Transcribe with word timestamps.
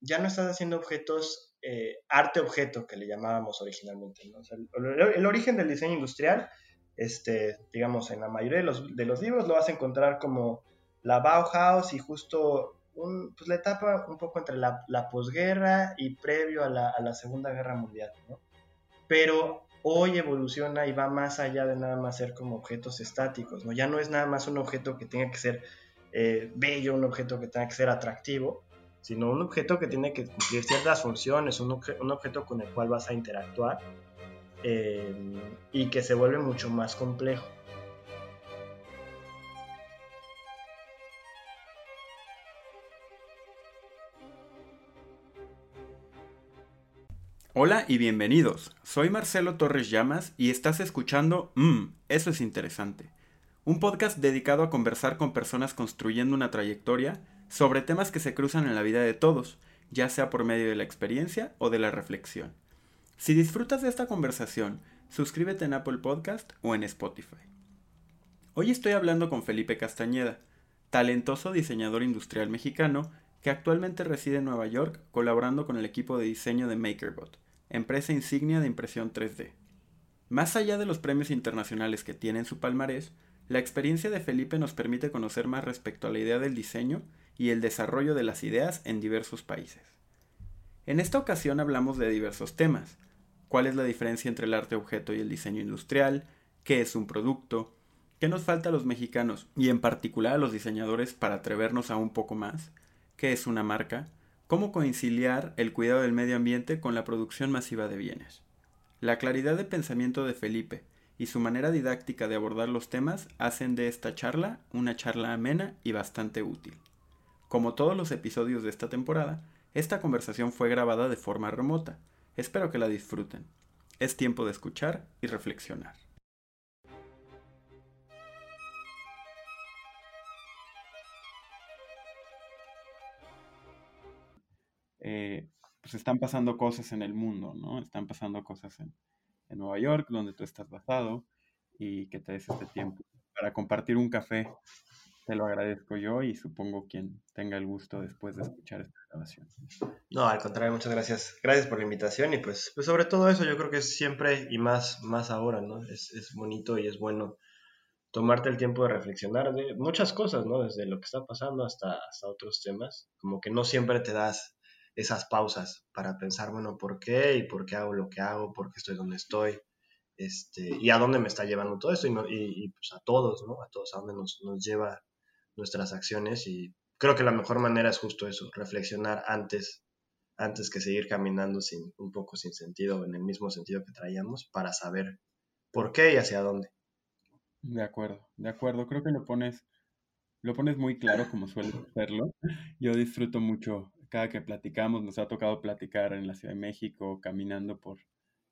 ya 0.00 0.18
no 0.18 0.26
estás 0.26 0.50
haciendo 0.50 0.76
objetos, 0.76 1.54
eh, 1.62 1.96
arte-objeto, 2.08 2.86
que 2.86 2.96
le 2.96 3.06
llamábamos 3.06 3.60
originalmente. 3.62 4.22
el, 5.16 5.26
origen 5.26 5.56
del 5.56 5.68
diseño 5.68 5.94
industrial, 5.94 6.48
este, 6.96 7.58
digamos, 7.72 8.10
en 8.10 8.20
la 8.20 8.28
mayoría 8.28 8.58
de 8.58 8.64
los, 8.64 8.96
de 8.96 9.04
los 9.04 9.20
libros 9.22 9.46
lo 9.46 9.54
vas 9.54 9.68
a 9.68 9.72
encontrar 9.72 10.18
como 10.18 10.64
la 11.02 11.20
Bauhaus 11.20 11.92
y 11.92 11.98
justo 11.98 12.80
un, 12.94 13.34
pues, 13.34 13.48
la 13.48 13.56
etapa 13.56 14.06
un 14.08 14.18
poco 14.18 14.40
entre 14.40 14.56
la, 14.56 14.84
la 14.88 15.08
posguerra 15.08 15.94
y 15.96 16.16
previo 16.16 16.64
a 16.64 16.68
la, 16.68 16.90
a 16.90 17.00
la 17.00 17.14
Segunda 17.14 17.52
Guerra 17.52 17.76
Mundial. 17.76 18.10
¿no? 18.28 18.40
Pero 19.06 19.68
hoy 19.82 20.18
evoluciona 20.18 20.86
y 20.86 20.92
va 20.92 21.08
más 21.08 21.38
allá 21.38 21.66
de 21.66 21.76
nada 21.76 21.96
más 21.96 22.16
ser 22.16 22.34
como 22.34 22.56
objetos 22.56 23.00
estáticos, 23.00 23.64
¿no? 23.64 23.72
Ya 23.72 23.86
no 23.86 23.98
es 23.98 24.10
nada 24.10 24.26
más 24.26 24.48
un 24.48 24.58
objeto 24.58 24.98
que 24.98 25.06
tenga 25.06 25.30
que 25.30 25.38
ser 25.38 25.62
eh, 26.12 26.52
bello, 26.56 26.94
un 26.94 27.04
objeto 27.04 27.38
que 27.38 27.46
tenga 27.46 27.68
que 27.68 27.74
ser 27.74 27.88
atractivo, 27.88 28.64
sino 29.08 29.30
un 29.30 29.40
objeto 29.40 29.78
que 29.78 29.86
tiene 29.86 30.12
que 30.12 30.26
cumplir 30.26 30.62
ciertas 30.64 31.00
funciones, 31.00 31.60
un, 31.60 31.72
objeto 31.72 32.44
con 32.44 32.60
el 32.60 32.68
cual 32.68 32.90
vas 32.90 33.08
a 33.08 33.14
interactuar 33.14 33.78
eh, 34.62 35.14
y 35.72 35.86
que 35.86 36.02
se 36.02 36.12
vuelve 36.12 36.36
mucho 36.40 36.68
más 36.68 36.94
complejo. 36.94 37.46
Hola 47.54 47.86
y 47.88 47.96
bienvenidos. 47.96 48.76
Soy 48.82 49.08
Marcelo 49.08 49.54
Torres 49.54 49.88
Llamas 49.88 50.34
y 50.36 50.50
estás 50.50 50.80
escuchando 50.80 51.50
Mmm, 51.54 51.94
eso 52.10 52.28
es 52.28 52.42
interesante. 52.42 53.10
Un 53.64 53.80
podcast 53.80 54.18
dedicado 54.18 54.62
a 54.62 54.68
conversar 54.68 55.16
con 55.16 55.32
personas 55.32 55.72
construyendo 55.72 56.34
una 56.34 56.50
trayectoria 56.50 57.22
sobre 57.48 57.82
temas 57.82 58.10
que 58.10 58.20
se 58.20 58.34
cruzan 58.34 58.66
en 58.66 58.74
la 58.74 58.82
vida 58.82 59.02
de 59.02 59.14
todos, 59.14 59.58
ya 59.90 60.08
sea 60.08 60.30
por 60.30 60.44
medio 60.44 60.68
de 60.68 60.76
la 60.76 60.84
experiencia 60.84 61.54
o 61.58 61.70
de 61.70 61.78
la 61.78 61.90
reflexión. 61.90 62.52
Si 63.16 63.34
disfrutas 63.34 63.82
de 63.82 63.88
esta 63.88 64.06
conversación, 64.06 64.80
suscríbete 65.08 65.64
en 65.64 65.74
Apple 65.74 65.98
Podcast 65.98 66.52
o 66.62 66.74
en 66.74 66.82
Spotify. 66.84 67.36
Hoy 68.54 68.70
estoy 68.70 68.92
hablando 68.92 69.30
con 69.30 69.42
Felipe 69.42 69.78
Castañeda, 69.78 70.38
talentoso 70.90 71.52
diseñador 71.52 72.02
industrial 72.02 72.48
mexicano 72.50 73.10
que 73.42 73.50
actualmente 73.50 74.04
reside 74.04 74.36
en 74.36 74.44
Nueva 74.44 74.66
York 74.66 75.00
colaborando 75.10 75.66
con 75.66 75.76
el 75.76 75.84
equipo 75.84 76.18
de 76.18 76.24
diseño 76.24 76.68
de 76.68 76.76
MakerBot 76.76 77.38
empresa 77.70 78.12
insignia 78.12 78.60
de 78.60 78.66
impresión 78.66 79.12
3D. 79.12 79.50
Más 80.28 80.56
allá 80.56 80.78
de 80.78 80.86
los 80.86 80.98
premios 80.98 81.30
internacionales 81.30 82.04
que 82.04 82.14
tiene 82.14 82.40
en 82.40 82.44
su 82.44 82.58
palmarés, 82.58 83.12
la 83.48 83.58
experiencia 83.58 84.10
de 84.10 84.20
Felipe 84.20 84.58
nos 84.58 84.74
permite 84.74 85.10
conocer 85.10 85.48
más 85.48 85.64
respecto 85.64 86.06
a 86.06 86.10
la 86.10 86.18
idea 86.18 86.38
del 86.38 86.54
diseño 86.54 87.02
y 87.38 87.50
el 87.50 87.62
desarrollo 87.62 88.14
de 88.14 88.24
las 88.24 88.44
ideas 88.44 88.82
en 88.84 89.00
diversos 89.00 89.42
países. 89.42 89.82
En 90.84 91.00
esta 91.00 91.16
ocasión 91.16 91.60
hablamos 91.60 91.96
de 91.96 92.10
diversos 92.10 92.56
temas. 92.56 92.98
¿Cuál 93.48 93.66
es 93.66 93.74
la 93.74 93.84
diferencia 93.84 94.28
entre 94.28 94.44
el 94.44 94.52
arte 94.52 94.74
objeto 94.74 95.14
y 95.14 95.20
el 95.20 95.30
diseño 95.30 95.62
industrial? 95.62 96.28
¿Qué 96.64 96.82
es 96.82 96.94
un 96.94 97.06
producto? 97.06 97.74
¿Qué 98.20 98.28
nos 98.28 98.42
falta 98.42 98.68
a 98.68 98.72
los 98.72 98.84
mexicanos 98.84 99.46
y 99.56 99.70
en 99.70 99.80
particular 99.80 100.34
a 100.34 100.38
los 100.38 100.52
diseñadores 100.52 101.14
para 101.14 101.36
atrevernos 101.36 101.90
a 101.90 101.96
un 101.96 102.10
poco 102.10 102.34
más? 102.34 102.72
¿Qué 103.16 103.32
es 103.32 103.46
una 103.46 103.62
marca? 103.62 104.08
cómo 104.48 104.72
conciliar 104.72 105.52
el 105.58 105.72
cuidado 105.72 106.00
del 106.00 106.12
medio 106.12 106.34
ambiente 106.34 106.80
con 106.80 106.94
la 106.94 107.04
producción 107.04 107.52
masiva 107.52 107.86
de 107.86 107.98
bienes. 107.98 108.42
La 109.00 109.18
claridad 109.18 109.56
de 109.56 109.64
pensamiento 109.64 110.26
de 110.26 110.34
Felipe 110.34 110.84
y 111.18 111.26
su 111.26 111.38
manera 111.38 111.70
didáctica 111.70 112.28
de 112.28 112.34
abordar 112.34 112.70
los 112.70 112.88
temas 112.88 113.28
hacen 113.36 113.76
de 113.76 113.88
esta 113.88 114.14
charla 114.14 114.58
una 114.72 114.96
charla 114.96 115.34
amena 115.34 115.74
y 115.84 115.92
bastante 115.92 116.42
útil. 116.42 116.74
Como 117.48 117.74
todos 117.74 117.96
los 117.96 118.10
episodios 118.12 118.62
de 118.62 118.68
esta 118.68 118.90
temporada, 118.90 119.42
esta 119.72 120.02
conversación 120.02 120.52
fue 120.52 120.68
grabada 120.68 121.08
de 121.08 121.16
forma 121.16 121.50
remota. 121.50 121.98
Espero 122.36 122.70
que 122.70 122.76
la 122.76 122.88
disfruten. 122.88 123.46
Es 123.98 124.18
tiempo 124.18 124.44
de 124.44 124.50
escuchar 124.50 125.08
y 125.22 125.28
reflexionar. 125.28 125.94
Eh, 135.00 135.48
pues 135.80 135.94
están 135.94 136.18
pasando 136.18 136.58
cosas 136.58 136.92
en 136.92 137.00
el 137.00 137.14
mundo, 137.14 137.54
¿no? 137.54 137.78
Están 137.78 138.06
pasando 138.06 138.44
cosas 138.44 138.78
en, 138.80 138.94
Nueva 139.56 139.78
York, 139.78 140.08
donde 140.10 140.34
tú 140.34 140.44
estás 140.44 140.68
basado, 140.68 141.24
y 141.78 142.08
que 142.10 142.20
te 142.20 142.32
des 142.32 142.46
este 142.46 142.66
tiempo 142.66 143.02
para 143.34 143.54
compartir 143.54 143.96
un 143.96 144.10
café. 144.10 144.46
Te 145.28 145.34
lo 145.34 145.44
agradezco 145.44 145.98
yo 145.98 146.22
y 146.22 146.34
supongo 146.34 146.86
quien 146.88 147.22
tenga 147.34 147.58
el 147.58 147.66
gusto 147.66 148.00
después 148.00 148.34
de 148.34 148.44
escuchar 148.44 148.80
esta 148.80 148.98
grabación. 149.10 149.46
No, 150.08 150.26
al 150.26 150.38
contrario, 150.38 150.72
muchas 150.72 150.90
gracias. 150.90 151.36
Gracias 151.42 151.66
por 151.66 151.76
la 151.76 151.84
invitación 151.84 152.32
y 152.32 152.38
pues, 152.38 152.72
pues 152.74 152.86
sobre 152.86 153.04
todo 153.04 153.28
eso 153.28 153.44
yo 153.44 153.54
creo 153.58 153.70
que 153.70 153.82
siempre 153.82 154.48
y 154.50 154.56
más, 154.56 155.02
más 155.02 155.30
ahora, 155.30 155.60
¿no? 155.60 155.84
Es, 155.84 156.14
es 156.14 156.32
bonito 156.34 156.78
y 156.78 156.86
es 156.86 156.98
bueno 156.98 157.36
tomarte 158.10 158.48
el 158.48 158.56
tiempo 158.56 158.84
de 158.84 158.94
reflexionar 158.94 159.52
de 159.52 159.74
muchas 159.74 160.14
cosas, 160.14 160.46
¿no? 160.46 160.62
Desde 160.62 160.86
lo 160.86 160.98
que 160.98 161.04
está 161.04 161.26
pasando 161.26 161.62
hasta, 161.62 161.98
hasta 162.08 162.26
otros 162.26 162.62
temas. 162.62 163.10
Como 163.18 163.38
que 163.38 163.50
no 163.50 163.64
siempre 163.64 164.00
te 164.00 164.14
das 164.14 164.56
esas 164.94 165.26
pausas 165.26 165.86
para 165.92 166.16
pensar, 166.16 166.52
bueno, 166.52 166.78
¿por 166.78 166.98
qué? 166.98 167.36
¿Y 167.36 167.42
por 167.42 167.66
qué 167.66 167.76
hago 167.76 167.92
lo 167.92 168.08
que 168.08 168.22
hago? 168.22 168.54
¿Por 168.54 168.72
qué 168.72 168.78
estoy 168.78 168.96
donde 168.96 169.16
estoy? 169.16 169.60
Este, 170.16 170.74
¿Y 170.80 170.88
a 170.88 170.96
dónde 170.96 171.18
me 171.18 171.28
está 171.28 171.44
llevando 171.44 171.78
todo 171.78 171.92
esto? 171.92 172.06
Y, 172.06 172.64
y, 172.64 172.70
pues 172.70 172.94
a 172.94 173.00
todos, 173.04 173.44
¿no? 173.46 173.62
A 173.62 173.68
todos, 173.70 173.94
a 173.94 173.98
dónde 173.98 174.14
nos, 174.14 174.40
nos 174.42 174.64
lleva 174.64 174.98
nuestras 175.58 175.92
acciones. 175.92 176.46
Y 176.46 176.74
creo 176.96 177.14
que 177.14 177.24
la 177.24 177.32
mejor 177.32 177.58
manera 177.58 177.90
es 177.90 177.98
justo 177.98 178.26
eso, 178.26 178.50
reflexionar 178.54 179.22
antes, 179.26 179.84
antes 180.38 180.70
que 180.70 180.80
seguir 180.80 181.06
caminando 181.08 181.60
sin, 181.60 181.92
un 181.98 182.10
poco 182.10 182.36
sin 182.36 182.54
sentido, 182.54 183.04
en 183.04 183.14
el 183.14 183.22
mismo 183.22 183.50
sentido 183.50 183.84
que 183.84 183.92
traíamos, 183.92 184.48
para 184.50 184.72
saber 184.72 185.18
por 185.70 185.92
qué 185.92 186.14
y 186.14 186.16
hacia 186.16 186.40
dónde. 186.40 186.70
De 187.60 187.82
acuerdo, 187.82 188.26
de 188.36 188.48
acuerdo. 188.48 188.86
Creo 188.86 189.02
que 189.02 189.10
lo 189.10 189.26
pones, 189.26 189.66
lo 190.42 190.54
pones 190.54 190.78
muy 190.78 190.98
claro 190.98 191.28
como 191.30 191.48
suele 191.48 191.72
hacerlo. 191.90 192.30
Yo 192.78 192.94
disfruto 192.94 193.40
mucho 193.40 193.92
cada 194.08 194.28
que 194.28 194.40
platicamos, 194.40 195.02
nos 195.02 195.18
ha 195.18 195.28
tocado 195.28 195.60
platicar 195.60 196.14
en 196.14 196.26
la 196.26 196.34
Ciudad 196.34 196.54
de 196.54 196.60
México, 196.60 197.20
caminando 197.20 197.78
por 197.78 197.98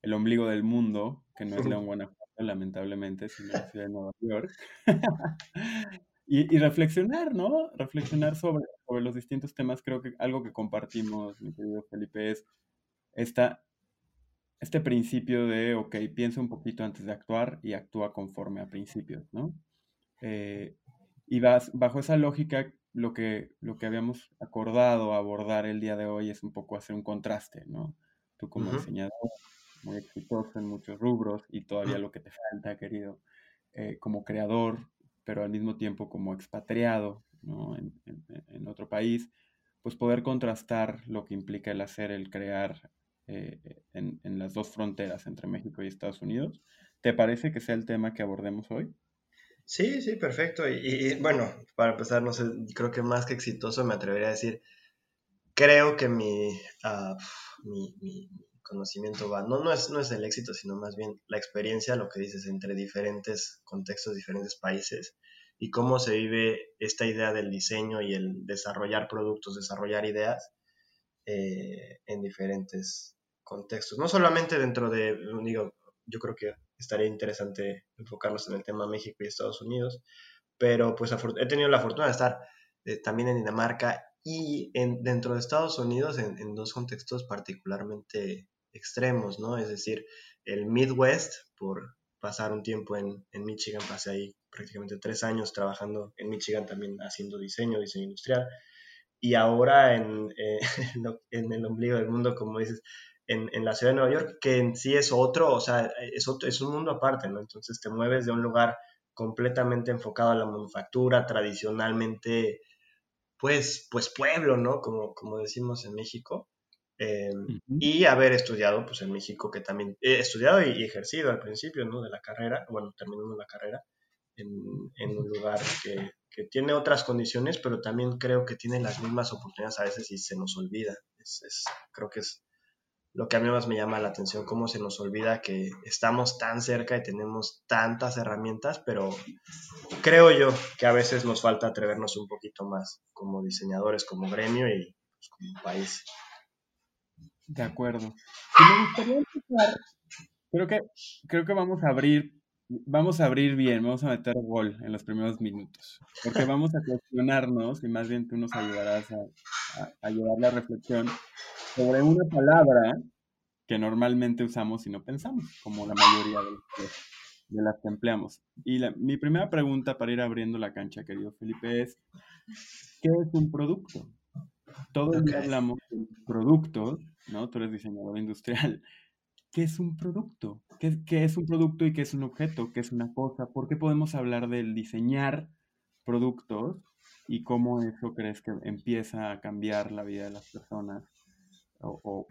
el 0.02 0.12
ombligo 0.12 0.48
del 0.48 0.62
mundo, 0.62 1.24
que 1.36 1.44
no 1.44 1.56
es 1.56 1.64
León, 1.74 1.86
Guanajuato, 1.86 2.24
lamentablemente, 2.38 3.28
sino 3.28 3.52
la 3.52 3.70
Ciudad 3.70 3.86
de 3.86 3.92
Nueva 3.92 4.12
York. 4.20 4.50
y, 6.26 6.58
reflexionar, 6.58 7.34
¿no? 7.34 7.70
Reflexionar 7.76 8.34
sobre, 8.34 8.64
sobre 8.86 9.00
los 9.00 9.14
distintos 9.14 9.54
temas. 9.54 9.80
Creo 9.82 10.02
que 10.02 10.14
algo 10.18 10.42
que 10.42 10.52
compartimos, 10.52 11.40
mi 11.40 11.54
querido 11.54 11.84
Felipe, 11.88 12.32
es 12.32 12.44
esta, 13.12 13.62
este 14.60 14.80
principio 14.80 15.46
de, 15.46 15.74
ok, 15.74 15.96
piensa 16.14 16.40
un 16.40 16.48
poquito 16.48 16.82
antes 16.82 17.04
de 17.04 17.12
actuar 17.12 17.60
y 17.62 17.74
actúa 17.74 18.12
conforme 18.12 18.60
a 18.60 18.66
principios, 18.66 19.32
¿no? 19.32 19.54
Eh, 20.20 20.76
y 21.26 21.40
vas, 21.40 21.70
bajo 21.72 22.00
esa 22.00 22.16
lógica 22.16 22.72
lo 22.92 23.12
que, 23.12 23.52
lo 23.60 23.76
que 23.76 23.86
habíamos 23.86 24.34
acordado 24.40 25.14
abordar 25.14 25.66
el 25.66 25.80
día 25.80 25.96
de 25.96 26.06
hoy 26.06 26.30
es 26.30 26.42
un 26.42 26.52
poco 26.52 26.76
hacer 26.76 26.96
un 26.96 27.02
contraste, 27.02 27.64
¿no? 27.66 27.94
Tú 28.38 28.48
como 28.48 28.72
diseñador, 28.72 29.30
muy 29.82 29.98
exitoso 29.98 30.58
en 30.58 30.66
muchos 30.66 30.98
rubros 30.98 31.44
y 31.50 31.66
todavía 31.66 31.98
lo 31.98 32.10
que 32.10 32.20
te 32.20 32.30
falta, 32.30 32.76
querido, 32.76 33.20
eh, 33.74 33.98
como 34.00 34.24
creador, 34.24 34.78
pero 35.26 35.42
al 35.42 35.50
mismo 35.50 35.76
tiempo 35.76 36.08
como 36.08 36.32
expatriado, 36.32 37.24
¿no? 37.42 37.76
En, 37.76 37.92
en, 38.06 38.68
otro 38.68 38.88
país, 38.88 39.28
pues 39.82 39.96
poder 39.96 40.22
contrastar 40.22 41.02
lo 41.06 41.24
que 41.24 41.34
implica 41.34 41.72
el 41.72 41.80
hacer, 41.80 42.12
el 42.12 42.30
crear 42.30 42.90
eh, 43.26 43.82
en, 43.92 44.20
en 44.22 44.38
las 44.38 44.54
dos 44.54 44.68
fronteras 44.70 45.26
entre 45.26 45.48
México 45.48 45.82
y 45.82 45.88
Estados 45.88 46.22
Unidos. 46.22 46.62
¿Te 47.00 47.12
parece 47.12 47.50
que 47.50 47.60
sea 47.60 47.74
el 47.74 47.86
tema 47.86 48.14
que 48.14 48.22
abordemos 48.22 48.70
hoy? 48.70 48.94
Sí, 49.64 50.00
sí, 50.00 50.14
perfecto. 50.14 50.68
Y, 50.68 51.14
bueno, 51.20 51.52
para 51.74 51.92
empezar, 51.92 52.22
no 52.22 52.32
sé, 52.32 52.44
creo 52.72 52.92
que 52.92 53.02
más 53.02 53.26
que 53.26 53.34
exitoso 53.34 53.84
me 53.84 53.94
atrevería 53.94 54.28
a 54.28 54.30
decir, 54.30 54.62
creo 55.54 55.96
que 55.96 56.08
mi, 56.08 56.56
ah, 56.84 57.16
mi, 57.64 57.96
mi, 58.00 58.30
conocimiento 58.62 59.28
va, 59.28 59.42
no, 59.42 59.62
no, 59.62 59.72
es, 59.72 59.90
no 59.90 60.00
es 60.00 60.10
el 60.10 60.24
éxito, 60.24 60.52
sino 60.54 60.76
más 60.76 60.96
bien 60.96 61.20
la 61.28 61.38
experiencia, 61.38 61.96
lo 61.96 62.08
que 62.08 62.20
dices, 62.20 62.46
entre 62.46 62.74
diferentes 62.74 63.60
contextos, 63.64 64.14
diferentes 64.14 64.56
países, 64.56 65.16
y 65.58 65.70
cómo 65.70 65.98
se 65.98 66.16
vive 66.16 66.74
esta 66.78 67.06
idea 67.06 67.32
del 67.32 67.50
diseño 67.50 68.02
y 68.02 68.14
el 68.14 68.44
desarrollar 68.46 69.08
productos, 69.08 69.56
desarrollar 69.56 70.04
ideas 70.04 70.50
eh, 71.24 72.00
en 72.06 72.22
diferentes 72.22 73.16
contextos. 73.42 73.98
No 73.98 74.08
solamente 74.08 74.58
dentro 74.58 74.90
de, 74.90 75.16
digo, 75.42 75.74
yo 76.04 76.18
creo 76.18 76.34
que 76.34 76.52
estaría 76.78 77.06
interesante 77.06 77.86
enfocarnos 77.96 78.48
en 78.48 78.56
el 78.56 78.62
tema 78.62 78.86
México 78.86 79.16
y 79.20 79.26
Estados 79.26 79.62
Unidos, 79.62 80.02
pero 80.58 80.94
pues 80.94 81.12
he 81.12 81.46
tenido 81.46 81.68
la 81.68 81.80
fortuna 81.80 82.06
de 82.06 82.12
estar 82.12 82.38
eh, 82.84 83.00
también 83.00 83.28
en 83.28 83.36
Dinamarca 83.36 84.04
y 84.22 84.70
en, 84.74 85.02
dentro 85.02 85.34
de 85.34 85.40
Estados 85.40 85.78
Unidos 85.78 86.18
en, 86.18 86.54
dos 86.54 86.72
contextos 86.72 87.24
particularmente 87.24 88.48
extremos, 88.72 89.38
¿no? 89.38 89.56
Es 89.56 89.68
decir, 89.68 90.04
el 90.44 90.66
Midwest, 90.66 91.32
por 91.56 91.96
pasar 92.20 92.52
un 92.52 92.62
tiempo 92.62 92.96
en, 92.96 93.24
en 93.30 93.44
Michigan, 93.44 93.82
pasé 93.88 94.10
ahí 94.10 94.36
prácticamente 94.56 94.98
tres 94.98 95.22
años 95.22 95.52
trabajando 95.52 96.12
en 96.16 96.30
Michigan 96.30 96.66
también 96.66 96.96
haciendo 96.98 97.38
diseño, 97.38 97.78
diseño 97.78 98.06
industrial, 98.06 98.48
y 99.20 99.34
ahora 99.34 99.94
en, 99.94 100.28
eh, 100.36 100.58
en 101.30 101.52
el 101.52 101.64
ombligo 101.64 101.96
del 101.96 102.08
mundo, 102.08 102.34
como 102.34 102.58
dices, 102.58 102.82
en, 103.26 103.50
en, 103.52 103.64
la 103.64 103.74
ciudad 103.74 103.92
de 103.92 103.96
Nueva 103.96 104.12
York, 104.12 104.38
que 104.40 104.58
en 104.58 104.76
sí 104.76 104.94
es 104.94 105.12
otro, 105.12 105.52
o 105.52 105.60
sea, 105.60 105.90
es, 106.12 106.28
otro, 106.28 106.48
es 106.48 106.60
un 106.60 106.72
mundo 106.72 106.92
aparte, 106.92 107.28
¿no? 107.28 107.40
Entonces 107.40 107.80
te 107.80 107.90
mueves 107.90 108.26
de 108.26 108.32
un 108.32 108.42
lugar 108.42 108.76
completamente 109.14 109.90
enfocado 109.90 110.30
a 110.30 110.34
la 110.34 110.46
manufactura, 110.46 111.26
tradicionalmente, 111.26 112.60
pues, 113.38 113.88
pues 113.90 114.12
pueblo, 114.14 114.56
¿no? 114.56 114.80
Como, 114.80 115.14
como 115.14 115.38
decimos 115.38 115.84
en 115.84 115.94
México. 115.94 116.48
Eh, 116.98 117.30
y 117.68 118.04
haber 118.04 118.32
estudiado, 118.32 118.86
pues 118.86 119.02
en 119.02 119.12
México, 119.12 119.50
que 119.50 119.60
también 119.60 119.96
he 120.00 120.18
estudiado 120.20 120.62
y, 120.62 120.84
ejercido 120.84 121.30
al 121.30 121.40
principio, 121.40 121.84
¿no? 121.84 122.02
De 122.02 122.10
la 122.10 122.20
carrera, 122.20 122.66
bueno, 122.70 122.94
terminando 122.96 123.36
la 123.36 123.46
carrera, 123.46 123.82
en, 124.36 125.18
un 125.18 125.28
lugar 125.28 125.60
que, 125.82 126.10
que, 126.30 126.44
tiene 126.44 126.72
otras 126.72 127.04
condiciones, 127.04 127.58
pero 127.58 127.80
también 127.80 128.18
creo 128.18 128.44
que 128.44 128.56
tiene 128.56 128.80
las 128.80 129.00
mismas 129.02 129.32
oportunidades 129.32 129.78
a 129.80 129.84
veces 129.84 130.10
y 130.10 130.18
se 130.18 130.36
nos 130.36 130.56
olvida. 130.56 130.94
Es, 131.18 131.42
es, 131.42 131.64
creo 131.92 132.08
que 132.10 132.20
es 132.20 132.46
lo 133.16 133.28
que 133.28 133.36
a 133.36 133.40
mí 133.40 133.48
más 133.48 133.66
me 133.66 133.76
llama 133.76 133.98
la 133.98 134.08
atención, 134.08 134.44
cómo 134.44 134.68
se 134.68 134.78
nos 134.78 135.00
olvida 135.00 135.40
que 135.40 135.70
estamos 135.84 136.36
tan 136.36 136.60
cerca 136.60 136.98
y 136.98 137.02
tenemos 137.02 137.64
tantas 137.66 138.18
herramientas, 138.18 138.82
pero 138.84 139.08
creo 140.02 140.30
yo 140.30 140.50
que 140.78 140.84
a 140.84 140.92
veces 140.92 141.24
nos 141.24 141.40
falta 141.40 141.66
atrevernos 141.66 142.18
un 142.18 142.28
poquito 142.28 142.66
más 142.66 143.00
como 143.14 143.42
diseñadores, 143.42 144.04
como 144.04 144.28
gremio 144.28 144.68
y 144.68 144.94
pues, 145.14 145.30
como 145.30 145.62
país. 145.62 146.04
De 147.46 147.62
acuerdo. 147.62 148.12
Y 148.58 148.62
me 148.62 148.84
gustaría 148.84 149.16
empezar, 149.16 149.80
creo 150.52 150.66
que, 150.66 150.80
creo 151.26 151.46
que 151.46 151.54
vamos 151.54 151.82
a 151.84 151.88
abrir, 151.88 152.35
vamos 152.68 153.20
a 153.20 153.26
abrir 153.26 153.56
bien, 153.56 153.82
vamos 153.82 154.04
a 154.04 154.08
meter 154.08 154.34
gol 154.42 154.76
en 154.82 154.92
los 154.92 155.04
primeros 155.04 155.40
minutos, 155.40 156.00
porque 156.24 156.44
vamos 156.44 156.74
a 156.74 156.80
cuestionarnos 156.84 157.82
y 157.84 157.88
más 157.88 158.08
bien 158.08 158.26
tú 158.26 158.36
nos 158.36 158.52
ayudarás 158.54 159.10
a, 159.12 159.92
a 160.02 160.10
llevar 160.10 160.38
la 160.38 160.50
reflexión 160.50 161.06
sobre 161.74 162.02
una 162.02 162.24
palabra 162.28 162.98
que 163.66 163.78
normalmente 163.78 164.44
usamos 164.44 164.86
y 164.86 164.90
no 164.90 165.02
pensamos, 165.02 165.44
como 165.62 165.86
la 165.86 165.94
mayoría 165.94 166.38
de, 167.48 167.62
las 167.62 167.76
que 167.80 167.88
empleamos. 167.88 168.40
Y 168.64 168.80
mi 168.96 169.16
primera 169.16 169.50
pregunta 169.50 169.98
para 169.98 170.12
ir 170.12 170.20
abriendo 170.20 170.58
la 170.58 170.72
cancha, 170.72 171.04
querido 171.04 171.32
Felipe, 171.32 171.82
es, 171.82 171.98
¿qué 173.02 173.08
es 173.08 173.28
un 173.32 173.50
producto? 173.50 174.08
Todos 174.92 175.16
hablamos 175.34 175.78
de 175.90 176.06
productos, 176.26 177.00
¿no? 177.28 177.48
Tú 177.50 177.58
eres 177.58 177.72
diseñador 177.72 178.18
industrial. 178.18 178.82
¿Qué 179.52 179.62
es 179.62 179.78
un 179.78 179.96
producto? 179.96 180.60
¿Qué, 180.78 181.02
¿Qué, 181.04 181.24
es 181.24 181.36
un 181.36 181.46
producto 181.46 181.86
y 181.86 181.92
qué 181.92 182.02
es 182.02 182.14
un 182.14 182.22
objeto? 182.22 182.72
¿Qué 182.72 182.80
es 182.80 182.92
una 182.92 183.12
cosa? 183.14 183.46
¿Por 183.46 183.68
qué 183.68 183.76
podemos 183.76 184.14
hablar 184.14 184.48
del 184.48 184.74
diseñar 184.74 185.48
productos 186.04 186.82
y 187.28 187.42
cómo 187.42 187.82
eso 187.82 188.14
crees 188.14 188.42
que 188.42 188.52
empieza 188.62 189.32
a 189.32 189.40
cambiar 189.40 189.92
la 189.92 190.04
vida 190.04 190.24
de 190.24 190.30
las 190.30 190.50
personas 190.50 191.04
o, 191.80 192.26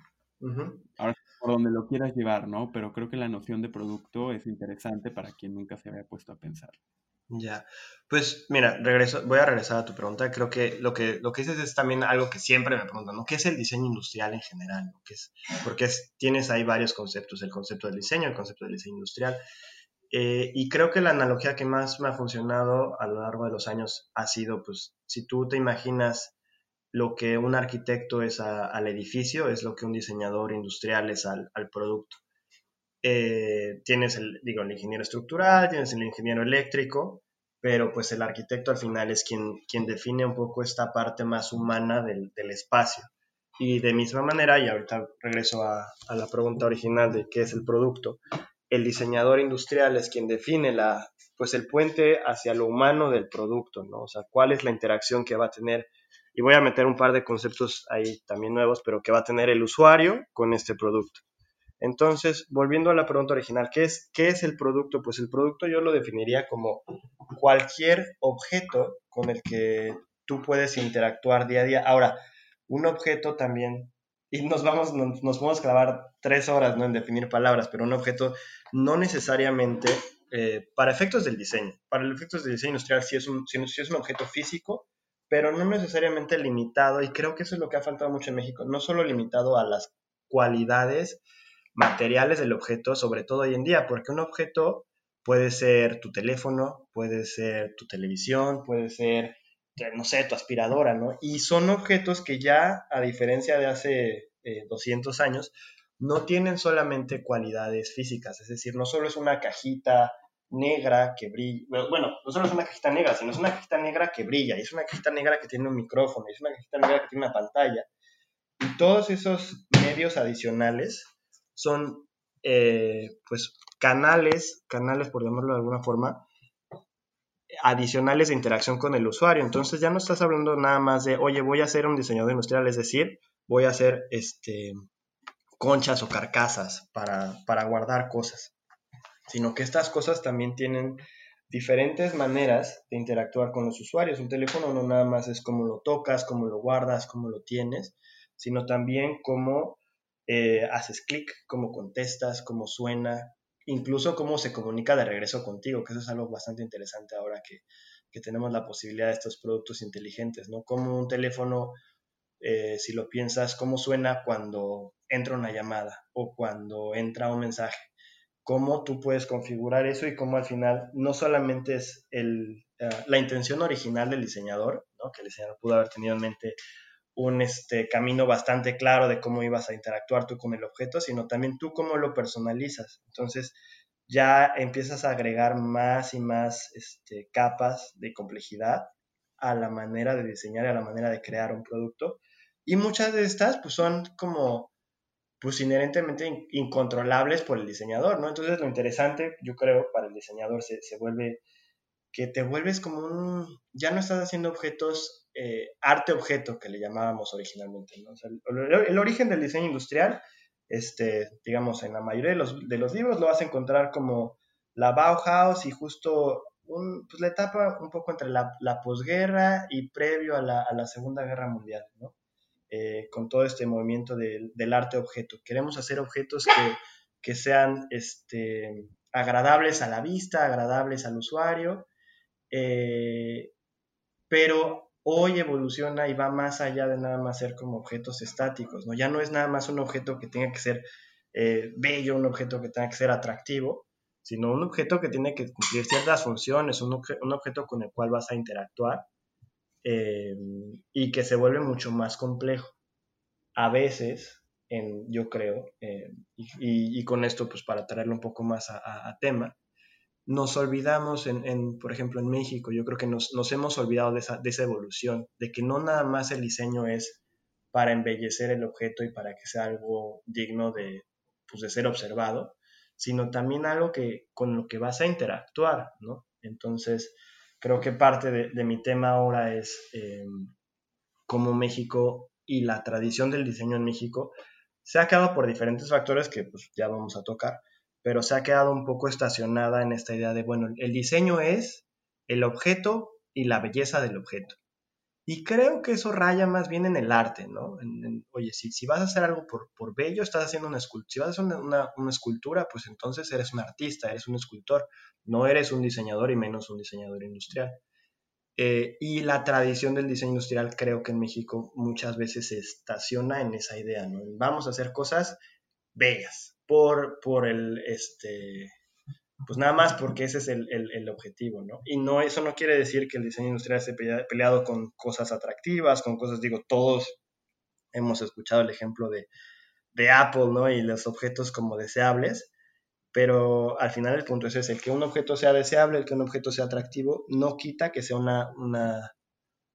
ahora 0.98 1.16
por 1.40 1.52
donde 1.52 1.72
lo 1.72 1.88
quieras 1.88 2.16
llevar, 2.16 2.48
¿no? 2.48 2.72
Pero 2.72 2.94
creo 2.94 3.10
que 3.10 3.18
la 3.18 3.30
noción 3.30 3.62
de 3.62 3.70
producto 3.70 4.32
es 4.32 4.48
interesante 4.48 5.12
para 5.12 5.32
quien 5.34 5.54
nunca 5.54 5.78
se 5.78 5.90
había 5.90 6.04
puesto 6.06 6.32
a 6.32 6.38
pensar. 6.38 6.72
Ya, 7.28 7.66
pues 8.08 8.46
mira, 8.50 8.78
regreso, 8.78 9.24
voy 9.26 9.40
a 9.40 9.46
regresar 9.46 9.80
a 9.80 9.86
tu 9.86 9.96
pregunta. 9.96 10.30
Creo 10.32 10.50
que 10.50 10.78
lo 10.80 10.94
que 10.94 11.20
lo 11.22 11.32
que 11.32 11.42
dices 11.42 11.60
es 11.60 11.74
también 11.74 12.04
algo 12.04 12.30
que 12.30 12.40
siempre 12.40 12.78
me 12.78 12.84
preguntan, 12.84 13.16
¿no? 13.16 13.26
¿Qué 13.26 13.36
es 13.36 13.46
el 13.48 13.58
diseño 13.58 13.88
industrial 13.88 14.34
en 14.34 14.42
general? 14.42 14.86
¿no? 14.86 15.02
¿Qué 15.04 15.16
es? 15.16 15.34
Porque 15.64 15.90
tienes 16.18 16.52
ahí 16.52 16.64
varios 16.64 16.94
conceptos, 16.94 17.42
el 17.42 17.50
concepto 17.50 17.88
del 17.88 17.96
diseño, 17.98 18.28
el 18.28 18.36
concepto 18.36 18.66
del 18.66 18.76
diseño 18.76 18.98
industrial. 18.98 19.36
Eh, 20.12 20.52
y 20.54 20.70
creo 20.70 20.92
que 20.92 21.02
la 21.02 21.10
analogía 21.10 21.56
que 21.56 21.66
más 21.66 22.00
me 22.00 22.10
ha 22.10 22.14
funcionado 22.14 23.00
a 23.02 23.08
lo 23.08 23.22
largo 23.22 23.46
de 23.46 23.52
los 23.52 23.68
años 23.68 24.12
ha 24.14 24.28
sido, 24.28 24.64
pues, 24.64 24.96
si 25.08 25.26
tú 25.26 25.48
te 25.48 25.58
imaginas 25.58 26.36
lo 26.92 27.16
que 27.16 27.38
un 27.38 27.56
arquitecto 27.56 28.22
es 28.22 28.40
al 28.40 28.88
edificio, 28.88 29.50
es 29.50 29.64
lo 29.64 29.76
que 29.76 29.86
un 29.86 29.92
diseñador 29.92 30.54
industrial 30.54 31.10
es 31.10 31.26
al, 31.26 31.50
producto. 31.70 32.16
Eh, 33.08 33.84
tienes 33.84 34.16
el, 34.16 34.40
digo, 34.42 34.64
el 34.64 34.72
ingeniero 34.72 35.04
estructural, 35.04 35.70
tienes 35.70 35.94
el 35.94 36.02
ingeniero 36.02 36.42
eléctrico, 36.42 37.22
pero 37.62 37.94
pues 37.94 38.12
el 38.14 38.24
arquitecto 38.24 38.72
al 38.72 38.78
final 38.78 39.12
es 39.12 39.24
quien, 39.24 39.60
quien 39.68 39.86
define 39.86 40.26
un 40.26 40.34
poco 40.34 40.64
esta 40.64 40.92
parte 40.92 41.24
más 41.24 41.54
humana 41.54 42.02
del, 42.04 42.32
espacio. 42.50 43.04
Y 43.60 43.78
de 43.78 43.94
misma 43.94 44.24
manera, 44.24 44.58
y 44.58 44.68
ahorita 44.68 45.08
regreso 45.20 45.62
a, 45.62 45.86
a, 46.08 46.16
la 46.16 46.26
pregunta 46.26 46.66
original 46.66 47.14
de 47.14 47.28
qué 47.30 47.42
es 47.42 47.54
el 47.54 47.64
producto, 47.64 48.18
el 48.72 48.84
diseñador 48.84 49.40
industrial 49.40 49.96
es 49.98 50.10
quien 50.10 50.26
define 50.28 50.72
la, 50.72 51.08
pues 51.38 51.54
el 51.54 51.68
puente 51.68 52.22
hacia 52.26 52.56
lo 52.56 52.66
humano 52.66 53.12
del 53.12 53.30
producto, 53.30 53.84
¿no? 53.84 54.02
O 54.02 54.08
sea, 54.08 54.24
cuál 54.32 54.52
es 54.52 54.64
la 54.64 54.72
interacción 54.72 55.26
que 55.26 55.36
va 55.36 55.46
a 55.46 55.52
tener 55.52 55.86
y 56.34 56.42
voy 56.42 56.56
a 56.56 56.62
meter 56.62 56.88
un 56.88 56.96
par 56.96 57.14
de 57.14 57.24
conceptos 57.24 57.86
ahí 57.92 58.20
también 58.26 58.56
nuevos, 58.56 58.82
pero 58.84 59.04
que 59.04 59.12
va 59.12 59.20
a 59.20 59.24
tener 59.24 59.52
el 59.52 59.62
usuario 59.62 60.26
con 60.34 60.54
este 60.54 60.74
producto. 60.74 61.22
Entonces, 61.80 62.46
volviendo 62.50 62.90
a 62.90 62.96
la 62.96 63.06
pregunta 63.06 63.34
original, 63.34 63.70
¿qué 63.72 63.84
es, 63.84 64.10
¿qué 64.14 64.30
es 64.30 64.44
el 64.44 64.56
producto? 64.56 65.02
Pues 65.02 65.20
el 65.20 65.30
producto 65.30 65.68
yo 65.68 65.82
lo 65.82 65.92
definiría 65.92 66.48
como 66.48 66.84
cualquier 67.40 68.16
objeto 68.20 68.98
con 69.10 69.30
el 69.30 69.42
que 69.42 69.96
tú 70.26 70.42
puedes 70.42 70.78
interactuar 70.78 71.48
día 71.48 71.62
a 71.62 71.66
día. 71.66 71.84
Ahora, 71.86 72.18
un 72.68 72.86
objeto 72.86 73.36
también, 73.36 73.92
y 74.32 74.48
nos 74.48 74.64
vamos, 74.64 74.94
nos, 74.94 75.20
podemos 75.22 75.62
clavar 75.62 76.08
tres 76.22 76.50
horas 76.50 76.78
¿no? 76.78 76.86
en 76.86 76.94
definir 76.94 77.30
palabras, 77.30 77.68
pero 77.68 77.84
un 77.84 77.94
objeto 77.94 78.34
no 78.72 78.98
necesariamente, 78.98 79.90
eh, 80.32 80.68
para 80.76 80.92
efectos 80.92 81.26
del 81.26 81.38
diseño, 81.38 81.80
para 81.90 82.12
efectos 82.12 82.44
del 82.44 82.54
diseño 82.54 82.72
industrial, 82.72 83.04
si 83.04 83.18
es 83.18 83.28
un, 83.28 83.46
si 83.48 83.82
es 83.82 83.90
un 83.90 83.98
objeto 83.98 84.26
físico, 84.26 84.88
pero 85.28 85.52
no 85.52 85.66
necesariamente 85.66 86.38
limitado, 86.38 87.02
y 87.02 87.10
creo 87.10 87.36
que 87.36 87.44
eso 87.44 87.56
es 87.56 87.60
lo 87.60 87.70
que 87.70 87.78
ha 87.78 87.82
faltado 87.82 88.12
mucho 88.12 88.30
en 88.30 88.38
México, 88.38 88.64
no 88.66 88.80
solo 88.80 89.04
limitado 89.04 89.58
a 89.58 89.64
las 89.64 89.94
cualidades 90.28 91.22
materiales 91.76 92.40
del 92.40 92.54
objeto, 92.54 92.96
sobre 92.96 93.24
todo 93.24 93.42
hoy 93.42 93.54
en 93.54 93.64
día, 93.64 93.86
porque 93.88 94.12
un 94.12 94.20
objeto 94.20 94.86
puede 95.24 95.52
ser 95.52 96.00
tu 96.00 96.12
teléfono, 96.12 96.90
puede 96.94 97.26
ser 97.26 97.76
tu 97.78 97.88
televisión, 97.88 98.64
puede 98.64 98.90
ser, 98.90 99.36
no 99.94 100.04
sé, 100.04 100.24
tu 100.24 100.36
aspiradora, 100.36 100.94
¿no? 100.94 101.18
Y 101.22 101.40
son 101.40 101.70
objetos 101.70 102.24
que 102.24 102.40
ya, 102.40 102.86
a 102.90 103.02
diferencia 103.02 103.60
de 103.60 103.66
hace 103.66 104.30
200 104.70 105.20
eh, 105.20 105.24
años, 105.24 105.52
no 106.00 106.26
tienen 106.26 106.58
solamente 106.58 107.24
cualidades 107.24 107.94
físicas, 107.94 108.40
es 108.42 108.48
decir, 108.48 108.76
no 108.76 108.86
solo 108.86 109.08
es 109.08 109.16
una 109.16 109.40
cajita 109.40 110.12
negra 110.52 111.16
que 111.18 111.30
brilla. 111.30 111.66
Bueno, 111.90 112.12
no 112.26 112.32
solo 112.32 112.46
es 112.46 112.54
una 112.54 112.66
cajita 112.66 112.92
negra, 112.92 113.14
sino 113.14 113.32
es 113.32 113.38
una 113.38 113.52
cajita 113.52 113.78
negra 113.78 114.12
que 114.16 114.24
brilla. 114.24 114.58
Y 114.58 114.62
es 114.62 114.74
una 114.74 114.84
cajita 114.86 115.12
negra 115.12 115.40
que 115.40 115.48
tiene 115.48 115.68
un 115.68 115.76
micrófono. 115.76 116.26
Y 116.30 116.34
es 116.34 116.42
una 116.42 116.52
cajita 116.52 116.78
negra 116.78 117.02
que 117.02 117.08
tiene 117.10 117.26
una 117.26 117.34
pantalla. 117.34 117.86
Y 118.60 118.78
todos 118.78 119.10
esos 119.10 119.68
medios 119.84 120.18
adicionales 120.18 121.15
son, 121.56 122.08
eh, 122.44 123.18
pues, 123.28 123.58
canales, 123.80 124.64
canales, 124.68 125.10
por 125.10 125.24
llamarlo 125.24 125.54
de 125.54 125.60
alguna 125.60 125.82
forma, 125.82 126.28
adicionales 127.64 128.28
de 128.28 128.36
interacción 128.36 128.78
con 128.78 128.94
el 128.94 129.08
usuario. 129.08 129.44
Entonces 129.44 129.80
ya 129.80 129.90
no 129.90 129.98
estás 129.98 130.22
hablando 130.22 130.56
nada 130.56 130.80
más 130.80 131.06
de, 131.06 131.18
oye, 131.18 131.42
voy 131.42 131.62
a 131.62 131.66
hacer 131.66 131.88
un 131.88 131.96
diseñador 131.96 132.32
industrial, 132.32 132.68
es 132.68 132.78
decir, 132.78 133.20
voy 133.48 133.64
a 133.64 133.70
hacer 133.70 134.04
este, 134.12 134.74
conchas 135.58 136.04
o 136.04 136.10
carcasas 136.10 136.90
para, 136.94 137.40
para 137.48 137.64
guardar 137.64 138.10
cosas 138.10 138.56
sino 139.28 139.54
que 139.54 139.64
estas 139.64 139.90
cosas 139.90 140.22
también 140.22 140.56
tienen 140.56 140.98
diferentes 141.50 142.16
maneras 142.16 142.86
de 142.90 142.98
interactuar 142.98 143.52
con 143.52 143.66
los 143.66 143.80
usuarios. 143.80 144.20
Un 144.20 144.30
teléfono 144.30 144.74
no 144.74 144.84
nada 144.84 145.06
más 145.06 145.28
es 145.28 145.42
cómo 145.42 145.66
lo 145.66 145.82
tocas, 145.84 146.26
cómo 146.26 146.48
lo 146.48 146.60
guardas, 146.60 147.08
cómo 147.08 147.30
lo 147.30 147.42
tienes, 147.42 147.96
sino 148.36 148.66
también 148.66 149.20
cómo 149.24 149.80
eh, 150.28 150.66
haces 150.72 151.04
clic, 151.06 151.32
cómo 151.48 151.72
contestas, 151.72 152.42
cómo 152.42 152.68
suena, 152.68 153.34
incluso 153.66 154.16
cómo 154.16 154.38
se 154.38 154.52
comunica 154.52 154.96
de 154.96 155.06
regreso 155.06 155.44
contigo, 155.44 155.84
que 155.84 155.94
eso 155.94 156.02
es 156.02 156.10
algo 156.10 156.30
bastante 156.30 156.64
interesante 156.64 157.16
ahora 157.16 157.42
que, 157.48 157.62
tenemos 158.22 158.50
la 158.50 158.66
posibilidad 158.66 159.08
de 159.08 159.14
estos 159.14 159.42
productos 159.42 159.82
inteligentes, 159.82 160.48
¿no? 160.48 160.64
Como 160.64 160.98
un 160.98 161.10
teléfono, 161.10 161.74
eh, 162.40 162.80
si 162.80 162.94
lo 162.94 163.10
piensas, 163.10 163.58
cómo 163.58 163.78
suena 163.78 164.24
cuando 164.24 164.94
entra 165.10 165.36
una 165.36 165.52
llamada 165.52 166.06
o 166.14 166.34
cuando 166.34 166.96
entra 166.96 167.34
un 167.34 167.42
mensaje 167.42 167.76
cómo 168.46 168.84
tú 168.84 169.00
puedes 169.00 169.26
configurar 169.26 169.88
eso 169.88 170.06
y 170.08 170.16
cómo 170.16 170.38
al 170.38 170.46
final 170.46 170.92
no 170.94 171.14
solamente 171.14 171.76
es 171.76 172.08
el, 172.12 172.64
eh, 172.78 172.90
la 173.08 173.18
intención 173.18 173.64
original 173.64 174.12
del 174.12 174.22
diseñador, 174.22 174.86
¿no? 175.04 175.12
que 175.12 175.24
el 175.24 175.30
diseñador 175.30 175.58
pudo 175.60 175.74
haber 175.74 175.90
tenido 175.90 176.14
en 176.14 176.22
mente 176.22 176.54
un 177.16 177.42
este, 177.42 177.88
camino 177.88 178.28
bastante 178.28 178.78
claro 178.78 179.08
de 179.08 179.20
cómo 179.20 179.42
ibas 179.42 179.70
a 179.70 179.74
interactuar 179.74 180.28
tú 180.28 180.38
con 180.38 180.54
el 180.54 180.64
objeto, 180.64 181.00
sino 181.00 181.28
también 181.28 181.58
tú 181.58 181.72
cómo 181.74 181.98
lo 181.98 182.14
personalizas. 182.14 183.02
Entonces 183.08 183.54
ya 184.08 184.52
empiezas 184.56 185.06
a 185.06 185.12
agregar 185.12 185.56
más 185.56 186.14
y 186.14 186.20
más 186.20 186.72
este, 186.76 187.30
capas 187.32 187.94
de 187.96 188.14
complejidad 188.14 188.84
a 189.38 189.56
la 189.56 189.70
manera 189.70 190.16
de 190.16 190.24
diseñar 190.24 190.68
a 190.68 190.74
la 190.74 190.82
manera 190.82 191.10
de 191.10 191.22
crear 191.22 191.54
un 191.54 191.64
producto. 191.64 192.20
Y 192.66 192.76
muchas 192.76 193.14
de 193.14 193.24
estas 193.24 193.58
pues 193.60 193.74
son 193.74 194.04
como 194.18 194.72
pues 195.40 195.62
inherentemente 195.62 196.48
incontrolables 196.52 197.42
por 197.44 197.60
el 197.60 197.68
diseñador, 197.68 198.20
¿no? 198.20 198.30
Entonces 198.30 198.60
lo 198.60 198.68
interesante, 198.68 199.36
yo 199.44 199.56
creo, 199.56 199.88
para 199.94 200.08
el 200.08 200.14
diseñador 200.14 200.64
se, 200.64 200.82
se 200.82 200.98
vuelve 200.98 201.42
que 202.12 202.28
te 202.28 202.44
vuelves 202.44 202.80
como 202.80 203.00
un, 203.00 203.46
ya 203.74 203.92
no 203.92 204.00
estás 204.00 204.24
haciendo 204.24 204.50
objetos 204.50 205.25
eh, 205.36 205.72
arte-objeto 205.82 206.58
que 206.58 206.70
le 206.70 206.80
llamábamos 206.80 207.34
originalmente. 207.34 207.96
el, 208.88 208.98
origen 208.98 209.30
del 209.30 209.42
diseño 209.42 209.66
industrial, 209.66 210.22
este, 210.70 211.30
digamos, 211.44 211.84
en 211.84 211.94
la 211.94 212.02
mayoría 212.02 212.32
de 212.32 212.38
los, 212.38 212.68
de 212.68 212.78
los 212.78 212.94
libros 212.94 213.20
lo 213.20 213.28
vas 213.28 213.42
a 213.42 213.44
encontrar 213.44 213.92
como 213.92 214.38
la 214.74 214.94
Bauhaus 214.94 215.66
y 215.66 215.72
justo 215.72 216.44
un, 216.68 217.06
pues, 217.08 217.20
la 217.20 217.28
etapa 217.28 217.78
un 217.82 217.90
poco 217.90 218.12
entre 218.12 218.30
la, 218.30 218.56
la 218.62 218.82
posguerra 218.82 219.68
y 219.70 219.90
previo 219.90 220.36
a 220.36 220.42
la, 220.42 220.62
a 220.64 220.74
la, 220.74 220.88
Segunda 220.88 221.24
Guerra 221.24 221.50
Mundial, 221.50 221.86
¿no? 222.00 222.16
Eh, 222.70 223.10
con 223.12 223.30
todo 223.30 223.46
este 223.46 223.66
movimiento 223.66 224.16
del, 224.16 224.52
del 224.56 224.74
arte-objeto. 224.74 225.38
Queremos 225.46 225.78
hacer 225.78 226.00
objetos 226.00 226.46
que, 226.46 226.74
que 227.22 227.36
sean 227.36 227.88
este, 227.92 228.88
agradables 229.12 229.82
a 229.82 229.88
la 229.88 230.02
vista, 230.02 230.46
agradables 230.46 231.06
al 231.06 231.18
usuario, 231.18 231.88
eh, 232.50 233.52
pero 234.28 234.92
hoy 235.08 235.40
evoluciona 235.40 236.08
y 236.08 236.16
va 236.16 236.32
más 236.32 236.62
allá 236.62 236.88
de 236.88 236.98
nada 236.98 237.20
más 237.20 237.38
ser 237.38 237.54
como 237.56 237.78
objetos 237.78 238.24
estáticos, 238.24 238.88
¿no? 238.88 238.94
Ya 238.96 239.08
no 239.08 239.22
es 239.22 239.32
nada 239.32 239.48
más 239.48 239.70
un 239.70 239.78
objeto 239.78 240.18
que 240.18 240.28
tenga 240.28 240.52
que 240.52 240.58
ser 240.58 240.84
eh, 241.32 241.74
bello, 241.78 242.16
un 242.16 242.26
objeto 242.26 242.60
que 242.60 242.70
tenga 242.70 242.90
que 242.90 242.96
ser 242.96 243.12
atractivo, 243.12 243.86
sino 244.24 244.52
un 244.52 244.64
objeto 244.64 245.00
que 245.00 245.10
tiene 245.10 245.36
que 245.36 245.46
cumplir 245.54 245.86
ciertas 245.86 246.24
funciones, 246.24 246.82
un, 246.82 246.94
objeto 246.94 247.68
con 247.68 247.84
el 247.84 247.92
cual 247.92 248.10
vas 248.10 248.32
a 248.32 248.36
interactuar 248.36 249.06
eh, 249.84 250.36
y 250.92 251.12
que 251.12 251.24
se 251.24 251.36
vuelve 251.36 251.60
mucho 251.60 251.92
más 251.92 252.18
complejo. 252.18 252.72
A 253.56 253.70
veces, 253.70 254.42
yo 255.08 255.30
creo, 255.30 255.68
y, 256.36 257.06
con 257.06 257.24
esto, 257.24 257.48
pues 257.48 257.64
para 257.64 257.86
traerlo 257.86 258.14
un 258.14 258.20
poco 258.20 258.44
más 258.44 258.70
a 258.70 259.18
tema, 259.22 259.56
nos 260.26 260.58
olvidamos, 260.58 261.28
en, 261.28 261.78
por 261.78 261.92
ejemplo, 261.92 262.20
en 262.20 262.30
México, 262.30 262.72
yo 262.72 262.84
creo 262.84 262.98
que 262.98 263.08
nos, 263.08 263.32
hemos 263.52 263.78
olvidado 263.78 264.12
de 264.12 264.20
esa, 264.20 264.38
de 264.38 264.50
esa, 264.50 264.64
evolución, 264.64 265.28
de 265.40 265.52
que 265.52 265.62
no 265.62 265.80
nada 265.80 266.04
más 266.04 266.32
el 266.32 266.42
diseño 266.42 266.88
es 266.88 267.22
para 267.72 267.92
embellecer 267.92 268.52
el 268.52 268.64
objeto 268.64 269.04
y 269.04 269.12
para 269.12 269.36
que 269.36 269.46
sea 269.46 269.66
algo 269.66 270.22
digno 270.26 270.72
de, 270.72 271.04
pues, 271.48 271.62
de 271.62 271.70
ser 271.70 271.86
observado, 271.86 272.56
sino 272.96 273.30
también 273.30 273.66
algo 273.66 273.92
que, 273.92 274.28
con 274.34 274.56
lo 274.56 274.68
que 274.68 274.80
vas 274.80 275.02
a 275.02 275.06
interactuar, 275.06 275.92
¿no? 276.00 276.26
Entonces, 276.42 277.14
creo 277.60 277.80
que 277.80 277.92
parte 277.92 278.32
de, 278.32 278.64
mi 278.64 278.82
tema 278.82 279.12
ahora 279.12 279.56
es 279.56 279.90
eh, 279.94 280.26
cómo 281.26 281.54
México 281.54 282.32
y 282.46 282.62
la 282.62 282.84
tradición 282.84 283.30
del 283.30 283.44
diseño 283.44 283.76
en 283.76 283.84
México 283.84 284.32
se 284.82 285.00
ha 285.00 285.08
quedado 285.08 285.34
por 285.34 285.48
diferentes 285.48 285.90
factores 285.90 286.30
que 286.30 286.44
pues, 286.44 286.72
ya 286.76 286.88
vamos 286.88 287.16
a 287.16 287.24
tocar, 287.24 287.60
pero 288.06 288.22
se 288.22 288.36
ha 288.36 288.44
quedado 288.44 288.72
un 288.72 288.86
poco 288.86 289.08
estacionada 289.08 289.82
en 289.82 289.92
esta 289.92 290.14
idea 290.14 290.36
de, 290.36 290.44
bueno, 290.44 290.68
el 290.78 290.94
diseño 290.94 291.42
es 291.42 291.88
el 292.28 292.44
objeto 292.44 293.14
y 293.34 293.46
la 293.46 293.60
belleza 293.60 294.00
del 294.00 294.16
objeto. 294.16 294.58
Y 295.26 295.44
creo 295.44 295.82
que 295.82 295.94
eso 295.94 296.12
raya 296.12 296.46
más 296.46 296.70
bien 296.70 296.86
en 296.86 296.98
el 296.98 297.12
arte, 297.12 297.48
¿no? 297.48 297.80
oye, 298.30 298.52
si, 298.54 298.72
si, 298.72 298.86
vas 298.86 299.00
a 299.00 299.06
hacer 299.06 299.24
algo 299.24 299.48
por, 299.48 299.72
por 299.76 299.96
bello, 299.96 300.22
estás 300.22 300.46
haciendo 300.46 300.68
una 300.68 300.78
escultura. 300.78 301.08
Si 301.10 301.20
vas 301.20 301.28
a 301.30 301.32
hacer 301.32 301.46
una, 301.46 301.90
una, 301.98 302.10
escultura, 302.12 302.68
pues 302.72 302.86
entonces 302.86 303.32
eres 303.32 303.56
un 303.56 303.62
artista, 303.62 304.12
eres 304.12 304.28
un 304.28 304.36
escultor. 304.36 304.88
No 305.24 305.48
eres 305.48 305.72
un 305.72 305.82
diseñador 305.82 306.30
y 306.30 306.36
menos 306.36 306.70
un 306.70 306.78
diseñador 306.78 307.24
industrial. 307.24 307.72
Eh, 308.56 308.98
y 309.00 309.22
la 309.22 309.44
tradición 309.44 309.96
del 309.96 310.08
diseño 310.08 310.34
industrial 310.34 310.76
creo 310.76 311.02
que 311.02 311.12
en 311.12 311.20
México 311.20 311.74
muchas 311.76 312.18
veces 312.18 312.50
se 312.50 312.60
estaciona 312.60 313.42
en 313.42 313.56
esa 313.56 313.80
idea, 313.80 314.08
¿no? 314.08 314.20
Vamos 314.38 314.68
a 314.68 314.70
hacer 314.70 314.94
cosas 314.94 315.40
bellas, 315.96 316.55
por, 316.68 317.20
por 317.22 317.48
el, 317.48 317.80
este, 317.86 318.72
pues 319.46 319.58
nada 319.58 319.74
más 319.74 319.94
porque 319.94 320.24
ese 320.24 320.38
es 320.38 320.48
el, 320.48 320.68
el, 320.72 321.10
objetivo, 321.10 321.64
¿no? 321.64 321.82
Y 321.86 321.98
no, 321.98 322.22
eso 322.22 322.42
no 322.42 322.56
quiere 322.56 322.78
decir 322.78 323.08
que 323.08 323.18
el 323.18 323.24
diseño 323.24 323.50
industrial 323.50 323.80
esté 323.80 323.96
peleado 324.30 324.64
con 324.64 324.92
cosas 324.96 325.32
atractivas, 325.32 326.02
con 326.02 326.18
cosas, 326.18 326.40
digo, 326.42 326.64
todos 326.68 327.20
hemos 327.92 328.22
escuchado 328.22 328.62
el 328.62 328.70
ejemplo 328.70 329.10
de, 329.10 329.28
de 329.94 330.10
Apple, 330.12 330.48
¿no? 330.48 330.70
Y 330.70 330.82
los 330.82 331.08
objetos 331.08 331.52
como 331.52 331.78
deseables, 331.78 332.52
pero 333.12 333.80
al 333.80 333.92
final 333.92 334.16
el 334.16 334.26
punto 334.26 334.48
es 334.48 334.56
ese, 334.56 334.74
el 334.74 334.82
que 334.82 334.92
un 334.92 335.04
objeto 335.04 335.36
sea 335.36 335.54
deseable, 335.54 336.00
el 336.00 336.06
que 336.06 336.14
un 336.14 336.22
objeto 336.22 336.52
sea 336.52 336.66
atractivo, 336.66 337.26
no 337.30 337.58
quita 337.58 337.92
que 337.92 338.02
sea 338.02 338.18
una, 338.18 338.52
una, 338.58 339.12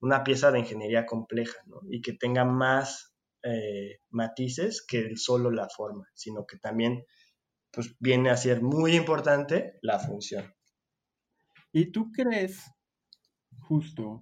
una 0.00 0.24
pieza 0.24 0.50
de 0.50 0.60
ingeniería 0.60 1.06
compleja, 1.06 1.58
¿no? 1.66 1.80
Y 1.88 2.00
que 2.02 2.12
tenga 2.12 2.44
más 2.44 3.09
eh, 3.42 4.00
matices 4.10 4.84
que 4.86 5.16
solo 5.16 5.50
la 5.50 5.68
forma, 5.68 6.06
sino 6.14 6.44
que 6.46 6.58
también 6.58 7.04
pues, 7.72 7.96
viene 7.98 8.30
a 8.30 8.36
ser 8.36 8.62
muy 8.62 8.96
importante 8.96 9.78
la 9.82 9.98
función. 9.98 10.52
¿Y 11.72 11.92
tú 11.92 12.10
crees, 12.10 12.64
justo, 13.60 14.20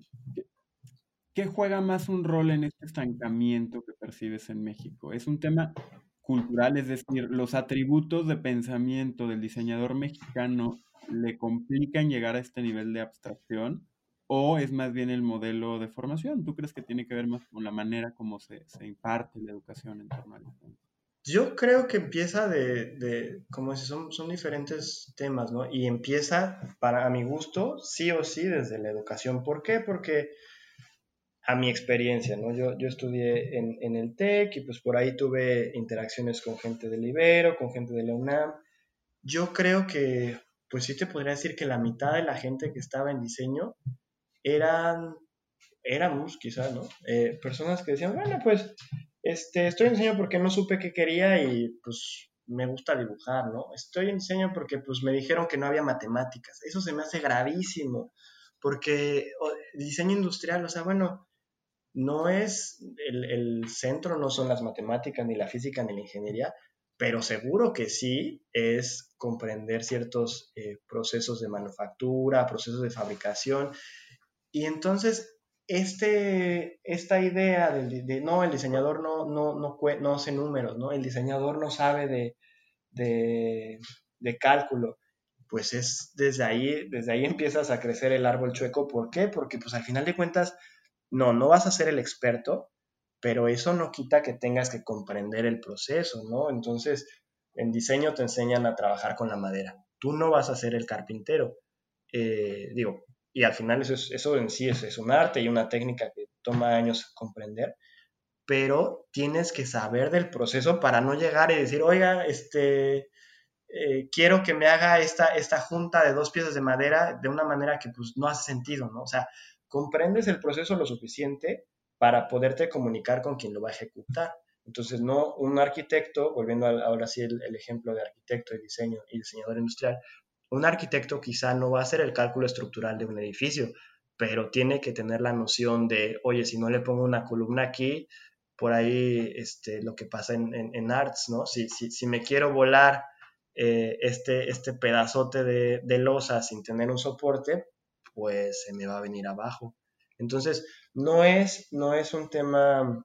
que, 1.35 1.47
juega 1.47 1.81
más 1.81 2.09
un 2.09 2.25
rol 2.25 2.51
en 2.51 2.65
este 2.65 2.87
estancamiento 2.87 3.83
que 3.83 3.95
percibes 3.99 4.51
en 4.51 4.63
México? 4.63 5.13
¿Es 5.13 5.27
un 5.27 5.41
tema 5.41 5.73
cultural, 6.21 6.77
es 6.77 6.89
decir, 6.89 7.29
los 7.31 7.55
atributos 7.55 8.29
de 8.29 8.37
pensamiento 8.37 9.27
del 9.27 9.41
diseñador 9.41 9.95
mexicano 9.95 10.79
le 11.11 11.39
complican 11.39 12.11
llegar 12.11 12.37
a 12.37 12.41
este 12.41 12.61
nivel 12.61 12.93
de 12.93 13.01
abstracción? 13.01 13.88
¿O 14.31 14.59
es 14.59 14.71
más 14.71 14.93
bien 14.93 15.09
el 15.09 15.23
modelo 15.23 15.79
de 15.79 15.89
formación? 15.89 16.45
¿Tú 16.45 16.55
crees 16.55 16.75
que 16.75 16.83
tiene 16.83 17.07
que 17.07 17.15
ver 17.15 17.27
más 17.27 17.43
con 17.47 17.65
la 17.65 17.71
manera 17.71 18.15
como 18.15 18.39
se, 18.39 18.63
se 18.69 18.87
imparte 18.87 19.41
la 19.41 19.53
educación 19.53 20.03
en 20.03 20.09
torno 20.11 20.39
Yo 21.25 21.57
creo 21.57 21.89
que 21.89 21.97
empieza 21.97 22.47
de, 22.47 22.97
de 22.97 23.45
como 23.51 23.75
si 23.75 23.87
son, 23.87 24.13
son 24.13 24.29
diferentes 24.29 25.15
temas, 25.17 25.51
¿no? 25.51 25.73
Y 25.73 25.87
empieza, 25.87 26.61
para 26.79 27.07
a 27.07 27.11
mi 27.11 27.25
gusto, 27.25 27.79
sí 27.79 28.11
o 28.11 28.23
sí 28.23 28.47
desde 28.47 28.79
la 28.79 28.91
educación. 28.91 29.43
¿Por 29.43 29.63
qué? 29.63 29.81
Porque 29.81 30.29
a 31.47 31.55
mi 31.55 31.71
experiencia, 31.71 32.37
¿no? 32.37 32.55
Yo, 32.55 32.77
yo 32.77 32.87
estudié 32.87 33.57
en, 33.57 33.79
en, 33.81 33.97
el 33.97 34.15
TEC 34.15 34.57
y 34.57 34.61
pues 34.61 34.83
por 34.83 34.99
ahí 34.99 35.17
tuve 35.17 35.73
interacciones 35.75 36.43
con 36.43 36.59
gente 36.59 36.91
del 36.91 37.03
Ibero, 37.07 37.57
con 37.57 37.73
gente 37.73 37.95
de 37.95 38.03
la 38.03 38.15
UNAM. 38.15 38.53
Yo 39.23 39.55
creo 39.55 39.87
que, 39.87 40.39
pues 40.69 40.85
sí 40.85 40.95
te 40.95 41.07
podría 41.07 41.31
decir 41.31 41.57
que 41.57 41.65
la 41.65 41.79
mitad 41.79 42.13
de 42.13 42.25
la 42.25 42.35
gente 42.35 42.71
que 42.75 42.79
estaba 42.79 43.11
en 43.11 43.23
diseño 43.23 43.75
eran, 44.43 45.15
éramos 45.83 46.39
quizá, 46.39 46.71
¿no? 46.71 46.89
Eh, 47.07 47.39
personas 47.43 47.83
que 47.83 47.93
decían, 47.93 48.15
bueno, 48.15 48.39
pues 48.43 48.75
este, 49.23 49.67
estoy 49.67 49.89
en 49.89 49.95
diseño 49.95 50.17
porque 50.17 50.39
no 50.39 50.51
supe 50.51 50.79
qué 50.79 50.93
quería 50.93 51.43
y 51.43 51.69
pues 51.83 52.31
me 52.47 52.67
gusta 52.67 52.97
dibujar, 52.97 53.47
¿no? 53.53 53.67
Estoy 53.75 54.09
en 54.09 54.19
diseño 54.19 54.53
porque 54.55 54.79
pues 54.79 55.03
me 55.03 55.13
dijeron 55.13 55.47
que 55.49 55.59
no 55.59 55.67
había 55.67 55.83
matemáticas. 55.83 56.61
Eso 56.63 56.81
se 56.81 56.93
me 56.93 57.03
hace 57.03 57.21
gravísimo, 57.21 58.13
porque 58.61 59.33
diseño 59.75 60.17
industrial, 60.17 60.65
o 60.65 60.69
sea, 60.69 60.83
bueno, 60.83 61.29
no 61.95 62.29
es 62.29 62.79
el, 63.07 63.25
el, 63.25 63.69
centro, 63.69 64.19
no 64.19 64.31
son 64.31 64.49
las 64.49 64.63
matemáticas, 64.63 65.27
ni 65.27 65.35
la 65.35 65.49
física, 65.49 65.83
ni 65.83 65.95
la 65.95 66.01
ingeniería, 66.01 66.55
pero 66.99 67.23
seguro 67.23 67.73
que 67.73 67.89
sí 67.89 68.45
es 68.53 69.15
comprender 69.17 69.85
ciertos 69.85 70.53
eh, 70.57 70.79
procesos 70.89 71.41
de 71.41 71.49
manufactura, 71.49 72.47
procesos 72.47 72.83
de 72.83 72.91
fabricación, 72.91 73.71
y 74.53 74.65
entonces, 74.67 75.39
este, 75.67 76.81
esta 76.85 77.21
idea 77.21 77.71
de, 77.73 78.21
no, 78.23 78.43
el 78.43 78.51
diseñador 78.51 79.03
no, 79.03 79.29
no, 79.29 79.59
no, 79.59 79.79
no, 80.01 80.15
hace 80.15 80.33
números, 80.33 80.79
¿no? 80.79 80.93
El 80.93 81.03
diseñador 81.03 81.59
no 81.59 81.71
sabe 81.71 82.07
de, 82.09 82.37
de, 82.91 83.79
de, 84.21 84.39
cálculo. 84.39 84.99
Pues 85.49 85.75
es 85.75 86.13
desde 86.15 86.45
ahí, 86.45 86.89
desde 86.91 87.13
ahí 87.13 87.25
empiezas 87.25 87.71
a 87.71 87.81
crecer 87.81 88.13
el 88.13 88.27
árbol 88.27 88.53
chueco. 88.53 88.87
¿Por 88.89 89.11
qué? 89.11 89.29
Porque 89.29 89.59
pues 89.59 89.75
al 89.75 89.85
final 89.85 90.05
de 90.05 90.17
cuentas, 90.17 90.57
no, 91.11 91.33
no 91.33 91.49
vas 91.49 91.67
a 91.67 91.71
ser 91.71 91.89
el 91.89 91.99
experto, 91.99 92.71
pero 93.21 93.49
eso 93.49 93.75
no 93.75 93.91
quita 93.91 94.23
que 94.23 94.35
tengas 94.35 94.71
que 94.71 94.85
comprender 94.85 95.47
el 95.47 95.61
proceso, 95.61 96.23
¿no? 96.31 96.51
Entonces, 96.51 97.07
en 97.55 97.73
diseño 97.73 98.15
te 98.15 98.23
enseñan 98.23 98.67
a 98.67 98.77
trabajar 98.77 99.17
con 99.17 99.29
la 99.29 99.37
madera. 99.37 99.77
Tú 99.99 100.13
no 100.13 100.31
vas 100.31 100.49
a 100.51 100.57
ser 100.57 100.75
el 100.75 100.87
carpintero. 100.87 101.57
Eh, 102.13 102.69
digo, 102.75 103.05
y 103.39 103.45
al 103.45 103.55
final 103.55 103.83
eso, 103.83 104.37
en 104.37 104.51
sí 104.51 104.69
es, 104.69 104.83
es, 104.83 104.99
un 104.99 105.13
arte 105.13 105.41
y 105.41 105.47
una 105.47 105.69
técnica 105.69 106.11
que 106.13 106.25
toma 106.43 106.75
años 106.75 107.13
comprender, 107.15 107.77
pero 108.45 109.07
tienes 109.13 109.53
que 109.53 109.65
saber 109.65 110.11
del 110.11 110.29
proceso 110.29 110.81
para 110.81 111.01
no 111.01 111.15
llegar 111.15 111.53
y 111.53 111.55
decir, 111.55 111.83
oiga, 111.83 112.27
este, 112.27 113.11
eh, 113.69 114.09
quiero 114.11 114.43
que 114.43 114.55
me 114.55 114.67
haga 114.67 114.99
esta, 114.99 115.37
esta 115.37 115.61
junta 115.61 116.05
de 116.05 116.15
dos 116.15 116.33
piezas 116.33 116.53
de 116.53 116.63
madera 116.63 117.17
de 117.23 117.29
una 117.29 117.45
manera 117.45 117.79
que 117.79 117.91
pues 117.91 118.15
no 118.17 118.27
hace 118.27 118.43
sentido, 118.43 118.91
¿no? 118.91 119.03
O 119.03 119.07
sea, 119.07 119.29
comprendes 119.69 120.27
el 120.27 120.41
proceso 120.41 120.75
lo 120.75 120.85
suficiente 120.85 121.69
para 121.97 122.27
poderte 122.27 122.69
comunicar 122.69 123.23
con 123.23 123.37
quien 123.37 123.55
lo 123.55 123.61
va 123.61 123.69
a 123.69 123.73
ejecutar. 123.73 124.33
Entonces, 124.65 125.01
no 125.01 125.37
un 125.37 125.61
arquitecto, 125.61 126.35
volviendo 126.35 126.67
ahora 126.67 127.07
sí 127.07 127.21
el, 127.21 127.41
el, 127.41 127.55
ejemplo 127.55 127.95
de 127.95 128.03
arquitecto 128.03 128.55
de 128.55 128.63
diseño 128.63 128.99
y 129.13 129.19
diseñador 129.19 129.59
industrial, 129.59 129.97
un 130.51 130.65
arquitecto 130.65 131.21
quizá 131.21 131.55
no 131.55 131.71
va 131.71 131.81
a 131.81 131.83
hacer 131.83 132.01
el 132.01 132.13
cálculo 132.13 132.47
estructural 132.47 132.99
de 132.99 133.05
un 133.05 133.19
edificio, 133.19 133.73
pero 134.17 134.51
tiene 134.51 134.81
que 134.81 134.93
tener 134.93 135.21
la 135.21 135.33
noción 135.33 135.89
de, 135.89 136.19
oye, 136.25 136.45
si 136.45 136.59
no 136.59 136.71
le 136.71 136.81
pongo 136.81 137.05
una 137.05 137.25
columna 137.25 137.63
aquí, 137.63 138.09
por 138.57 138.73
ahí 138.73 139.33
este, 139.37 139.83
lo 139.83 139.95
que 139.95 140.07
pasa 140.07 140.35
en, 140.35 140.53
en, 140.53 140.91
arts, 140.91 141.27
¿no? 141.29 141.47
Si, 141.47 141.69
si, 141.69 141.93
si, 141.93 142.07
me 142.09 142.23
quiero 142.23 142.53
volar 142.53 143.05
eh, 143.55 143.97
este, 144.01 144.51
este 144.51 144.73
pedazote 144.73 145.45
de, 145.45 145.81
de 145.85 145.99
losa 145.99 146.43
sin 146.43 146.65
tener 146.65 146.91
un 146.91 146.99
soporte, 146.99 147.67
pues 148.15 148.65
se 148.65 148.75
me 148.75 148.87
va 148.87 148.99
a 148.99 149.03
venir 149.03 149.29
abajo. 149.29 149.77
Entonces, 150.19 150.67
no 150.93 151.23
es, 151.23 151.69
no 151.71 151.95
es 151.95 152.15
un 152.15 152.29
tema, 152.29 153.05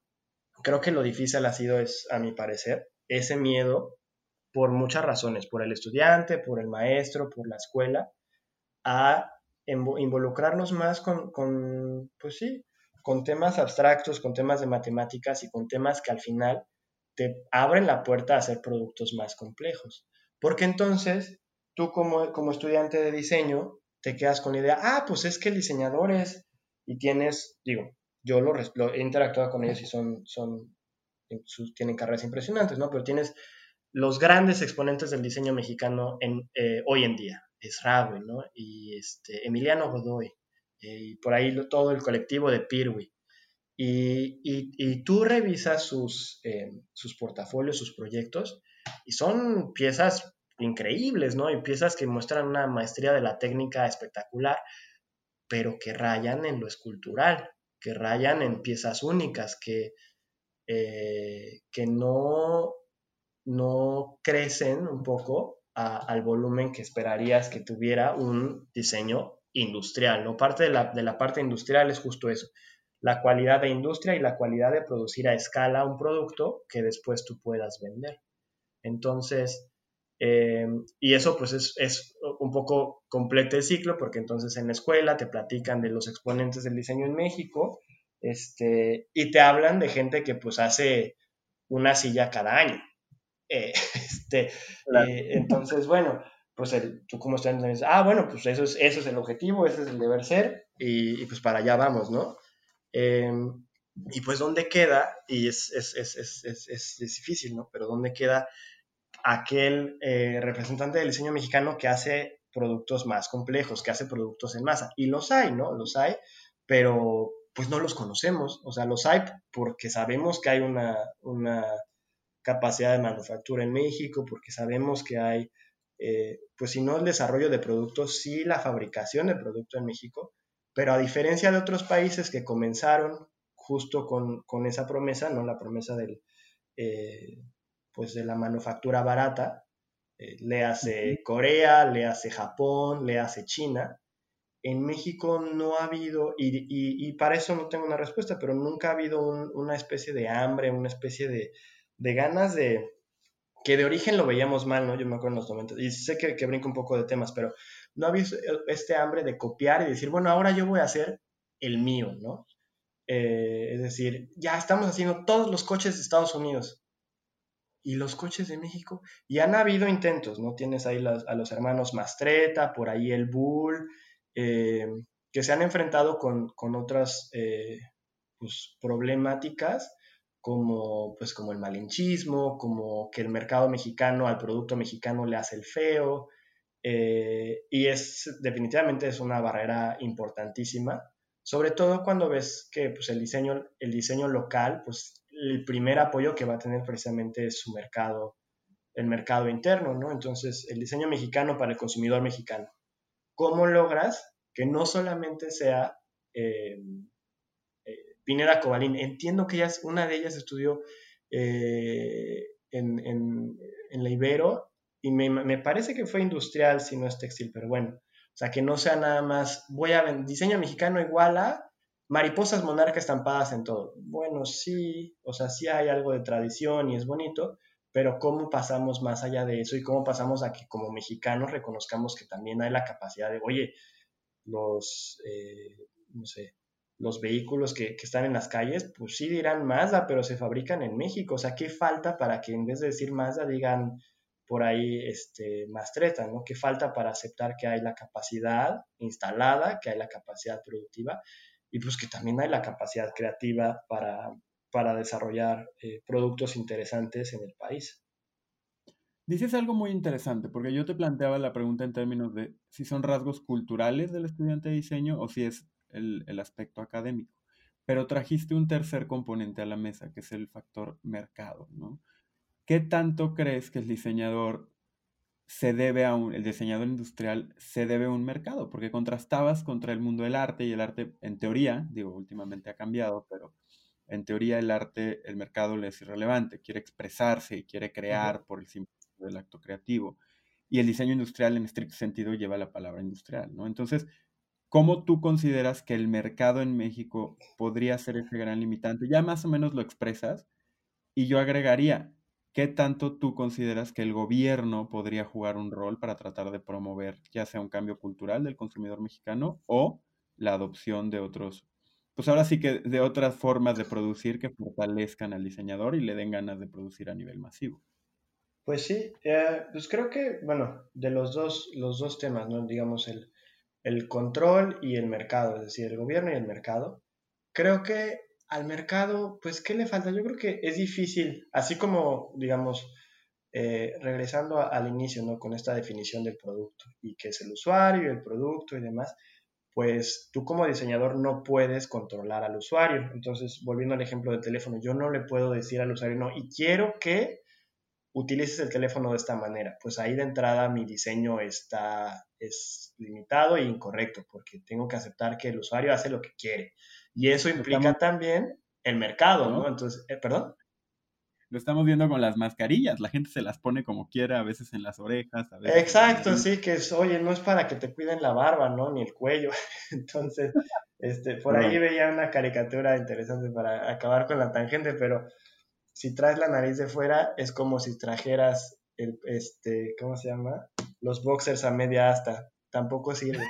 creo 0.64 0.80
que 0.80 0.90
lo 0.90 1.04
difícil 1.04 1.46
ha 1.46 1.52
sido, 1.52 1.78
es, 1.78 2.08
a 2.10 2.18
mi 2.18 2.32
parecer, 2.32 2.88
ese 3.06 3.36
miedo 3.36 3.96
por 4.54 4.70
muchas 4.70 5.04
razones, 5.04 5.48
por 5.48 5.64
el 5.64 5.72
estudiante, 5.72 6.38
por 6.38 6.60
el 6.60 6.68
maestro, 6.68 7.28
por 7.28 7.48
la 7.48 7.56
escuela, 7.56 8.12
a 8.84 9.28
involucrarnos 9.66 10.70
más 10.70 11.00
con, 11.00 11.32
pues 12.20 12.38
sí, 12.38 12.64
con 13.02 13.24
temas 13.24 13.58
abstractos, 13.58 14.20
con 14.20 14.32
temas 14.32 14.60
de 14.60 14.68
matemáticas 14.68 15.42
y 15.42 15.50
con 15.50 15.66
temas 15.66 16.00
que 16.00 16.12
al 16.12 16.20
final 16.20 16.64
te 17.16 17.34
abren 17.50 17.88
la 17.88 18.04
puerta 18.04 18.34
a 18.34 18.38
hacer 18.38 18.60
productos 18.60 19.12
más 19.14 19.34
complejos. 19.34 20.06
Porque 20.40 20.64
entonces 20.64 21.40
tú 21.74 21.90
como, 21.90 22.32
como 22.32 22.52
estudiante 22.52 23.02
de 23.02 23.10
diseño 23.10 23.80
te 24.00 24.14
quedas 24.14 24.40
con 24.40 24.52
la 24.52 24.60
idea, 24.60 24.78
ah, 24.80 25.04
pues 25.04 25.24
es 25.24 25.40
que 25.40 25.48
el 25.48 25.56
diseñador 25.56 26.12
es, 26.12 26.46
y 26.86 26.96
tienes, 26.98 27.58
digo, 27.64 27.90
yo 28.22 28.40
lo, 28.40 28.54
he 28.56 29.00
interactuado 29.00 29.50
con 29.50 29.64
ellos 29.64 29.80
y 29.82 29.86
son, 29.86 30.24
son, 30.24 30.76
tienen 31.74 31.96
carreras 31.96 32.22
impresionantes, 32.22 32.78
¿no? 32.78 32.88
Pero 32.88 33.02
tienes 33.02 33.34
los 33.94 34.18
grandes 34.18 34.60
exponentes 34.60 35.10
del 35.10 35.22
diseño 35.22 35.54
mexicano 35.54 36.18
eh, 36.20 36.82
hoy 36.84 37.04
en 37.04 37.14
día, 37.14 37.44
es 37.60 37.80
¿no? 38.26 38.44
Y 38.52 38.96
este, 38.98 39.46
Emiliano 39.46 39.90
Godoy, 39.92 40.26
eh, 40.80 40.98
y 41.00 41.14
por 41.16 41.32
ahí 41.32 41.56
todo 41.70 41.92
el 41.92 42.02
colectivo 42.02 42.50
de 42.50 42.60
Pirwi. 42.60 43.12
Y, 43.76 44.40
y, 44.42 45.04
tú 45.04 45.24
revisas 45.24 45.84
sus, 45.84 46.40
eh, 46.44 46.72
sus 46.92 47.16
portafolios, 47.16 47.78
sus 47.78 47.94
proyectos, 47.94 48.62
y 49.04 49.12
son 49.12 49.72
piezas 49.72 50.34
increíbles, 50.58 51.36
¿no? 51.36 51.50
Y 51.50 51.62
piezas 51.62 51.94
que 51.94 52.06
muestran 52.06 52.48
una 52.48 52.66
maestría 52.66 53.12
de 53.12 53.20
la 53.20 53.38
técnica 53.38 53.86
espectacular, 53.86 54.58
pero 55.48 55.78
que 55.78 55.92
rayan 55.92 56.44
en 56.46 56.58
lo 56.58 56.66
escultural, 56.66 57.48
que 57.80 57.94
rayan 57.94 58.42
en 58.42 58.60
piezas 58.60 59.04
únicas, 59.04 59.56
que, 59.60 59.92
que 60.66 61.86
no, 61.86 62.72
no 63.44 64.18
crecen 64.22 64.86
un 64.86 65.02
poco 65.02 65.60
al 65.74 66.22
volumen 66.22 66.70
que 66.70 66.82
esperarías 66.82 67.48
que 67.48 67.60
tuviera 67.60 68.14
un 68.14 68.68
diseño 68.72 69.40
industrial, 69.52 70.22
¿no? 70.24 70.36
Parte 70.36 70.64
de 70.64 70.70
la, 70.70 70.92
de 70.92 71.02
la 71.02 71.18
parte 71.18 71.40
industrial 71.40 71.90
es 71.90 71.98
justo 71.98 72.28
eso, 72.30 72.46
la 73.00 73.20
cualidad 73.20 73.60
de 73.60 73.68
industria 73.68 74.14
y 74.14 74.20
la 74.20 74.36
cualidad 74.36 74.72
de 74.72 74.82
producir 74.82 75.28
a 75.28 75.34
escala 75.34 75.84
un 75.84 75.98
producto 75.98 76.62
que 76.68 76.82
después 76.82 77.24
tú 77.24 77.40
puedas 77.40 77.80
vender. 77.82 78.20
Entonces, 78.82 79.68
eh, 80.20 80.66
y 81.00 81.14
eso 81.14 81.36
pues 81.36 81.52
es, 81.52 82.16
un 82.38 82.50
poco 82.50 83.02
completo 83.08 83.56
el 83.56 83.62
ciclo 83.62 83.98
porque 83.98 84.18
entonces 84.18 84.56
en 84.56 84.68
la 84.68 84.72
escuela 84.72 85.16
te 85.16 85.26
platican 85.26 85.80
de 85.82 85.90
los 85.90 86.08
exponentes 86.08 86.64
del 86.64 86.76
diseño 86.76 87.04
en 87.04 87.14
México 87.14 87.80
este, 88.20 89.08
y 89.12 89.30
te 89.30 89.40
hablan 89.40 89.80
de 89.80 89.88
gente 89.88 90.22
que 90.22 90.34
pues 90.34 90.58
hace 90.58 91.16
una 91.68 91.94
silla 91.94 92.30
cada 92.30 92.56
año. 92.56 92.80
Eh, 93.54 93.72
este, 93.94 94.46
eh, 94.46 95.28
entonces, 95.30 95.86
bueno, 95.86 96.22
pues 96.54 96.72
el, 96.72 97.06
tú 97.06 97.18
como 97.18 97.36
estudiante 97.36 97.68
dices, 97.68 97.86
ah, 97.88 98.02
bueno, 98.02 98.28
pues 98.28 98.44
eso 98.46 98.64
es, 98.64 98.76
eso 98.80 99.00
es 99.00 99.06
el 99.06 99.16
objetivo, 99.16 99.66
ese 99.66 99.82
es 99.82 99.88
el 99.88 99.98
deber 99.98 100.24
ser 100.24 100.66
y, 100.76 101.24
pues 101.26 101.40
para 101.40 101.60
allá 101.60 101.76
vamos, 101.76 102.10
¿no? 102.10 102.36
y 102.92 104.20
pues 104.20 104.38
dónde 104.38 104.68
queda, 104.68 105.16
y 105.26 105.48
es, 105.48 105.72
es, 105.72 105.96
es, 105.96 106.44
es, 106.44 106.96
difícil, 106.98 107.56
¿no? 107.56 107.68
Pero 107.72 107.86
dónde 107.86 108.12
queda 108.12 108.48
aquel 109.24 109.98
eh, 110.00 110.40
representante 110.40 110.98
del 110.98 111.08
diseño 111.08 111.32
mexicano 111.32 111.76
que 111.76 111.88
hace 111.88 112.40
productos 112.52 113.06
más 113.06 113.28
complejos, 113.28 113.82
que 113.82 113.90
hace 113.90 114.06
productos 114.06 114.54
en 114.54 114.64
masa. 114.64 114.90
Y 114.96 115.06
los 115.06 115.32
hay, 115.32 115.52
¿no? 115.52 115.72
Los 115.74 115.96
hay, 115.96 116.16
pero 116.66 117.32
pues 117.52 117.68
no 117.68 117.80
los 117.80 117.94
conocemos. 117.94 118.60
O 118.64 118.72
sea, 118.72 118.84
los 118.84 119.06
hay 119.06 119.22
porque 119.50 119.90
sabemos 119.90 120.40
que 120.40 120.50
hay 120.50 120.60
una, 120.60 120.96
capacidad 122.44 122.92
de 122.92 123.02
manufactura 123.02 123.64
en 123.64 123.72
México, 123.72 124.24
porque 124.28 124.52
sabemos 124.52 125.02
que 125.02 125.18
hay, 125.18 125.50
eh, 125.98 126.38
pues 126.56 126.72
si 126.72 126.82
no 126.82 126.98
el 126.98 127.04
desarrollo 127.04 127.48
de 127.48 127.58
productos, 127.58 128.20
sí 128.20 128.44
la 128.44 128.60
fabricación 128.60 129.26
de 129.26 129.34
producto 129.34 129.78
en 129.78 129.86
México, 129.86 130.34
pero 130.74 130.92
a 130.92 130.98
diferencia 130.98 131.50
de 131.50 131.58
otros 131.58 131.82
países 131.84 132.30
que 132.30 132.44
comenzaron 132.44 133.26
justo 133.54 134.06
con, 134.06 134.66
esa 134.66 134.86
promesa, 134.86 135.30
¿no? 135.30 135.42
La 135.44 135.58
promesa 135.58 135.96
del, 135.96 136.20
eh, 136.76 137.42
pues 137.92 138.12
de 138.12 138.24
la 138.24 138.34
manufactura 138.34 139.02
barata, 139.02 139.64
eh, 140.18 140.36
le 140.40 140.64
hace 140.64 141.22
Corea, 141.24 141.86
le 141.86 142.04
hace 142.04 142.30
Japón, 142.30 143.06
le 143.06 143.18
hace 143.18 143.46
China. 143.46 143.98
En 144.62 144.82
México 144.84 145.40
no 145.40 145.76
ha 145.76 145.84
habido, 145.84 146.34
y, 146.38 147.12
para 147.16 147.36
eso 147.36 147.54
no 147.54 147.68
tengo 147.68 147.86
una 147.86 147.96
respuesta, 147.96 148.38
pero 148.38 148.54
nunca 148.54 148.88
ha 148.88 148.92
habido 148.92 149.20
una 149.22 149.76
especie 149.76 150.12
de 150.12 150.28
hambre, 150.28 150.70
una 150.70 150.88
especie 150.88 151.28
de, 151.28 151.52
ganas 152.12 152.54
de, 152.54 152.90
que 153.64 153.78
de 153.78 153.86
origen 153.86 154.18
lo 154.18 154.26
veíamos 154.26 154.66
mal, 154.66 154.86
¿no? 154.86 154.94
Yo 154.94 155.06
me 155.06 155.16
acuerdo 155.16 155.36
en 155.36 155.40
los 155.40 155.48
momentos, 155.48 155.78
y 155.78 155.90
sé 155.90 156.18
que, 156.18 156.36
que 156.36 156.46
brinco 156.46 156.68
un 156.68 156.74
poco 156.74 156.98
de 156.98 157.04
temas, 157.04 157.32
pero 157.32 157.54
no 157.94 158.06
ha 158.06 158.10
habido 158.10 158.36
este 158.66 158.94
hambre 158.94 159.24
de 159.24 159.38
copiar 159.38 159.82
y 159.82 159.90
decir, 159.90 160.10
bueno, 160.10 160.28
ahora 160.30 160.50
yo 160.50 160.66
voy 160.66 160.80
a 160.80 160.84
hacer 160.84 161.20
el 161.60 161.78
mío, 161.78 162.12
¿no? 162.20 162.46
Eh, 163.06 163.70
es 163.74 163.82
decir, 163.82 164.30
ya 164.36 164.58
estamos 164.58 164.86
haciendo 164.86 165.24
todos 165.24 165.50
los 165.50 165.64
coches 165.64 165.94
de 165.96 166.02
Estados 166.02 166.34
Unidos 166.34 166.82
y 167.82 167.96
los 167.96 168.16
coches 168.16 168.48
de 168.48 168.58
México. 168.58 169.02
Y 169.28 169.38
han 169.38 169.54
habido 169.54 169.88
intentos, 169.88 170.38
¿no? 170.38 170.54
Tienes 170.54 170.86
ahí 170.86 171.04
a 171.06 171.34
los 171.34 171.52
hermanos 171.52 171.94
Mastreta, 171.94 172.72
por 172.72 172.88
ahí 172.88 173.12
el 173.12 173.26
Bull, 173.26 173.88
eh, 174.34 174.86
que 175.32 175.42
se 175.42 175.52
han 175.52 175.62
enfrentado 175.62 176.18
con, 176.18 176.52
otras 176.76 177.30
eh, 177.32 177.78
pues, 178.38 178.76
problemáticas 178.80 179.94
como, 180.44 181.16
pues, 181.16 181.32
como 181.32 181.52
el 181.52 181.58
malinchismo, 181.58 182.58
como 182.58 183.10
que 183.10 183.22
el 183.22 183.30
mercado 183.30 183.66
mexicano 183.70 184.28
al 184.28 184.36
producto 184.36 184.76
mexicano 184.76 185.24
le 185.24 185.36
hace 185.36 185.56
el 185.56 185.64
feo. 185.64 186.28
Eh, 186.82 187.62
y 187.70 187.86
es 187.86 188.30
definitivamente 188.42 189.08
es 189.08 189.20
una 189.20 189.40
barrera 189.40 189.96
importantísima, 190.00 191.02
sobre 191.42 191.70
todo 191.70 192.02
cuando 192.02 192.28
ves 192.28 192.68
que 192.70 192.90
pues, 192.90 193.08
el, 193.08 193.20
diseño, 193.20 193.64
el 193.78 193.90
diseño 193.90 194.28
local 194.28 194.82
pues, 194.84 195.24
el 195.30 195.64
primer 195.64 195.98
apoyo 195.98 196.34
que 196.34 196.44
va 196.44 196.56
a 196.56 196.58
tener 196.58 196.82
precisamente 196.82 197.46
es 197.46 197.60
su 197.60 197.72
mercado, 197.72 198.36
el 198.92 199.06
mercado 199.06 199.48
interno, 199.48 199.94
¿no? 199.94 200.12
Entonces, 200.12 200.66
el 200.68 200.78
diseño 200.78 201.08
mexicano 201.08 201.56
para 201.56 201.72
el 201.72 201.78
consumidor 201.78 202.20
mexicano. 202.20 202.68
¿Cómo 203.34 203.66
logras 203.66 204.22
que 204.52 204.66
no 204.66 204.84
solamente 204.84 205.50
sea 205.50 205.96
eh, 206.34 206.82
Pineda 208.24 208.60
Cobalín? 208.60 208.96
Entiendo 208.96 209.46
que 209.46 209.56
ellas, 209.56 209.80
una 209.82 210.06
de 210.06 210.16
ellas 210.16 210.36
estudió 210.36 210.80
eh, 211.30 212.44
en, 212.70 213.56
la 213.90 214.10
Ibero 214.10 214.70
y 215.02 215.12
me, 215.12 215.30
me, 215.30 215.58
parece 215.58 215.94
que 215.94 216.06
fue 216.06 216.22
industrial, 216.22 216.80
si 216.80 216.96
no 216.96 217.06
es 217.06 217.18
textil, 217.18 217.50
pero 217.52 217.68
bueno. 217.68 217.90
O 217.96 218.36
sea, 218.36 218.50
que 218.50 218.62
no 218.62 218.76
sea 218.76 218.96
nada 218.96 219.22
más, 219.22 219.64
voy 219.68 219.92
a 219.92 220.02
diseño 220.24 220.58
mexicano 220.58 221.00
igual 221.00 221.36
a 221.36 221.70
mariposas 222.08 222.64
monarca 222.64 222.98
estampadas 222.98 223.52
en 223.52 223.64
todo. 223.64 223.94
Bueno, 223.96 224.44
sí, 224.44 225.16
o 225.22 225.32
sea, 225.32 225.48
sí 225.48 225.68
hay 225.68 225.88
algo 225.88 226.12
de 226.12 226.20
tradición 226.20 226.90
y 226.90 226.96
es 226.96 227.06
bonito, 227.06 227.58
pero 227.92 228.18
¿cómo 228.18 228.50
pasamos 228.50 229.02
más 229.02 229.22
allá 229.22 229.44
de 229.44 229.60
eso 229.60 229.76
y 229.76 229.82
cómo 229.82 230.04
pasamos 230.04 230.42
a 230.42 230.52
que 230.52 230.66
como 230.68 230.90
mexicanos 230.90 231.50
reconozcamos 231.50 232.16
que 232.16 232.26
también 232.26 232.60
hay 232.60 232.70
la 232.70 232.84
capacidad 232.84 233.30
de, 233.30 233.40
oye, 233.42 233.74
los, 234.44 235.20
eh, 235.24 235.76
no 236.10 236.26
sé, 236.26 236.56
los 236.98 237.20
vehículos 237.20 237.74
que, 237.74 237.96
están 238.00 238.24
en 238.24 238.32
las 238.32 238.48
calles, 238.48 238.92
pues 238.96 239.16
sí 239.16 239.28
dirán 239.28 239.66
Mazda, 239.66 240.06
pero 240.06 240.22
se 240.22 240.36
fabrican 240.36 240.82
en 240.82 240.96
México. 240.96 241.34
O 241.34 241.38
sea, 241.38 241.54
¿qué 241.54 241.68
falta 241.68 242.16
para 242.16 242.40
que 242.40 242.52
en 242.52 242.66
vez 242.66 242.80
de 242.80 242.88
decir 242.88 243.12
Mazda 243.12 243.46
digan 243.46 243.98
por 244.46 244.62
ahí 244.62 245.00
este, 245.06 245.66
Mastreta, 245.68 246.26
¿no? 246.26 246.42
¿Qué 246.44 246.54
falta 246.54 246.92
para 246.92 247.10
aceptar 247.10 247.56
que 247.58 247.66
hay 247.66 247.80
la 247.80 247.94
capacidad 247.94 248.80
instalada, 248.98 249.78
que 249.80 249.90
hay 249.90 249.98
la 249.98 250.08
capacidad 250.08 250.62
productiva 250.64 251.20
y 251.70 251.80
pues 251.80 251.96
que 251.96 252.06
también 252.06 252.40
hay 252.40 252.48
la 252.48 252.62
capacidad 252.62 253.12
creativa 253.14 253.82
para, 253.88 254.30
para 254.70 254.94
desarrollar 254.94 255.68
eh, 255.82 256.02
productos 256.06 256.56
interesantes 256.56 257.32
en 257.32 257.42
el 257.42 257.54
país. 257.58 258.04
Dices 259.26 259.54
algo 259.54 259.72
muy 259.72 259.90
interesante, 259.90 260.50
porque 260.50 260.72
yo 260.72 260.84
te 260.84 260.94
planteaba 260.94 261.38
la 261.38 261.52
pregunta 261.52 261.82
en 261.84 261.94
términos 261.94 262.34
de 262.34 262.54
si 262.68 262.84
son 262.84 263.02
rasgos 263.02 263.40
culturales 263.40 264.12
del 264.12 264.26
estudiante 264.26 264.68
de 264.68 264.74
diseño 264.74 265.18
o 265.18 265.28
si 265.28 265.44
es 265.44 265.66
el, 265.94 266.24
el 266.26 266.40
aspecto 266.40 266.80
académico. 266.82 267.34
Pero 267.84 268.06
trajiste 268.06 268.54
un 268.54 268.68
tercer 268.68 269.06
componente 269.06 269.62
a 269.62 269.66
la 269.66 269.76
mesa, 269.76 270.12
que 270.12 270.20
es 270.20 270.32
el 270.32 270.48
factor 270.48 270.98
mercado, 271.02 271.68
¿no? 271.72 272.00
¿Qué 272.66 272.80
tanto 272.80 273.34
crees 273.34 273.70
que 273.70 273.80
el 273.80 273.88
diseñador 273.88 274.70
se 275.46 275.74
debe 275.74 276.04
a 276.04 276.14
un, 276.14 276.34
el 276.34 276.42
diseñador 276.42 276.88
industrial 276.88 277.54
se 277.58 277.86
debe 277.86 278.06
a 278.06 278.10
un 278.10 278.24
mercado, 278.24 278.70
porque 278.70 278.90
contrastabas 278.90 279.62
contra 279.62 279.92
el 279.92 280.00
mundo 280.00 280.24
del 280.24 280.34
arte 280.34 280.64
y 280.64 280.72
el 280.72 280.80
arte, 280.80 281.16
en 281.20 281.38
teoría, 281.38 281.86
digo, 281.90 282.14
últimamente 282.14 282.70
ha 282.70 282.76
cambiado, 282.76 283.26
pero 283.28 283.54
en 284.06 284.24
teoría 284.24 284.58
el 284.58 284.70
arte, 284.70 285.22
el 285.28 285.36
mercado 285.36 285.76
le 285.76 285.88
es 285.88 286.00
irrelevante, 286.02 286.60
quiere 286.60 286.80
expresarse 286.80 287.56
y 287.56 287.64
quiere 287.64 287.92
crear 287.92 288.44
por 288.46 288.60
el 288.60 288.66
simple 288.66 288.92
del 289.18 289.36
acto 289.36 289.60
creativo. 289.60 290.18
Y 290.68 290.80
el 290.80 290.86
diseño 290.86 291.12
industrial 291.12 291.56
en 291.56 291.64
estricto 291.64 291.94
sentido 291.94 292.34
lleva 292.34 292.58
la 292.58 292.72
palabra 292.72 293.00
industrial, 293.02 293.54
¿no? 293.54 293.66
Entonces, 293.66 294.06
¿cómo 294.74 295.04
tú 295.04 295.20
consideras 295.20 295.84
que 295.84 295.94
el 295.94 296.08
mercado 296.08 296.60
en 296.60 296.76
México 296.76 297.38
podría 297.56 297.96
ser 297.96 298.16
ese 298.16 298.36
gran 298.36 298.58
limitante? 298.58 299.06
Ya 299.08 299.22
más 299.22 299.44
o 299.44 299.48
menos 299.48 299.72
lo 299.72 299.80
expresas 299.80 300.48
y 301.14 301.28
yo 301.28 301.38
agregaría, 301.38 302.12
¿qué 302.52 302.66
tanto 302.66 303.16
tú 303.16 303.36
consideras 303.36 303.92
que 303.92 304.02
el 304.02 304.12
gobierno 304.12 304.90
podría 304.90 305.24
jugar 305.26 305.58
un 305.58 305.70
rol 305.70 306.00
para 306.00 306.16
tratar 306.16 306.50
de 306.50 306.58
promover 306.58 307.20
ya 307.32 307.46
sea 307.46 307.60
un 307.60 307.68
cambio 307.68 308.00
cultural 308.00 308.42
del 308.42 308.56
consumidor 308.56 309.00
mexicano 309.00 309.62
o 309.66 310.02
la 310.36 310.54
adopción 310.54 311.08
de 311.08 311.20
otros, 311.20 311.68
pues 312.16 312.26
ahora 312.26 312.44
sí 312.44 312.58
que 312.58 312.80
de 312.80 313.00
otras 313.00 313.36
formas 313.36 313.78
de 313.78 313.84
producir 313.84 314.40
que 314.40 314.50
fortalezcan 314.50 315.32
al 315.32 315.44
diseñador 315.44 315.94
y 315.94 316.00
le 316.00 316.16
den 316.16 316.32
ganas 316.32 316.58
de 316.58 316.66
producir 316.66 317.10
a 317.10 317.14
nivel 317.14 317.38
masivo? 317.38 317.80
Pues 318.64 318.82
sí, 318.82 319.12
eh, 319.22 319.66
pues 319.70 319.86
creo 319.86 320.10
que, 320.10 320.40
bueno, 320.42 320.82
de 320.94 321.10
los 321.10 321.32
dos, 321.32 321.70
los 321.76 322.00
dos 322.00 322.18
temas, 322.18 322.48
¿no? 322.48 322.66
Digamos, 322.66 323.06
el, 323.06 323.30
el 323.84 324.08
control 324.08 324.78
y 324.82 324.96
el 324.96 325.06
mercado, 325.06 325.56
es 325.56 325.66
decir, 325.66 325.86
el 325.86 325.98
gobierno 325.98 326.32
y 326.32 326.36
el 326.36 326.46
mercado. 326.46 327.02
Creo 327.52 327.82
que 327.82 328.18
al 328.48 328.64
mercado, 328.66 329.38
pues, 329.42 329.62
¿qué 329.62 329.74
le 329.74 329.86
falta? 329.86 330.10
Yo 330.10 330.22
creo 330.24 330.36
que 330.36 330.60
es 330.62 330.76
difícil, 330.76 331.46
así 331.52 331.76
como, 331.76 332.32
digamos, 332.36 332.92
eh, 333.52 333.92
regresando 334.00 334.58
al 334.58 334.88
inicio, 334.88 335.22
¿no? 335.22 335.38
Con 335.38 335.54
esta 335.54 335.74
definición 335.74 336.24
del 336.24 336.36
producto 336.36 336.86
y 337.02 337.14
que 337.14 337.28
es 337.28 337.40
el 337.42 337.52
usuario, 337.52 338.10
el 338.10 338.22
producto 338.22 338.76
y 338.76 338.80
demás, 338.80 339.14
pues 339.72 340.30
tú 340.32 340.44
como 340.44 340.66
diseñador 340.66 341.16
no 341.16 341.42
puedes 341.42 341.86
controlar 341.86 342.42
al 342.42 342.56
usuario. 342.56 343.10
Entonces, 343.12 343.60
volviendo 343.64 343.94
al 343.94 344.02
ejemplo 344.02 344.32
del 344.32 344.40
teléfono, 344.40 344.78
yo 344.80 344.94
no 344.94 345.10
le 345.10 345.20
puedo 345.20 345.52
decir 345.52 345.80
al 345.80 345.92
usuario, 345.92 346.16
no, 346.16 346.30
y 346.36 346.48
quiero 346.48 346.94
que 346.98 347.43
utilices 348.14 348.60
el 348.60 348.70
teléfono 348.70 349.10
de 349.10 349.16
esta 349.16 349.36
manera. 349.36 349.76
Pues 349.80 349.98
ahí 349.98 350.14
de 350.14 350.22
entrada 350.22 350.68
mi 350.68 350.84
diseño 350.84 351.40
está, 351.40 352.24
es 352.38 352.94
limitado 352.96 353.56
e 353.56 353.64
incorrecto, 353.64 354.24
porque 354.30 354.60
tengo 354.60 354.86
que 354.86 354.96
aceptar 354.96 355.36
que 355.36 355.48
el 355.48 355.58
usuario 355.58 355.92
hace 355.92 356.08
lo 356.08 356.22
que 356.22 356.30
quiere. 356.38 356.74
Y 357.12 357.30
eso 357.30 357.48
implica 357.48 357.94
también 357.94 358.58
el 358.84 358.96
mercado, 358.96 359.50
¿no? 359.50 359.66
Entonces, 359.66 360.04
eh, 360.08 360.16
perdón. 360.16 360.54
Lo 361.50 361.58
estamos 361.58 361.84
viendo 361.84 362.08
con 362.08 362.20
las 362.20 362.36
mascarillas, 362.36 363.00
la 363.00 363.08
gente 363.08 363.30
se 363.30 363.42
las 363.42 363.58
pone 363.58 363.84
como 363.84 364.08
quiera, 364.08 364.40
a 364.40 364.44
veces 364.44 364.72
en 364.72 364.82
las 364.82 364.98
orejas, 364.98 365.52
a 365.52 365.58
veces 365.58 365.82
Exacto, 365.82 366.36
sí, 366.36 366.60
que 366.60 366.74
es, 366.74 366.92
oye, 366.92 367.18
no 367.20 367.32
es 367.32 367.40
para 367.40 367.66
que 367.66 367.76
te 367.76 367.92
cuiden 367.92 368.22
la 368.22 368.32
barba, 368.32 368.68
¿no? 368.68 368.92
Ni 368.92 369.02
el 369.02 369.12
cuello. 369.12 369.50
Entonces, 369.90 370.52
este, 370.98 371.36
por 371.36 371.56
ahí 371.56 371.78
veía 371.78 372.10
una 372.10 372.30
caricatura 372.30 372.96
interesante 372.96 373.50
para 373.50 373.90
acabar 373.90 374.26
con 374.26 374.38
la 374.38 374.52
tangente, 374.52 374.94
pero 374.94 375.26
si 375.94 376.14
traes 376.14 376.38
la 376.38 376.48
nariz 376.48 376.76
de 376.76 376.88
fuera, 376.88 377.34
es 377.36 377.52
como 377.52 377.78
si 377.78 377.96
trajeras 377.96 378.76
el, 378.96 379.18
este, 379.24 379.94
¿cómo 379.98 380.16
se 380.16 380.28
llama? 380.28 380.68
Los 381.00 381.22
boxers 381.22 381.64
a 381.64 381.70
media 381.70 382.10
asta. 382.10 382.50
Tampoco 382.70 383.14
sirve. 383.14 383.46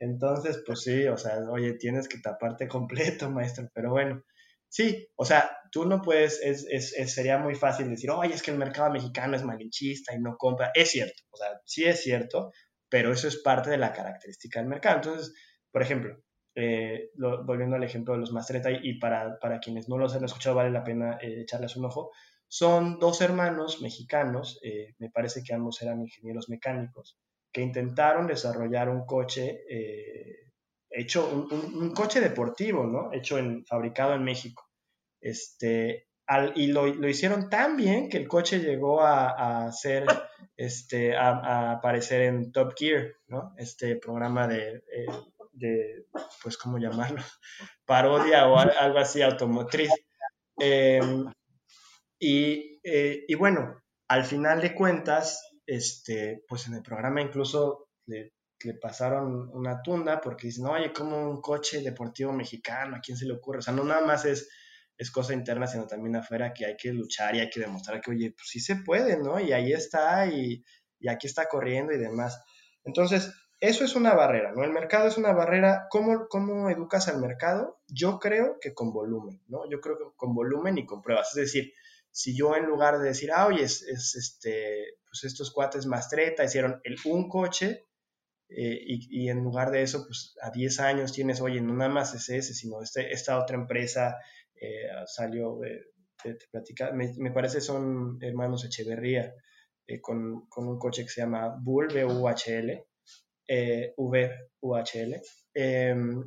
Entonces, 0.00 0.62
pues 0.64 0.82
sí, 0.82 1.06
o 1.08 1.16
sea, 1.16 1.38
oye, 1.50 1.74
tienes 1.74 2.08
que 2.08 2.18
taparte 2.18 2.68
completo, 2.68 3.30
maestro, 3.30 3.68
pero 3.74 3.90
bueno, 3.90 4.22
sí, 4.68 5.08
o 5.16 5.24
sea, 5.24 5.50
tú 5.72 5.86
no 5.86 6.00
puedes, 6.00 6.40
es, 6.40 6.66
es, 6.70 7.12
sería 7.12 7.38
muy 7.38 7.56
fácil 7.56 7.90
decir, 7.90 8.10
oye, 8.10 8.32
es 8.32 8.42
que 8.42 8.52
el 8.52 8.58
mercado 8.58 8.90
mexicano 8.90 9.36
es 9.36 9.42
malinchista 9.42 10.14
y 10.14 10.20
no 10.20 10.36
compra. 10.36 10.70
Es 10.74 10.92
cierto, 10.92 11.22
o 11.30 11.36
sea, 11.36 11.60
sí 11.64 11.84
es 11.84 12.00
cierto, 12.00 12.52
pero 12.88 13.12
eso 13.12 13.26
es 13.26 13.42
parte 13.42 13.70
de 13.70 13.78
la 13.78 13.92
característica 13.92 14.60
del 14.60 14.68
mercado. 14.68 14.96
Entonces, 14.96 15.34
por 15.72 15.82
ejemplo, 15.82 16.16
eh, 16.60 17.12
volviendo 17.14 17.76
al 17.76 17.84
ejemplo 17.84 18.14
de 18.14 18.20
los 18.20 18.32
Mastreta, 18.32 18.68
y 18.72 18.98
para, 18.98 19.38
para, 19.38 19.60
quienes 19.60 19.88
no 19.88 19.96
los 19.96 20.16
han 20.16 20.24
escuchado, 20.24 20.56
vale 20.56 20.70
la 20.70 20.82
pena 20.82 21.16
eh, 21.22 21.42
echarles 21.42 21.76
un 21.76 21.84
ojo, 21.84 22.10
son 22.48 22.98
dos 22.98 23.20
hermanos 23.20 23.80
mexicanos, 23.80 24.58
eh, 24.64 24.96
me 24.98 25.08
parece 25.08 25.44
que 25.44 25.54
ambos 25.54 25.80
eran 25.82 26.00
ingenieros 26.00 26.48
mecánicos, 26.48 27.16
que 27.52 27.60
intentaron 27.60 28.26
desarrollar 28.26 28.88
un 28.88 29.06
coche 29.06 29.62
hecho, 30.90 31.48
un, 31.50 31.92
coche 31.92 32.20
deportivo, 32.20 32.84
¿no? 32.84 33.12
Hecho 33.12 33.38
en, 33.38 33.64
fabricado 33.64 34.14
en 34.14 34.24
México. 34.24 34.68
Este, 35.20 36.08
al, 36.26 36.52
y 36.56 36.68
lo, 36.68 36.86
lo, 36.86 37.08
hicieron 37.08 37.48
tan 37.48 37.76
bien 37.76 38.08
que 38.08 38.16
el 38.16 38.26
coche 38.26 38.58
llegó 38.58 39.00
a, 39.00 39.66
a 39.66 39.72
ser, 39.72 40.06
este, 40.56 41.16
a, 41.16 41.72
aparecer 41.72 42.22
en 42.22 42.50
Top 42.50 42.74
Gear, 42.76 43.14
¿no? 43.28 43.54
Este 43.56 43.94
programa 43.96 44.48
de, 44.48 44.82
de 45.58 46.06
pues, 46.42 46.56
¿cómo 46.56 46.78
llamarlo? 46.78 47.22
Parodia 47.84 48.46
o 48.48 48.58
algo 48.58 48.98
así 48.98 49.22
automotriz. 49.22 49.90
Em, 50.58 51.26
y, 52.18 52.80
eh, 52.82 53.24
y 53.28 53.34
bueno, 53.34 53.82
al 54.08 54.24
final 54.24 54.60
de 54.60 54.74
cuentas, 54.74 55.42
este, 55.66 56.44
pues 56.48 56.66
en 56.66 56.74
el 56.74 56.82
programa 56.82 57.20
incluso 57.20 57.88
le, 58.06 58.32
pasaron 58.80 59.50
una 59.52 59.82
tunda 59.82 60.20
porque 60.20 60.48
dicen, 60.48 60.66
oye, 60.66 60.92
como 60.92 61.30
un 61.30 61.40
coche 61.40 61.80
deportivo 61.80 62.32
mexicano, 62.32 62.96
¿a 62.96 63.00
quién 63.00 63.16
se 63.16 63.26
le 63.26 63.34
ocurre? 63.34 63.58
O 63.58 63.62
sea, 63.62 63.72
no 63.72 63.84
nada 63.84 64.04
más 64.04 64.24
es, 64.24 64.48
es 64.96 65.12
cosa 65.12 65.32
interna, 65.32 65.68
sino 65.68 65.86
también 65.86 66.16
afuera 66.16 66.52
que 66.52 66.66
hay 66.66 66.76
que 66.76 66.92
luchar 66.92 67.36
y 67.36 67.40
hay 67.40 67.50
que 67.50 67.60
demostrar 67.60 68.00
que, 68.00 68.10
oye, 68.10 68.32
pues 68.32 68.48
sí 68.48 68.58
se 68.58 68.76
puede, 68.76 69.16
¿no? 69.16 69.38
Y 69.38 69.52
ahí 69.52 69.72
está 69.72 70.26
y, 70.26 70.64
y 70.98 71.08
aquí 71.08 71.28
está 71.28 71.46
corriendo 71.46 71.92
y 71.92 71.98
demás. 71.98 72.42
Entonces, 72.82 73.32
eso 73.60 73.84
es 73.84 73.96
una 73.96 74.14
barrera, 74.14 74.52
¿no? 74.52 74.62
El 74.62 74.72
mercado 74.72 75.08
es 75.08 75.18
una 75.18 75.32
barrera. 75.32 75.86
¿Cómo, 75.90 76.28
¿Cómo 76.28 76.70
educas 76.70 77.08
al 77.08 77.20
mercado? 77.20 77.80
Yo 77.88 78.18
creo 78.18 78.58
que 78.60 78.72
con 78.72 78.92
volumen, 78.92 79.42
¿no? 79.48 79.68
Yo 79.68 79.80
creo 79.80 79.98
que 79.98 80.04
con 80.16 80.34
volumen 80.34 80.78
y 80.78 80.86
con 80.86 81.02
pruebas. 81.02 81.30
Es 81.30 81.52
decir, 81.52 81.72
si 82.10 82.36
yo 82.36 82.54
en 82.56 82.66
lugar 82.66 82.98
de 82.98 83.08
decir, 83.08 83.30
ah, 83.32 83.46
oye, 83.46 83.64
es, 83.64 83.82
este, 83.82 84.98
pues 85.08 85.24
estos 85.24 85.52
cuates 85.52 85.86
Mastreta 85.86 86.44
hicieron 86.44 86.80
el 86.84 86.96
un 87.04 87.28
coche, 87.28 87.86
eh, 88.50 88.78
y, 88.86 89.28
en 89.28 89.44
lugar 89.44 89.70
de 89.70 89.82
eso, 89.82 90.06
pues 90.06 90.34
a 90.40 90.50
10 90.50 90.80
años 90.80 91.12
tienes, 91.12 91.40
oye, 91.40 91.60
no 91.60 91.74
nada 91.74 91.90
más 91.90 92.14
es 92.14 92.30
ese, 92.30 92.54
sino 92.54 92.80
este, 92.82 93.12
esta 93.12 93.38
otra 93.38 93.56
empresa 93.56 94.16
eh, 94.54 94.88
salió, 95.06 95.62
eh, 95.64 95.82
te, 96.22 96.38
me, 96.94 97.12
me, 97.18 97.30
parece 97.30 97.60
son 97.60 98.18
hermanos 98.22 98.64
Echeverría, 98.64 99.34
con, 100.00 100.46
con, 100.48 100.68
un 100.68 100.78
coche 100.78 101.02
que 101.02 101.10
se 101.10 101.20
llama 101.20 101.56
Bull, 101.60 101.88
V-U-H-L, 103.48 103.94
V-U-H-L, 103.96 105.22
em, 105.54 106.24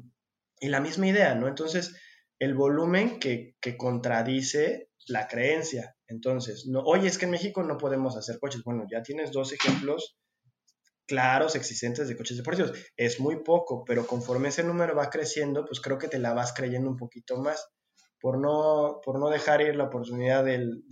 y 0.59 0.67
la 0.69 0.79
misma 0.79 1.07
idea, 1.07 1.35
¿no? 1.35 1.47
Entonces, 1.47 1.95
el 2.39 2.53
volumen 2.55 3.19
que, 3.19 3.55
que 3.61 3.77
contradice 3.77 4.89
la 5.07 5.27
creencia. 5.27 5.95
Entonces, 6.07 6.65
no, 6.67 6.81
oye, 6.81 7.07
es 7.07 7.17
que 7.17 7.25
en 7.25 7.31
México 7.31 7.63
no 7.63 7.77
podemos 7.77 8.17
hacer 8.17 8.39
coches. 8.39 8.63
Bueno, 8.63 8.85
ya 8.91 9.01
tienes 9.01 9.31
dos 9.31 9.53
ejemplos 9.53 10.17
claros, 11.07 11.55
existentes 11.55 12.07
de 12.07 12.15
coches 12.15 12.37
deportivos. 12.37 12.73
Es 12.95 13.19
muy 13.19 13.43
poco, 13.43 13.83
pero 13.85 14.07
conforme 14.07 14.49
ese 14.49 14.63
número 14.63 14.95
va 14.95 15.09
creciendo, 15.09 15.65
pues 15.65 15.81
creo 15.81 15.97
que 15.97 16.07
te 16.07 16.19
la 16.19 16.33
vas 16.33 16.53
creyendo 16.53 16.89
un 16.89 16.97
poquito 16.97 17.37
más. 17.37 17.67
Por 18.19 18.39
no, 18.39 19.01
por 19.03 19.19
no 19.19 19.29
dejar 19.29 19.61
ir 19.61 19.75
la 19.75 19.85
oportunidad 19.85 20.45
del, 20.45 20.83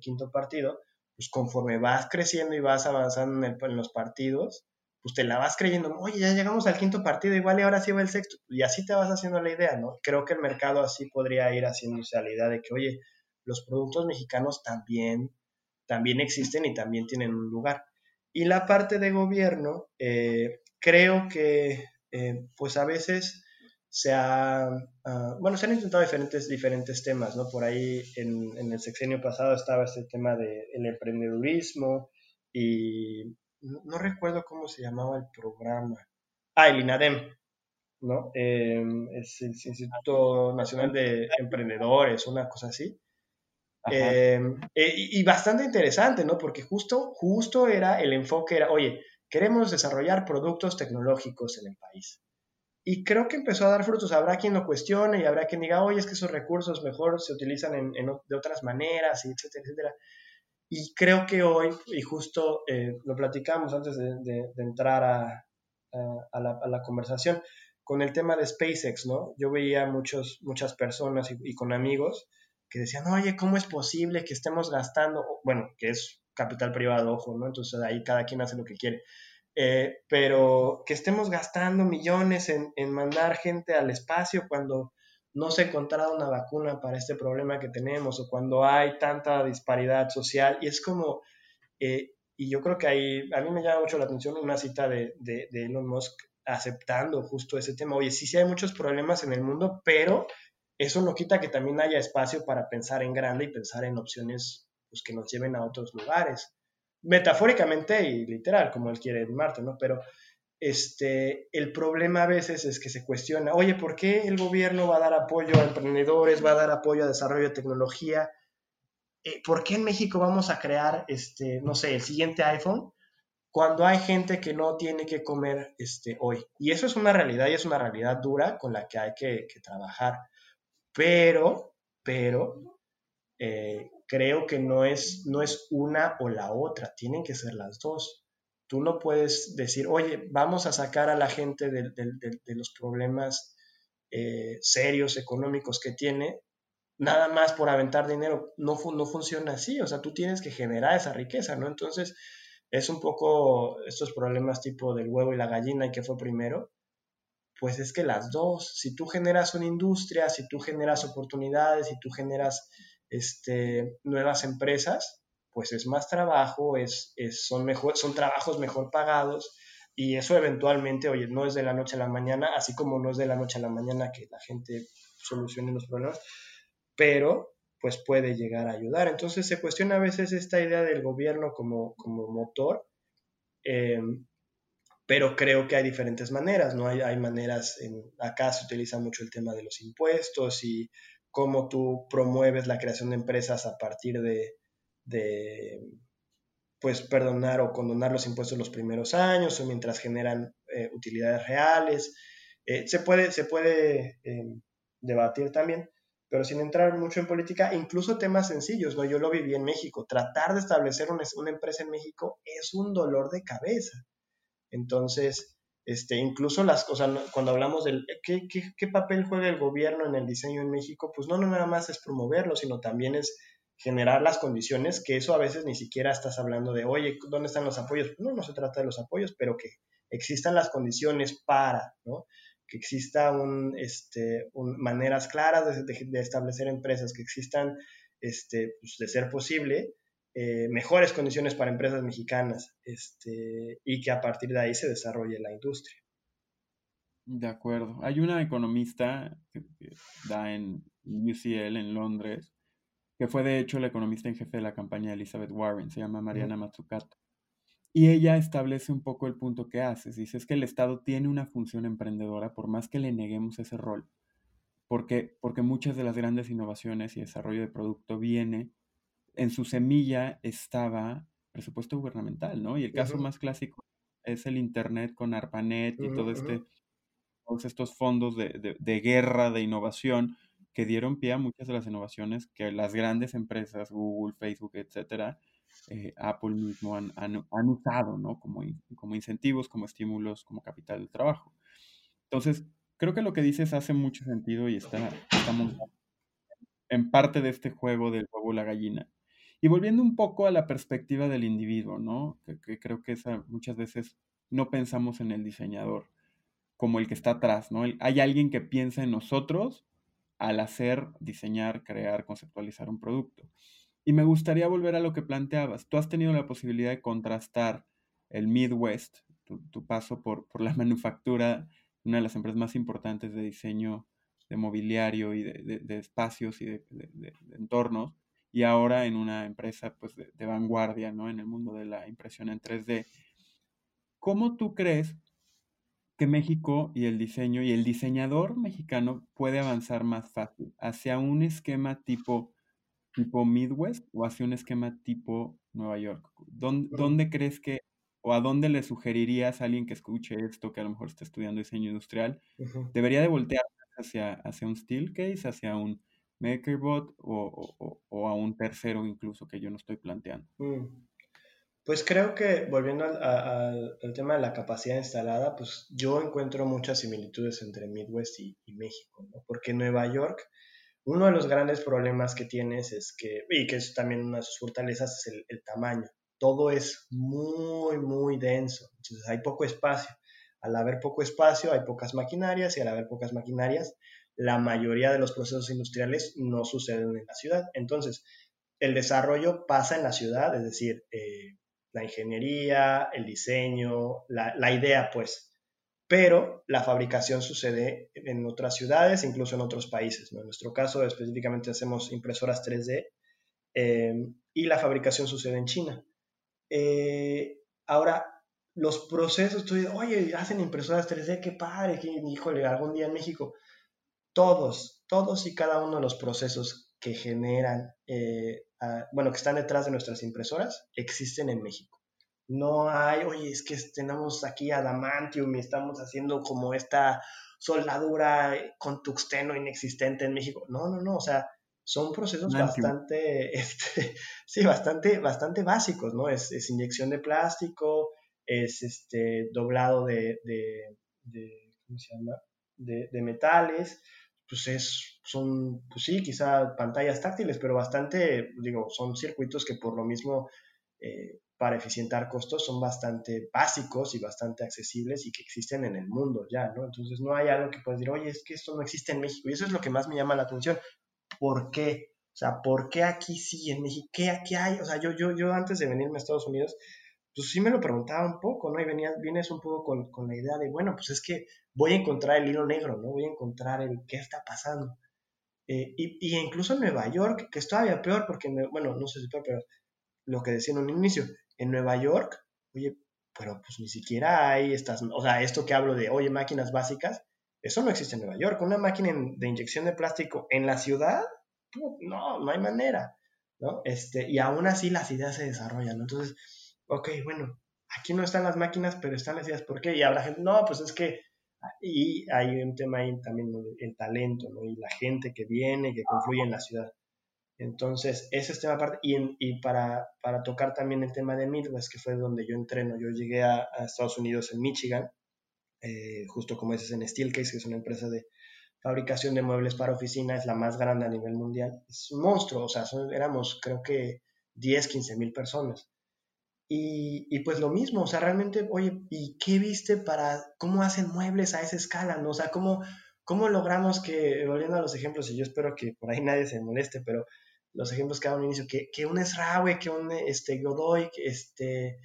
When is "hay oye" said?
422.90-423.50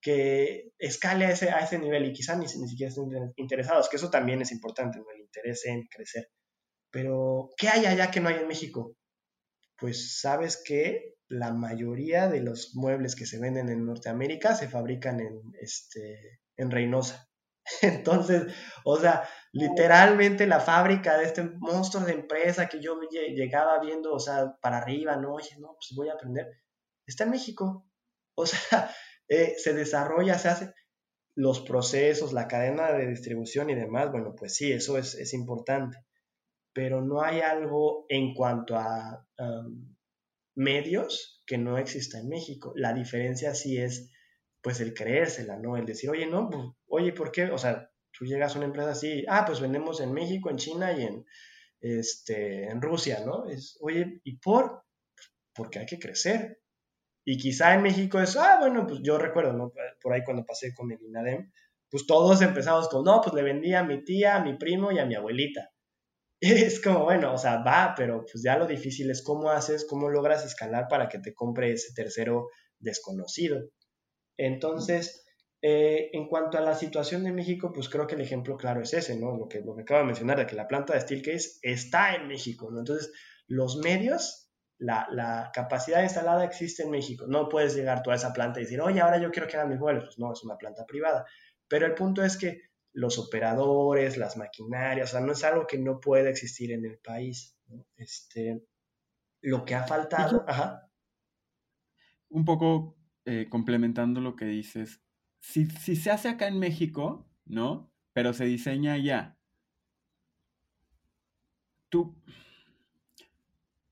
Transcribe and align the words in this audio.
que 0.00 0.70
escale 0.78 1.26
a 1.26 1.30
ese, 1.32 1.50
a 1.50 1.58
ese 1.58 1.80
nivel 1.80 2.06
y 2.06 2.12
quizás 2.12 2.38
ni, 2.38 2.44
ni, 2.44 2.68
siquiera 2.68 2.90
estén 2.90 3.32
interesados, 3.34 3.88
que 3.88 3.96
eso 3.96 4.10
también 4.10 4.42
es 4.42 4.52
importante, 4.52 4.98
el 4.98 5.20
interés 5.20 5.64
en 5.66 5.82
crecer. 5.86 6.28
Pero, 6.92 7.50
¿qué 7.56 7.68
hay 7.68 7.86
allá 7.86 8.12
que 8.12 8.20
no 8.20 8.28
hay 8.28 8.36
en 8.36 8.46
México? 8.46 8.96
Pues 9.76 10.20
sabes 10.20 10.62
que 10.64 11.14
la 11.34 11.52
mayoría 11.52 12.28
de 12.28 12.40
los 12.40 12.74
muebles 12.74 13.16
que 13.16 13.26
se 13.26 13.40
venden 13.40 13.68
en 13.68 13.84
Norteamérica 13.84 14.54
se 14.54 14.68
fabrican 14.68 15.20
en, 15.20 15.40
este, 15.60 16.40
en 16.56 16.70
Reynosa. 16.70 17.28
Entonces, 17.82 18.54
o 18.84 18.96
sea, 18.98 19.28
literalmente 19.52 20.46
la 20.46 20.60
fábrica 20.60 21.18
de 21.18 21.24
este 21.24 21.42
monstruo 21.42 22.04
de 22.04 22.12
empresa 22.12 22.68
que 22.68 22.80
yo 22.80 23.00
llegaba 23.10 23.80
viendo, 23.80 24.12
o 24.12 24.20
sea, 24.20 24.56
para 24.60 24.78
arriba, 24.78 25.16
no, 25.16 25.34
oye, 25.34 25.56
no, 25.58 25.74
pues 25.74 25.92
voy 25.96 26.08
a 26.08 26.14
aprender, 26.14 26.46
está 27.06 27.24
en 27.24 27.30
México. 27.30 27.86
O 28.36 28.46
sea, 28.46 28.90
eh, 29.28 29.54
se 29.58 29.74
desarrolla, 29.74 30.38
se 30.38 30.48
hace 30.48 30.74
los 31.36 31.60
procesos, 31.60 32.32
la 32.32 32.46
cadena 32.46 32.92
de 32.92 33.08
distribución 33.08 33.70
y 33.70 33.74
demás, 33.74 34.12
bueno, 34.12 34.34
pues 34.36 34.54
sí, 34.54 34.70
eso 34.70 34.98
es, 34.98 35.14
es 35.16 35.34
importante, 35.34 35.98
pero 36.72 37.00
no 37.00 37.22
hay 37.22 37.40
algo 37.40 38.06
en 38.08 38.34
cuanto 38.34 38.76
a 38.76 39.26
medios 40.54 41.42
que 41.46 41.58
no 41.58 41.78
exista 41.78 42.18
en 42.18 42.28
México. 42.28 42.72
La 42.76 42.92
diferencia 42.92 43.54
sí 43.54 43.78
es 43.78 44.10
pues 44.62 44.80
el 44.80 44.94
creérsela, 44.94 45.58
¿no? 45.58 45.76
El 45.76 45.84
decir, 45.84 46.08
oye, 46.08 46.26
no, 46.26 46.48
pues, 46.48 46.64
oye, 46.86 47.12
¿por 47.12 47.30
qué? 47.30 47.50
O 47.50 47.58
sea, 47.58 47.90
tú 48.10 48.24
llegas 48.24 48.54
a 48.54 48.58
una 48.58 48.66
empresa 48.66 48.92
así, 48.92 49.24
ah, 49.28 49.44
pues 49.44 49.60
vendemos 49.60 50.00
en 50.00 50.14
México, 50.14 50.48
en 50.48 50.56
China 50.56 50.92
y 50.92 51.02
en, 51.02 51.26
este, 51.80 52.64
en 52.70 52.80
Rusia, 52.80 53.22
¿no? 53.26 53.46
Es, 53.46 53.76
oye, 53.82 54.20
¿y 54.24 54.38
por? 54.38 54.84
Porque 55.54 55.80
hay 55.80 55.86
que 55.86 55.98
crecer. 55.98 56.62
Y 57.26 57.36
quizá 57.36 57.74
en 57.74 57.82
México 57.82 58.18
es, 58.20 58.36
ah, 58.36 58.56
bueno, 58.58 58.86
pues 58.86 59.00
yo 59.02 59.18
recuerdo, 59.18 59.52
¿no? 59.52 59.70
Por 60.00 60.14
ahí 60.14 60.24
cuando 60.24 60.46
pasé 60.46 60.72
con 60.72 60.90
el 60.90 61.02
INADEM, 61.02 61.52
pues 61.90 62.06
todos 62.06 62.40
empezamos 62.40 62.88
con, 62.88 63.04
no, 63.04 63.20
pues 63.20 63.34
le 63.34 63.42
vendí 63.42 63.74
a 63.74 63.82
mi 63.82 64.02
tía, 64.02 64.36
a 64.36 64.42
mi 64.42 64.56
primo 64.56 64.92
y 64.92 64.98
a 64.98 65.04
mi 65.04 65.14
abuelita. 65.14 65.73
Es 66.44 66.80
como, 66.80 67.04
bueno, 67.04 67.32
o 67.32 67.38
sea, 67.38 67.62
va, 67.62 67.94
pero 67.96 68.24
pues 68.30 68.42
ya 68.44 68.58
lo 68.58 68.66
difícil 68.66 69.10
es 69.10 69.22
cómo 69.22 69.50
haces, 69.50 69.86
cómo 69.88 70.10
logras 70.10 70.44
escalar 70.44 70.88
para 70.88 71.08
que 71.08 71.18
te 71.18 71.32
compre 71.32 71.72
ese 71.72 71.94
tercero 71.94 72.48
desconocido. 72.78 73.62
Entonces, 74.36 75.24
eh, 75.62 76.10
en 76.12 76.28
cuanto 76.28 76.58
a 76.58 76.60
la 76.60 76.74
situación 76.74 77.24
de 77.24 77.32
México, 77.32 77.72
pues 77.72 77.88
creo 77.88 78.06
que 78.06 78.16
el 78.16 78.20
ejemplo 78.20 78.58
claro 78.58 78.82
es 78.82 78.92
ese, 78.92 79.18
¿no? 79.18 79.34
Lo 79.34 79.48
que, 79.48 79.62
lo 79.62 79.74
que 79.74 79.82
acabo 79.82 80.00
de 80.00 80.06
mencionar, 80.06 80.38
de 80.38 80.46
que 80.46 80.54
la 80.54 80.68
planta 80.68 80.92
de 80.92 81.00
Steelcase 81.00 81.58
está 81.62 82.14
en 82.14 82.28
México, 82.28 82.70
¿no? 82.70 82.80
Entonces, 82.80 83.10
los 83.46 83.78
medios, 83.78 84.50
la, 84.78 85.06
la, 85.10 85.50
capacidad 85.54 86.02
instalada 86.02 86.44
existe 86.44 86.82
en 86.82 86.90
México. 86.90 87.24
No 87.26 87.48
puedes 87.48 87.74
llegar 87.74 88.02
tú 88.02 88.10
a 88.10 88.16
esa 88.16 88.34
planta 88.34 88.60
y 88.60 88.64
decir, 88.64 88.82
oye, 88.82 89.00
ahora 89.00 89.18
yo 89.18 89.30
quiero 89.30 89.48
que 89.48 89.56
hagan 89.56 89.70
mis 89.70 89.78
vuelos. 89.78 90.04
Pues 90.04 90.18
no, 90.18 90.30
es 90.32 90.44
una 90.44 90.58
planta 90.58 90.84
privada. 90.84 91.24
Pero 91.68 91.86
el 91.86 91.94
punto 91.94 92.22
es 92.22 92.36
que 92.36 92.60
los 92.94 93.18
operadores, 93.18 94.16
las 94.16 94.36
maquinarias, 94.36 95.10
o 95.10 95.12
sea, 95.12 95.20
no 95.20 95.32
es 95.32 95.44
algo 95.44 95.66
que 95.66 95.78
no 95.78 96.00
pueda 96.00 96.30
existir 96.30 96.72
en 96.72 96.84
el 96.84 96.98
país. 96.98 97.56
¿no? 97.66 97.86
Este, 97.96 98.64
lo 99.42 99.64
que 99.64 99.74
ha 99.74 99.84
faltado... 99.84 100.44
Ajá. 100.48 100.88
Un 102.30 102.44
poco 102.44 102.96
eh, 103.26 103.48
complementando 103.50 104.20
lo 104.20 104.36
que 104.36 104.46
dices, 104.46 105.00
si, 105.40 105.66
si, 105.66 105.96
se 105.96 106.10
hace 106.10 106.28
acá 106.28 106.48
en 106.48 106.58
México, 106.58 107.28
¿no? 107.44 107.92
Pero 108.12 108.32
se 108.32 108.44
diseña 108.44 108.94
allá, 108.94 109.38
¿tú, 111.88 112.16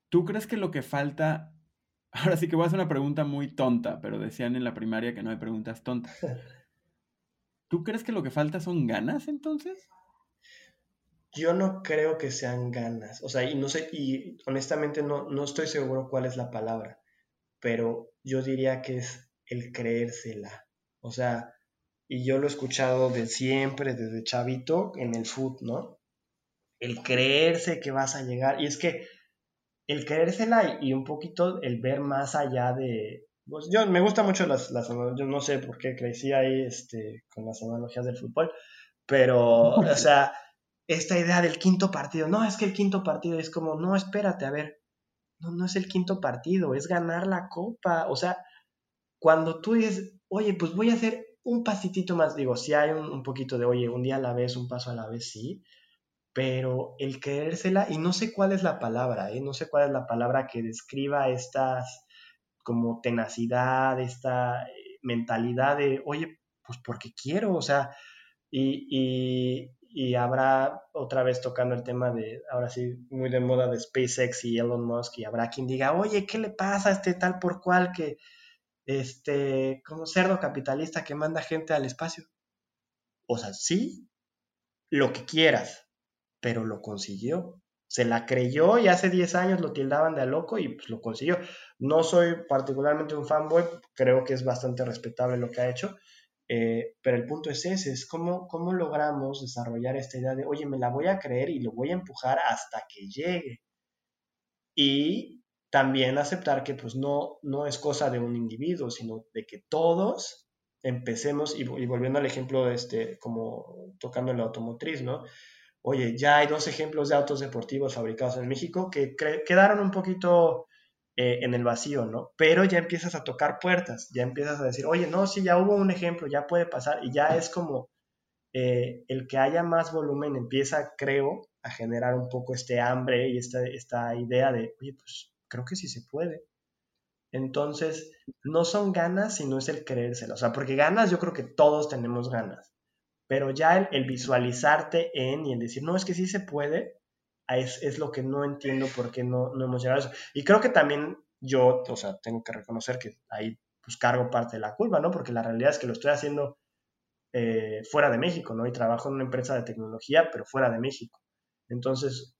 ¿tú 0.09 0.25
crees 0.25 0.47
que 0.47 0.57
lo 0.57 0.71
que 0.71 0.81
falta... 0.81 1.53
Ahora 2.11 2.37
sí 2.37 2.47
que 2.47 2.55
voy 2.55 2.63
a 2.63 2.67
hacer 2.67 2.79
una 2.79 2.89
pregunta 2.89 3.25
muy 3.25 3.47
tonta, 3.47 3.99
pero 4.01 4.19
decían 4.19 4.55
en 4.55 4.63
la 4.63 4.73
primaria 4.73 5.13
que 5.13 5.23
no 5.23 5.29
hay 5.29 5.37
preguntas 5.37 5.83
tontas. 5.83 6.17
¿Tú 7.73 7.83
crees 7.83 8.03
que 8.03 8.11
lo 8.11 8.21
que 8.21 8.31
falta 8.31 8.59
son 8.59 8.85
ganas 8.85 9.27
entonces? 9.27 9.89
Yo 11.33 11.53
no 11.53 11.81
creo 11.81 12.19
que 12.19 12.29
sean 12.29 12.69
ganas. 12.69 13.23
O 13.23 13.29
sea, 13.29 13.49
y 13.49 13.55
no 13.55 13.67
sé, 13.67 13.89
y 13.91 14.37
honestamente 14.45 15.01
no, 15.01 15.29
no 15.29 15.43
estoy 15.43 15.65
seguro 15.65 16.07
cuál 16.07 16.25
es 16.25 16.37
la 16.37 16.51
palabra 16.51 16.99
pero 17.63 18.11
yo 18.25 18.41
diría 18.41 18.81
que 18.81 18.97
es 18.97 19.31
el 19.45 19.71
creérsela. 19.71 20.67
O 20.99 21.11
sea, 21.11 21.55
y 22.09 22.25
yo 22.25 22.37
lo 22.37 22.43
he 22.43 22.49
escuchado 22.49 23.09
de 23.09 23.25
siempre, 23.25 23.93
desde 23.93 24.25
chavito, 24.25 24.91
en 24.97 25.15
el 25.15 25.25
foot, 25.25 25.61
¿no? 25.61 25.97
El 26.81 27.01
creerse 27.03 27.79
que 27.79 27.91
vas 27.91 28.17
a 28.17 28.23
llegar. 28.23 28.61
Y 28.61 28.65
es 28.65 28.75
que 28.75 29.07
el 29.87 30.03
creérsela 30.03 30.79
y 30.81 30.91
un 30.91 31.05
poquito 31.05 31.61
el 31.61 31.79
ver 31.79 32.01
más 32.01 32.35
allá 32.35 32.73
de... 32.73 33.27
Pues 33.49 33.69
yo 33.71 33.85
me 33.87 33.99
gusta 33.99 34.23
mucho 34.23 34.47
las, 34.47 34.71
las 34.71 34.87
yo 34.87 35.25
no 35.25 35.41
sé 35.41 35.59
por 35.59 35.77
qué 35.77 35.95
crecí 35.95 36.31
ahí 36.31 36.61
este, 36.61 37.23
con 37.33 37.45
las 37.45 37.61
analogías 37.61 38.05
del 38.05 38.17
fútbol, 38.17 38.51
pero, 39.05 39.71
o 39.75 39.95
sea, 39.95 40.33
esta 40.87 41.17
idea 41.17 41.41
del 41.41 41.57
quinto 41.59 41.91
partido, 41.91 42.27
no, 42.27 42.43
es 42.45 42.57
que 42.57 42.65
el 42.65 42.73
quinto 42.73 43.03
partido 43.03 43.39
es 43.39 43.49
como, 43.49 43.75
no, 43.75 43.95
espérate, 43.95 44.45
a 44.45 44.51
ver, 44.51 44.81
no, 45.39 45.51
no 45.51 45.65
es 45.65 45.75
el 45.75 45.87
quinto 45.87 46.21
partido, 46.21 46.73
es 46.73 46.87
ganar 46.87 47.27
la 47.27 47.49
copa, 47.49 48.07
o 48.07 48.15
sea, 48.15 48.37
cuando 49.19 49.61
tú 49.61 49.73
dices, 49.73 50.13
oye, 50.29 50.53
pues 50.53 50.73
voy 50.73 50.89
a 50.89 50.95
hacer 50.95 51.25
un 51.43 51.63
pasitito 51.63 52.15
más, 52.15 52.35
digo, 52.35 52.55
si 52.55 52.73
hay 52.73 52.91
un, 52.91 53.23
poquito 53.23 53.57
de, 53.57 53.65
oye, 53.65 53.89
un 53.89 54.03
día 54.03 54.15
a 54.15 54.21
la 54.21 54.33
vez, 54.33 54.55
un 54.55 54.69
paso 54.69 54.91
a 54.91 54.95
la 54.95 55.07
vez, 55.07 55.29
sí, 55.29 55.63
pero 56.33 56.95
el 56.97 57.19
creérsela, 57.19 57.87
y 57.89 57.97
no 57.97 58.13
sé 58.13 58.33
cuál 58.33 58.53
es 58.53 58.63
la 58.63 58.79
palabra, 58.79 59.31
¿eh? 59.31 59.41
no 59.41 59.53
sé 59.53 59.69
cuál 59.69 59.87
es 59.87 59.91
la 59.91 60.07
palabra 60.07 60.47
que 60.47 60.63
describa 60.63 61.29
estas 61.29 62.05
como 62.63 63.01
tenacidad, 63.01 63.99
esta 63.99 64.63
eh, 64.63 64.99
mentalidad 65.01 65.77
de, 65.77 66.01
oye, 66.05 66.39
pues 66.65 66.79
porque 66.83 67.13
quiero, 67.13 67.53
o 67.55 67.61
sea, 67.61 67.95
y, 68.49 69.69
y, 69.89 70.15
habrá 70.15 70.83
otra 70.93 71.23
vez 71.23 71.41
tocando 71.41 71.75
el 71.75 71.83
tema 71.83 72.11
de, 72.11 72.41
ahora 72.51 72.69
sí, 72.69 72.95
muy 73.09 73.29
de 73.29 73.39
moda 73.39 73.67
de 73.67 73.79
SpaceX 73.79 74.45
y 74.45 74.57
Elon 74.57 74.85
Musk, 74.85 75.19
y 75.19 75.25
habrá 75.25 75.49
quien 75.49 75.67
diga, 75.67 75.93
oye, 75.93 76.25
¿qué 76.25 76.37
le 76.37 76.49
pasa 76.49 76.89
a 76.89 76.91
este 76.93 77.13
tal 77.15 77.39
por 77.39 77.61
cual 77.61 77.91
que 77.91 78.17
este, 78.85 79.81
como 79.85 80.05
cerdo 80.05 80.39
capitalista 80.39 81.03
que 81.03 81.15
manda 81.15 81.41
gente 81.41 81.73
al 81.73 81.85
espacio. 81.85 82.25
O 83.27 83.37
sea, 83.37 83.53
sí, 83.53 84.09
lo 84.89 85.13
que 85.13 85.25
quieras, 85.25 85.87
pero 86.39 86.65
lo 86.65 86.81
consiguió. 86.81 87.62
Se 87.93 88.05
la 88.05 88.25
creyó 88.25 88.79
y 88.79 88.87
hace 88.87 89.11
10 89.11 89.35
años 89.35 89.61
lo 89.61 89.71
tildaban 89.71 90.15
de 90.15 90.23
a 90.23 90.25
loco 90.25 90.57
y 90.57 90.67
pues 90.69 90.89
lo 90.89 90.99
consiguió. 90.99 91.37
No 91.77 92.01
soy 92.01 92.37
particularmente 92.49 93.13
un 93.13 93.27
fanboy, 93.27 93.65
creo 93.93 94.23
que 94.23 94.33
es 94.33 94.43
bastante 94.43 94.83
respetable 94.83 95.37
lo 95.37 95.51
que 95.51 95.61
ha 95.61 95.69
hecho, 95.69 95.95
eh, 96.49 96.95
pero 97.03 97.17
el 97.17 97.27
punto 97.27 97.51
es 97.51 97.63
ese, 97.67 97.91
es 97.91 98.07
cómo, 98.07 98.47
cómo 98.47 98.73
logramos 98.73 99.41
desarrollar 99.41 99.95
esta 99.95 100.17
idea 100.17 100.33
de, 100.33 100.43
oye, 100.43 100.65
me 100.65 100.79
la 100.79 100.89
voy 100.89 101.05
a 101.05 101.19
creer 101.19 101.51
y 101.51 101.59
lo 101.59 101.71
voy 101.71 101.91
a 101.91 101.93
empujar 101.93 102.39
hasta 102.49 102.83
que 102.89 103.07
llegue. 103.07 103.59
Y 104.75 105.43
también 105.69 106.17
aceptar 106.17 106.63
que 106.63 106.73
pues 106.73 106.95
no, 106.95 107.37
no 107.43 107.67
es 107.67 107.77
cosa 107.77 108.09
de 108.09 108.17
un 108.17 108.35
individuo, 108.35 108.89
sino 108.89 109.25
de 109.35 109.45
que 109.45 109.65
todos 109.69 110.49
empecemos, 110.81 111.55
y, 111.59 111.63
volviendo 111.63 112.17
al 112.17 112.25
ejemplo, 112.25 112.71
este, 112.71 113.19
como 113.19 113.93
tocando 113.99 114.31
el 114.31 114.39
automotriz, 114.39 115.03
¿no? 115.03 115.25
Oye, 115.85 116.17
ya 116.17 116.37
hay 116.37 116.47
dos 116.47 116.67
ejemplos 116.67 117.09
de 117.09 117.15
autos 117.15 117.41
deportivos 117.41 117.95
fabricados 117.95 118.37
en 118.37 118.47
México 118.47 118.89
que 118.89 119.15
quedaron 119.45 119.79
un 119.79 119.91
poquito 119.91 120.67
eh, 121.17 121.39
en 121.41 121.53
el 121.53 121.63
vacío, 121.63 122.05
¿no? 122.05 122.31
Pero 122.37 122.63
ya 122.63 122.79
empiezas 122.79 123.15
a 123.15 123.23
tocar 123.23 123.59
puertas, 123.59 124.09
ya 124.13 124.23
empiezas 124.23 124.59
a 124.61 124.63
decir, 124.65 124.85
oye, 124.85 125.07
no, 125.07 125.27
sí, 125.27 125.43
ya 125.43 125.57
hubo 125.57 125.75
un 125.75 125.91
ejemplo, 125.91 126.27
ya 126.27 126.47
puede 126.47 126.65
pasar, 126.65 127.03
y 127.03 127.11
ya 127.11 127.35
es 127.37 127.49
como 127.49 127.89
eh, 128.53 129.03
el 129.07 129.27
que 129.27 129.37
haya 129.37 129.63
más 129.63 129.91
volumen 129.93 130.35
empieza, 130.35 130.93
creo, 130.97 131.41
a 131.63 131.69
generar 131.69 132.15
un 132.15 132.29
poco 132.29 132.53
este 132.53 132.79
hambre 132.79 133.29
y 133.29 133.37
esta, 133.37 133.63
esta 133.65 134.15
idea 134.15 134.51
de, 134.51 134.73
oye, 134.81 134.93
pues 134.97 135.33
creo 135.47 135.65
que 135.65 135.75
sí 135.75 135.87
se 135.87 136.01
puede. 136.09 136.43
Entonces, 137.31 138.11
no 138.43 138.65
son 138.65 138.91
ganas, 138.91 139.37
sino 139.37 139.57
es 139.57 139.69
el 139.69 139.85
creérselo. 139.85 140.35
O 140.35 140.37
sea, 140.37 140.53
porque 140.53 140.75
ganas, 140.75 141.11
yo 141.11 141.19
creo 141.19 141.33
que 141.33 141.43
todos 141.43 141.89
tenemos 141.89 142.29
ganas. 142.29 142.72
Pero 143.27 143.51
ya 143.51 143.77
el, 143.77 144.05
visualizarte 144.05 145.11
en 145.13 145.45
y 145.45 145.53
en 145.53 145.59
decir, 145.59 145.83
no, 145.83 145.95
es 145.95 146.05
que 146.05 146.13
sí 146.13 146.27
se 146.27 146.41
puede, 146.41 146.99
es, 147.47 147.99
lo 147.99 148.11
que 148.11 148.23
no 148.23 148.43
entiendo 148.43 148.87
por 148.95 149.11
qué 149.11 149.23
no, 149.23 149.53
no, 149.53 149.65
hemos 149.65 149.81
llegado 149.81 150.01
a 150.01 150.05
eso. 150.05 150.11
Y 150.33 150.43
creo 150.43 150.61
que 150.61 150.69
también 150.69 151.17
yo, 151.39 151.83
o 151.87 151.95
sea, 151.95 152.17
tengo 152.19 152.43
que 152.43 152.53
reconocer 152.53 152.99
que 152.99 153.17
ahí 153.29 153.57
pues 153.83 153.97
cargo 153.97 154.29
parte 154.29 154.55
de 154.55 154.61
la 154.61 154.75
culpa, 154.75 154.99
¿no? 154.99 155.11
Porque 155.11 155.33
la 155.33 155.43
realidad 155.43 155.71
es 155.71 155.79
que 155.79 155.87
lo 155.87 155.93
estoy 155.93 156.11
haciendo 156.11 156.57
eh, 157.33 157.81
fuera 157.89 158.09
de 158.09 158.17
México, 158.17 158.53
¿no? 158.53 158.65
Y 158.65 158.71
trabajo 158.71 159.09
en 159.09 159.15
una 159.15 159.25
empresa 159.25 159.55
de 159.55 159.63
tecnología, 159.63 160.29
pero 160.31 160.45
fuera 160.45 160.69
de 160.69 160.79
México. 160.79 161.19
Entonces, 161.67 162.35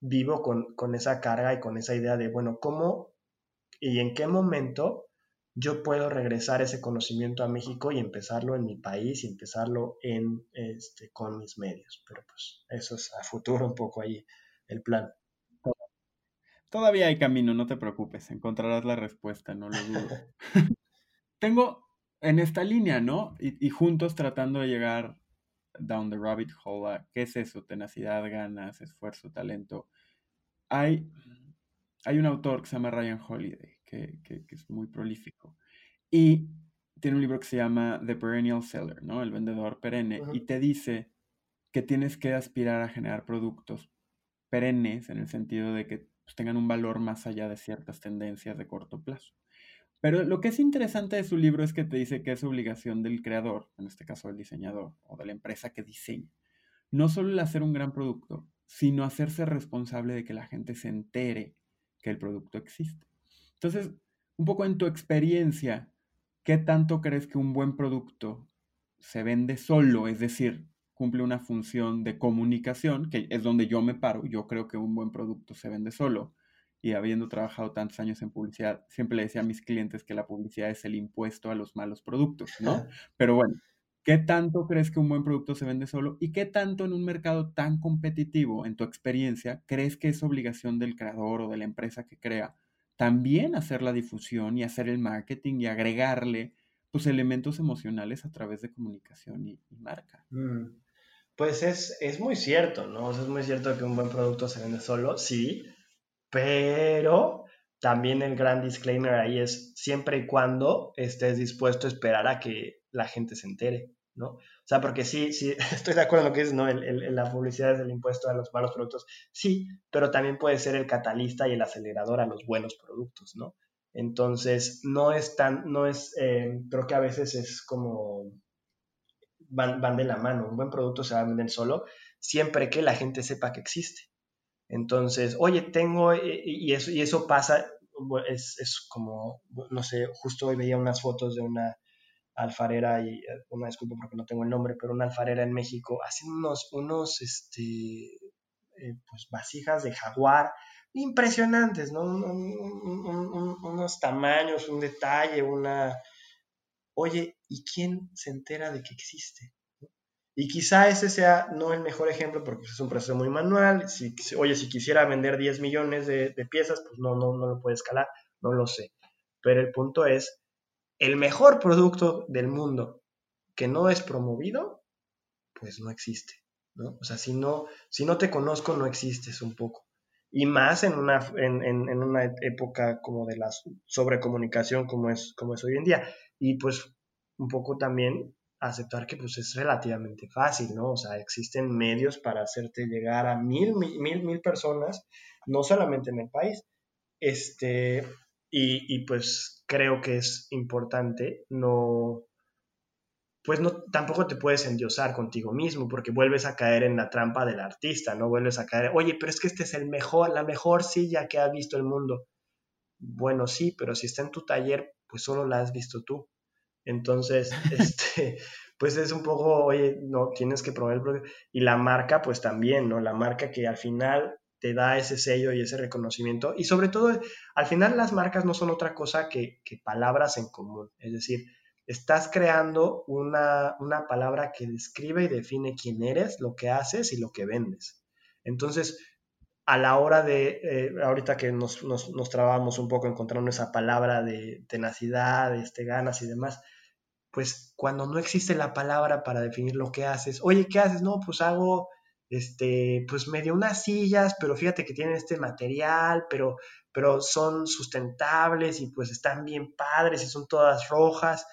vivo 0.00 0.42
con, 0.42 0.94
esa 0.94 1.20
carga 1.20 1.54
y 1.54 1.60
con 1.60 1.78
esa 1.78 1.94
idea 1.94 2.16
de, 2.16 2.28
bueno, 2.28 2.58
¿cómo 2.60 3.14
y 3.80 4.00
en 4.00 4.14
qué 4.14 4.26
momento 4.26 5.06
yo 5.54 5.82
puedo 5.82 6.08
regresar 6.08 6.62
ese 6.62 6.80
conocimiento 6.80 7.44
a 7.44 7.48
México 7.48 7.92
y 7.92 7.98
empezarlo 7.98 8.56
en 8.56 8.64
mi 8.64 8.76
país 8.76 9.24
y 9.24 9.28
empezarlo 9.28 9.98
en, 10.02 10.46
este, 10.52 11.10
con 11.12 11.38
mis 11.38 11.58
medios? 11.58 12.02
Pero 12.08 12.24
pues 12.26 12.64
eso 12.68 12.94
es 12.94 13.12
a 13.14 13.22
futuro 13.22 13.66
un 13.66 13.74
poco 13.74 14.02
ahí 14.02 14.24
el 14.68 14.82
plan. 14.82 15.12
Todavía 16.70 17.08
hay 17.08 17.18
camino, 17.18 17.52
no 17.52 17.66
te 17.66 17.76
preocupes, 17.76 18.30
encontrarás 18.30 18.84
la 18.86 18.96
respuesta, 18.96 19.54
no 19.54 19.68
lo 19.68 19.78
dudo. 19.84 20.08
Tengo 21.38 21.84
en 22.22 22.38
esta 22.38 22.64
línea, 22.64 23.00
¿no? 23.00 23.36
Y, 23.38 23.66
y, 23.66 23.68
juntos 23.68 24.14
tratando 24.14 24.60
de 24.60 24.68
llegar 24.68 25.18
down 25.78 26.10
the 26.10 26.16
rabbit 26.16 26.50
hole. 26.64 27.04
¿Qué 27.12 27.22
es 27.22 27.36
eso? 27.36 27.64
Tenacidad, 27.64 28.22
ganas, 28.30 28.80
esfuerzo, 28.80 29.30
talento. 29.30 29.88
Hay, 30.68 31.10
hay 32.04 32.18
un 32.18 32.26
autor 32.26 32.62
que 32.62 32.68
se 32.68 32.76
llama 32.76 32.90
Ryan 32.90 33.20
Holiday, 33.20 33.76
que, 33.92 34.44
es 34.48 34.70
muy 34.70 34.86
prolífico. 34.86 35.56
Y 36.10 36.48
tiene 37.00 37.16
un 37.16 37.20
libro 37.20 37.40
que 37.40 37.46
se 37.46 37.56
llama 37.56 38.00
The 38.04 38.16
Perennial 38.16 38.62
Seller, 38.62 39.02
¿no? 39.02 39.22
El 39.22 39.30
vendedor 39.30 39.80
perenne. 39.80 40.22
Y 40.32 40.40
te 40.40 40.58
dice 40.58 41.10
que 41.72 41.82
tienes 41.82 42.16
que 42.16 42.34
aspirar 42.34 42.82
a 42.82 42.88
generar 42.88 43.24
productos 43.24 43.90
perennes 44.50 45.08
en 45.08 45.18
el 45.18 45.28
sentido 45.28 45.72
de 45.74 45.86
que 45.86 46.06
pues, 46.24 46.34
tengan 46.36 46.56
un 46.56 46.68
valor 46.68 46.98
más 46.98 47.26
allá 47.26 47.48
de 47.48 47.56
ciertas 47.56 48.00
tendencias 48.00 48.56
de 48.58 48.66
corto 48.66 49.02
plazo. 49.02 49.34
Pero 50.00 50.24
lo 50.24 50.40
que 50.40 50.48
es 50.48 50.58
interesante 50.58 51.16
de 51.16 51.24
su 51.24 51.36
libro 51.36 51.62
es 51.62 51.72
que 51.72 51.84
te 51.84 51.96
dice 51.96 52.22
que 52.22 52.32
es 52.32 52.42
obligación 52.42 53.02
del 53.02 53.22
creador, 53.22 53.70
en 53.78 53.86
este 53.86 54.04
caso 54.04 54.28
del 54.28 54.36
diseñador 54.36 54.94
o 55.04 55.16
de 55.16 55.26
la 55.26 55.32
empresa 55.32 55.72
que 55.72 55.82
diseña, 55.82 56.28
no 56.90 57.08
solo 57.08 57.30
el 57.30 57.38
hacer 57.38 57.62
un 57.62 57.72
gran 57.72 57.92
producto, 57.92 58.46
sino 58.66 59.04
hacerse 59.04 59.44
responsable 59.44 60.14
de 60.14 60.24
que 60.24 60.34
la 60.34 60.46
gente 60.46 60.74
se 60.74 60.88
entere 60.88 61.54
que 62.00 62.10
el 62.10 62.18
producto 62.18 62.58
existe. 62.58 63.06
Entonces, 63.62 63.92
un 64.38 64.44
poco 64.44 64.64
en 64.64 64.76
tu 64.76 64.86
experiencia, 64.86 65.92
¿qué 66.44 66.58
tanto 66.58 67.00
crees 67.00 67.28
que 67.28 67.38
un 67.38 67.52
buen 67.52 67.76
producto 67.76 68.48
se 68.98 69.22
vende 69.22 69.56
solo? 69.56 70.08
Es 70.08 70.18
decir, 70.18 70.66
cumple 70.94 71.22
una 71.22 71.38
función 71.38 72.02
de 72.02 72.18
comunicación, 72.18 73.08
que 73.08 73.28
es 73.30 73.42
donde 73.44 73.68
yo 73.68 73.80
me 73.80 73.94
paro. 73.94 74.26
Yo 74.26 74.48
creo 74.48 74.66
que 74.66 74.76
un 74.76 74.96
buen 74.96 75.12
producto 75.12 75.54
se 75.54 75.68
vende 75.68 75.92
solo 75.92 76.34
y 76.80 76.94
habiendo 76.94 77.28
trabajado 77.28 77.70
tantos 77.72 78.00
años 78.00 78.20
en 78.22 78.30
publicidad, 78.32 78.84
siempre 78.88 79.16
le 79.16 79.22
decía 79.22 79.42
a 79.42 79.44
mis 79.44 79.62
clientes 79.62 80.02
que 80.02 80.14
la 80.14 80.26
publicidad 80.26 80.68
es 80.70 80.84
el 80.84 80.96
impuesto 80.96 81.48
a 81.50 81.54
los 81.54 81.76
malos 81.76 82.02
productos, 82.02 82.56
¿no? 82.58 82.84
Pero 83.16 83.36
bueno, 83.36 83.54
¿qué 84.02 84.18
tanto 84.18 84.66
crees 84.66 84.90
que 84.90 84.98
un 84.98 85.08
buen 85.08 85.22
producto 85.22 85.54
se 85.54 85.64
vende 85.64 85.86
solo? 85.86 86.16
¿Y 86.20 86.32
qué 86.32 86.46
tanto 86.46 86.84
en 86.84 86.92
un 86.92 87.04
mercado 87.04 87.52
tan 87.52 87.78
competitivo, 87.78 88.66
en 88.66 88.74
tu 88.74 88.82
experiencia, 88.82 89.62
crees 89.66 89.96
que 89.96 90.08
es 90.08 90.24
obligación 90.24 90.80
del 90.80 90.96
creador 90.96 91.42
o 91.42 91.48
de 91.50 91.58
la 91.58 91.64
empresa 91.64 92.04
que 92.08 92.18
crea 92.18 92.56
también 93.02 93.56
hacer 93.56 93.82
la 93.82 93.92
difusión 93.92 94.56
y 94.56 94.62
hacer 94.62 94.88
el 94.88 94.98
marketing 94.98 95.58
y 95.58 95.66
agregarle 95.66 96.54
pues 96.92 97.08
elementos 97.08 97.58
emocionales 97.58 98.24
a 98.24 98.30
través 98.30 98.62
de 98.62 98.72
comunicación 98.72 99.44
y, 99.48 99.58
marca? 99.76 100.24
Mm. 100.30 100.66
Pues 101.34 101.64
es, 101.64 101.96
es 102.00 102.20
muy 102.20 102.36
cierto, 102.36 102.86
¿no? 102.86 103.10
es 103.10 103.26
muy 103.26 103.42
cierto 103.42 103.76
que 103.76 103.82
un 103.82 103.96
buen 103.96 104.08
producto 104.08 104.46
se 104.46 104.60
vende 104.60 104.78
solo, 104.78 105.18
sí, 105.18 105.64
pero 106.30 107.46
también 107.80 108.22
el 108.22 108.36
gran 108.36 108.62
disclaimer 108.62 109.14
ahí 109.14 109.40
es 109.40 109.72
siempre 109.74 110.18
y 110.18 110.26
cuando 110.26 110.92
estés 110.96 111.38
dispuesto 111.38 111.88
a 111.88 111.90
esperar 111.90 112.28
a 112.28 112.38
que 112.38 112.82
la 112.92 113.08
gente 113.08 113.34
se 113.34 113.48
entere, 113.48 113.90
¿no? 114.14 114.26
O 114.26 114.66
sea, 114.66 114.80
porque 114.80 115.04
sí, 115.04 115.32
sí, 115.32 115.54
estoy 115.72 115.94
de 115.94 116.00
acuerdo 116.00 116.26
en 116.26 116.32
lo 116.32 116.34
que 116.34 116.42
es, 116.42 116.52
¿no? 116.52 116.68
El, 116.68 117.14
la 117.14 117.30
publicidad 117.30 117.72
es 117.74 117.80
el 117.80 117.90
impuesto 117.90 118.28
a 118.28 118.34
los 118.34 118.52
malos 118.52 118.72
productos, 118.72 119.06
sí, 119.32 119.68
pero 119.90 120.10
también 120.10 120.38
puede 120.38 120.58
ser 120.58 120.76
el 120.76 120.86
catalista 120.86 121.48
y 121.48 121.52
el 121.52 121.62
acelerador 121.62 122.20
a 122.20 122.26
los 122.26 122.44
buenos 122.46 122.76
productos, 122.76 123.34
¿no? 123.36 123.54
Entonces, 123.94 124.80
no 124.84 125.12
es 125.12 125.36
tan, 125.36 125.70
no 125.70 125.86
es, 125.86 126.16
eh, 126.18 126.62
creo 126.70 126.86
que 126.86 126.94
a 126.94 127.00
veces 127.00 127.34
es 127.34 127.62
como, 127.62 128.32
van, 129.48 129.80
van 129.80 129.96
de 129.96 130.04
la 130.04 130.16
mano, 130.16 130.48
un 130.48 130.56
buen 130.56 130.70
producto 130.70 131.04
se 131.04 131.14
va 131.14 131.20
a 131.20 131.24
vender 131.24 131.50
solo, 131.50 131.84
siempre 132.18 132.70
que 132.70 132.82
la 132.82 132.94
gente 132.94 133.22
sepa 133.22 133.52
que 133.52 133.60
existe. 133.60 134.02
Entonces, 134.68 135.36
oye, 135.38 135.60
tengo, 135.60 136.12
eh, 136.14 136.42
y 136.44 136.72
eso, 136.72 136.90
y 136.90 137.02
eso 137.02 137.26
pasa, 137.26 137.66
es, 138.28 138.86
como, 138.88 139.42
no 139.70 139.82
sé, 139.82 140.06
justo 140.14 140.48
hoy 140.48 140.56
veía 140.56 140.78
unas 140.78 141.02
fotos 141.02 141.34
de 141.34 141.42
una 141.42 141.76
alfarera, 142.34 143.00
y 143.02 143.18
eh, 143.18 143.44
una 143.50 143.66
disculpa 143.66 143.96
porque 144.00 144.16
no 144.16 144.24
tengo 144.24 144.42
el 144.44 144.50
nombre, 144.50 144.76
pero 144.80 144.92
una 144.92 145.04
alfarera 145.04 145.42
en 145.42 145.52
México, 145.52 146.00
hacen 146.02 146.30
unos, 146.30 146.68
unos, 146.72 147.20
este, 147.22 147.62
eh, 147.62 148.94
pues 149.08 149.28
vasijas 149.30 149.82
de 149.82 149.92
jaguar 149.92 150.52
impresionantes, 150.94 151.92
¿no? 151.92 152.02
unos 152.02 153.98
tamaños, 154.00 154.68
un 154.68 154.80
detalle, 154.80 155.42
una, 155.42 155.96
oye, 156.94 157.38
¿y 157.48 157.64
quién 157.64 158.10
se 158.14 158.30
entera 158.30 158.70
de 158.70 158.82
que 158.82 158.94
existe? 158.94 159.52
Y 160.34 160.48
quizá 160.48 160.88
ese 160.88 161.10
sea 161.10 161.48
no 161.52 161.74
el 161.74 161.80
mejor 161.80 162.08
ejemplo 162.08 162.42
porque 162.42 162.64
es 162.64 162.80
un 162.80 162.88
proceso 162.88 163.14
muy 163.14 163.28
manual. 163.28 163.88
Si, 163.88 164.14
oye, 164.38 164.54
si 164.56 164.68
quisiera 164.68 165.04
vender 165.04 165.36
10 165.36 165.60
millones 165.60 166.06
de, 166.06 166.34
piezas, 166.50 166.82
pues 166.86 166.98
no, 166.98 167.14
no, 167.14 167.36
no 167.36 167.46
lo 167.46 167.60
puede 167.60 167.74
escalar, 167.74 168.08
no 168.40 168.52
lo 168.52 168.66
sé. 168.66 168.92
Pero 169.42 169.60
el 169.60 169.72
punto 169.72 170.06
es, 170.06 170.41
el 171.02 171.16
mejor 171.16 171.58
producto 171.58 172.26
del 172.28 172.46
mundo 172.46 173.02
que 173.56 173.66
no 173.66 173.88
es 173.88 174.02
promovido, 174.02 174.84
pues 175.52 175.80
no 175.80 175.90
existe. 175.90 176.34
¿no? 176.76 176.96
O 177.00 177.04
sea, 177.04 177.18
si 177.18 177.34
no, 177.34 177.66
si 177.90 178.04
no 178.04 178.18
te 178.18 178.30
conozco, 178.30 178.76
no 178.76 178.86
existes 178.86 179.42
un 179.42 179.56
poco. 179.56 179.84
Y 180.30 180.46
más 180.46 180.84
en 180.84 180.94
una, 180.94 181.18
en, 181.36 181.64
en, 181.64 182.02
una 182.02 182.32
época 182.40 183.00
como 183.00 183.26
de 183.26 183.36
la 183.36 183.50
sobrecomunicación 183.84 184.86
como 184.86 185.10
es, 185.10 185.34
como 185.36 185.54
es 185.54 185.64
hoy 185.64 185.76
en 185.76 185.82
día. 185.82 186.08
Y 186.38 186.56
pues 186.56 186.94
un 187.36 187.48
poco 187.48 187.76
también 187.76 188.36
aceptar 188.60 189.08
que 189.08 189.16
pues 189.16 189.36
es 189.38 189.56
relativamente 189.56 190.28
fácil, 190.28 190.72
¿no? 190.72 190.92
O 190.92 190.96
sea, 190.96 191.18
existen 191.18 191.76
medios 191.76 192.18
para 192.18 192.42
hacerte 192.42 192.86
llegar 192.86 193.26
a 193.26 193.36
mil, 193.36 193.74
mil, 193.74 194.22
mil, 194.22 194.40
personas, 194.40 195.04
no 195.46 195.64
solamente 195.64 196.10
en 196.10 196.20
el 196.20 196.30
país. 196.30 196.64
Este, 197.18 198.06
y, 198.52 198.94
y 198.94 199.04
pues 199.06 199.64
creo 199.66 200.00
que 200.00 200.18
es 200.18 200.46
importante 200.50 201.46
no, 201.48 202.26
pues 203.44 203.58
no, 203.60 203.82
tampoco 203.90 204.26
te 204.26 204.36
puedes 204.36 204.66
endiosar 204.66 205.14
contigo 205.14 205.52
mismo 205.52 205.88
porque 205.88 206.12
vuelves 206.12 206.46
a 206.46 206.54
caer 206.54 206.84
en 206.84 206.96
la 206.96 207.10
trampa 207.10 207.44
del 207.44 207.58
artista, 207.58 208.14
¿no? 208.14 208.28
Vuelves 208.28 208.58
a 208.58 208.66
caer, 208.66 208.92
oye, 208.94 209.16
pero 209.18 209.30
es 209.30 209.40
que 209.40 209.48
este 209.48 209.64
es 209.64 209.74
el 209.74 209.88
mejor, 209.88 210.30
la 210.30 210.44
mejor 210.44 210.84
silla 210.84 211.26
que 211.26 211.38
ha 211.38 211.48
visto 211.48 211.76
el 211.76 211.82
mundo. 211.82 212.26
Bueno, 213.00 213.48
sí, 213.48 213.74
pero 213.76 213.96
si 213.96 214.06
está 214.06 214.22
en 214.22 214.30
tu 214.30 214.44
taller, 214.44 214.94
pues 215.08 215.24
solo 215.24 215.44
la 215.44 215.60
has 215.60 215.72
visto 215.72 216.02
tú. 216.04 216.28
Entonces, 216.84 217.50
este, 217.72 218.38
pues 218.78 218.96
es 218.96 219.10
un 219.10 219.24
poco, 219.24 219.64
oye, 219.64 219.98
no, 220.02 220.30
tienes 220.30 220.62
que 220.62 220.72
probar 220.72 220.98
el. 220.98 221.22
Y 221.52 221.60
la 221.60 221.76
marca, 221.76 222.22
pues 222.22 222.40
también, 222.40 222.88
¿no? 222.88 223.00
La 223.00 223.12
marca 223.12 223.50
que 223.50 223.66
al 223.66 223.76
final 223.76 224.38
te 224.62 224.74
da 224.74 224.96
ese 224.96 225.18
sello 225.18 225.52
y 225.52 225.60
ese 225.60 225.76
reconocimiento. 225.76 226.54
Y 226.56 226.64
sobre 226.64 226.88
todo, 226.88 227.20
al 227.56 227.66
final 227.66 227.96
las 227.96 228.12
marcas 228.12 228.44
no 228.44 228.54
son 228.54 228.70
otra 228.70 228.94
cosa 228.94 229.28
que, 229.28 229.60
palabras 229.82 230.38
en 230.38 230.48
común. 230.50 230.88
Es 231.00 231.12
decir, 231.12 231.46
estás 231.84 232.30
creando 232.32 233.02
una, 233.08 233.74
una, 233.80 234.06
palabra 234.06 234.52
que 234.56 234.68
describe 234.68 235.24
y 235.24 235.28
define 235.28 235.74
quién 235.74 236.00
eres, 236.04 236.36
lo 236.38 236.54
que 236.54 236.70
haces 236.70 237.12
y 237.12 237.18
lo 237.18 237.32
que 237.32 237.44
vendes. 237.44 238.04
Entonces, 238.44 239.00
a 239.66 239.78
la 239.78 239.98
hora 239.98 240.22
de, 240.22 240.60
eh, 240.62 240.92
ahorita 241.02 241.36
que 241.36 241.50
nos, 241.50 241.82
nos, 241.82 242.10
nos, 242.10 242.30
trabamos 242.30 242.78
un 242.78 242.86
poco 242.86 243.08
encontrando 243.08 243.50
esa 243.50 243.72
palabra 243.72 244.22
de 244.22 244.64
tenacidad, 244.68 245.56
este, 245.56 245.84
ganas 245.84 246.22
y 246.22 246.28
demás, 246.28 246.60
pues 247.32 247.72
cuando 247.74 248.06
no 248.06 248.20
existe 248.20 248.54
la 248.54 248.74
palabra 248.74 249.24
para 249.24 249.40
definir 249.40 249.74
lo 249.74 249.90
que 249.90 250.06
haces, 250.06 250.38
oye, 250.44 250.68
¿qué 250.70 250.78
haces? 250.78 251.02
No, 251.02 251.18
pues 251.18 251.40
hago, 251.40 251.88
este, 252.32 253.04
pues 253.08 253.28
medio 253.28 253.54
unas 253.54 253.82
sillas, 253.82 254.34
pero 254.40 254.56
fíjate 254.56 254.84
que 254.84 254.94
tienen 254.94 255.14
este 255.14 255.36
material, 255.36 256.26
pero, 256.28 256.56
pero 256.92 257.20
son 257.20 257.66
sustentables 257.66 258.80
y 258.80 258.90
pues 258.90 259.10
están 259.10 259.44
bien 259.44 259.74
padres 259.74 260.22
y 260.22 260.26
son 260.26 260.46
todas 260.48 260.88
rojas. 260.88 261.46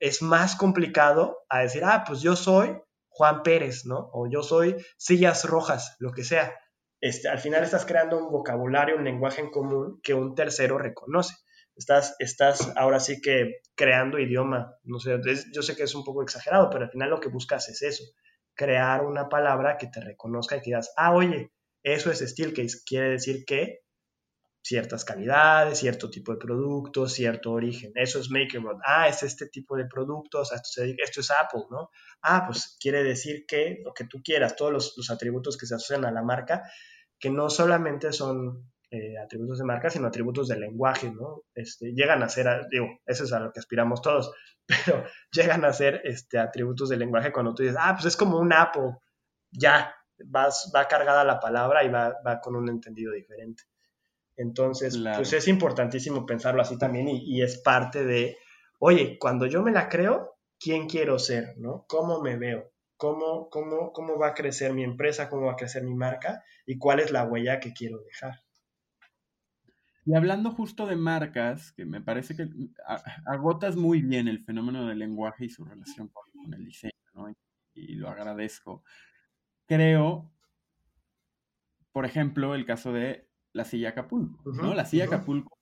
Es 0.00 0.22
más 0.22 0.56
complicado 0.56 1.44
a 1.48 1.60
decir, 1.60 1.84
ah, 1.84 2.04
pues 2.06 2.20
yo 2.20 2.36
soy 2.36 2.76
Juan 3.08 3.42
Pérez, 3.42 3.86
¿no? 3.86 4.10
O 4.12 4.28
yo 4.30 4.42
soy 4.42 4.76
sillas 4.96 5.44
rojas, 5.44 5.96
lo 5.98 6.12
que 6.12 6.24
sea 6.24 6.54
este, 7.04 7.28
al 7.28 7.38
final 7.38 7.62
estás 7.62 7.84
creando 7.84 8.16
un 8.16 8.32
vocabulario, 8.32 8.96
un 8.96 9.04
lenguaje 9.04 9.42
en 9.42 9.50
común 9.50 10.00
que 10.02 10.14
un 10.14 10.34
tercero 10.34 10.78
reconoce. 10.78 11.34
Estás, 11.76 12.16
estás 12.18 12.72
ahora 12.76 12.98
sí 12.98 13.20
que 13.20 13.56
creando 13.74 14.18
idioma. 14.18 14.74
No 14.84 14.98
sé, 14.98 15.20
yo 15.52 15.60
sé 15.60 15.76
que 15.76 15.82
es 15.82 15.94
un 15.94 16.02
poco 16.02 16.22
exagerado, 16.22 16.70
pero 16.70 16.84
al 16.84 16.90
final 16.90 17.10
lo 17.10 17.20
que 17.20 17.28
buscas 17.28 17.68
es 17.68 17.82
eso, 17.82 18.04
crear 18.54 19.04
una 19.04 19.28
palabra 19.28 19.76
que 19.78 19.88
te 19.88 20.00
reconozca 20.00 20.56
y 20.56 20.60
que 20.60 20.70
digas, 20.70 20.92
ah, 20.96 21.12
oye, 21.12 21.52
eso 21.82 22.10
es 22.10 22.20
Steelcase, 22.20 22.78
quiere 22.86 23.10
decir 23.10 23.44
que 23.44 23.80
ciertas 24.62 25.04
calidades, 25.04 25.78
cierto 25.78 26.08
tipo 26.08 26.32
de 26.32 26.38
productos, 26.38 27.12
cierto 27.12 27.52
origen. 27.52 27.92
Eso 27.94 28.18
es 28.18 28.30
MakerBot. 28.30 28.78
Ah, 28.84 29.08
es 29.08 29.22
este 29.22 29.46
tipo 29.48 29.76
de 29.76 29.84
productos, 29.84 30.52
esto, 30.52 30.82
es 30.82 31.30
Apple, 31.30 31.64
¿no? 31.70 31.90
Ah, 32.22 32.44
pues 32.46 32.78
quiere 32.80 33.04
decir 33.04 33.44
que 33.46 33.80
lo 33.84 33.92
que 33.92 34.06
tú 34.06 34.22
quieras, 34.24 34.56
todos 34.56 34.94
los 34.96 35.10
atributos 35.10 35.58
que 35.58 35.66
se 35.66 35.74
asocian 35.74 36.06
a 36.06 36.10
la 36.10 36.22
marca, 36.22 36.62
que 37.18 37.28
no 37.28 37.50
solamente 37.50 38.12
son 38.12 38.72
eh, 38.94 39.18
atributos 39.18 39.58
de 39.58 39.64
marca, 39.64 39.90
sino 39.90 40.06
atributos 40.06 40.46
de 40.46 40.56
lenguaje, 40.56 41.10
¿no? 41.10 41.42
Este, 41.52 41.92
llegan 41.94 42.22
a 42.22 42.28
ser, 42.28 42.68
digo, 42.70 42.86
eso 43.04 43.24
es 43.24 43.32
a 43.32 43.40
lo 43.40 43.52
que 43.52 43.58
aspiramos 43.58 44.00
todos, 44.00 44.32
pero 44.66 45.04
llegan 45.32 45.64
a 45.64 45.72
ser 45.72 46.00
este, 46.04 46.38
atributos 46.38 46.88
de 46.90 46.96
lenguaje 46.96 47.32
cuando 47.32 47.54
tú 47.54 47.64
dices, 47.64 47.76
ah, 47.80 47.92
pues 47.94 48.06
es 48.06 48.16
como 48.16 48.38
un 48.38 48.52
Apple, 48.52 48.92
ya, 49.50 49.92
vas, 50.26 50.70
va 50.72 50.86
cargada 50.86 51.24
la 51.24 51.40
palabra 51.40 51.82
y 51.82 51.88
va, 51.88 52.14
va 52.24 52.40
con 52.40 52.54
un 52.54 52.68
entendido 52.68 53.12
diferente. 53.12 53.64
Entonces, 54.36 54.96
pues 55.16 55.32
es 55.32 55.48
importantísimo 55.48 56.24
pensarlo 56.24 56.62
así 56.62 56.78
también 56.78 57.08
y, 57.08 57.22
y, 57.24 57.42
es 57.42 57.58
parte 57.58 58.04
de, 58.04 58.36
oye, 58.78 59.18
cuando 59.18 59.46
yo 59.46 59.62
me 59.62 59.72
la 59.72 59.88
creo, 59.88 60.36
¿quién 60.58 60.88
quiero 60.88 61.18
ser? 61.18 61.54
¿no? 61.56 61.84
¿Cómo 61.88 62.20
me 62.20 62.36
veo? 62.36 62.74
cómo, 62.96 63.50
cómo, 63.50 63.92
cómo 63.92 64.18
va 64.18 64.28
a 64.28 64.34
crecer 64.34 64.72
mi 64.72 64.84
empresa, 64.84 65.28
cómo 65.28 65.46
va 65.46 65.52
a 65.52 65.56
crecer 65.56 65.82
mi 65.82 65.94
marca 65.94 66.42
y 66.66 66.78
cuál 66.78 67.00
es 67.00 67.10
la 67.10 67.24
huella 67.24 67.60
que 67.60 67.72
quiero 67.72 67.98
dejar. 67.98 68.43
Y 70.06 70.14
hablando 70.14 70.50
justo 70.50 70.86
de 70.86 70.96
marcas, 70.96 71.72
que 71.72 71.86
me 71.86 72.00
parece 72.00 72.36
que 72.36 72.48
agotas 73.24 73.76
muy 73.76 74.02
bien 74.02 74.28
el 74.28 74.44
fenómeno 74.44 74.86
del 74.86 74.98
lenguaje 74.98 75.46
y 75.46 75.48
su 75.48 75.64
relación 75.64 76.08
con, 76.08 76.24
el 76.52 76.64
diseño, 76.64 76.92
¿no? 77.14 77.34
Y, 77.74 77.94
lo 77.94 78.10
agradezco. 78.10 78.84
Creo, 79.66 80.30
por 81.92 82.04
ejemplo, 82.04 82.54
el 82.54 82.66
caso 82.66 82.92
de 82.92 83.28
la 83.52 83.64
silla 83.64 83.90
Acapulco, 83.90 84.52
¿no? 84.52 84.74
La 84.74 84.84
silla 84.84 85.06
Acapulco 85.06 85.58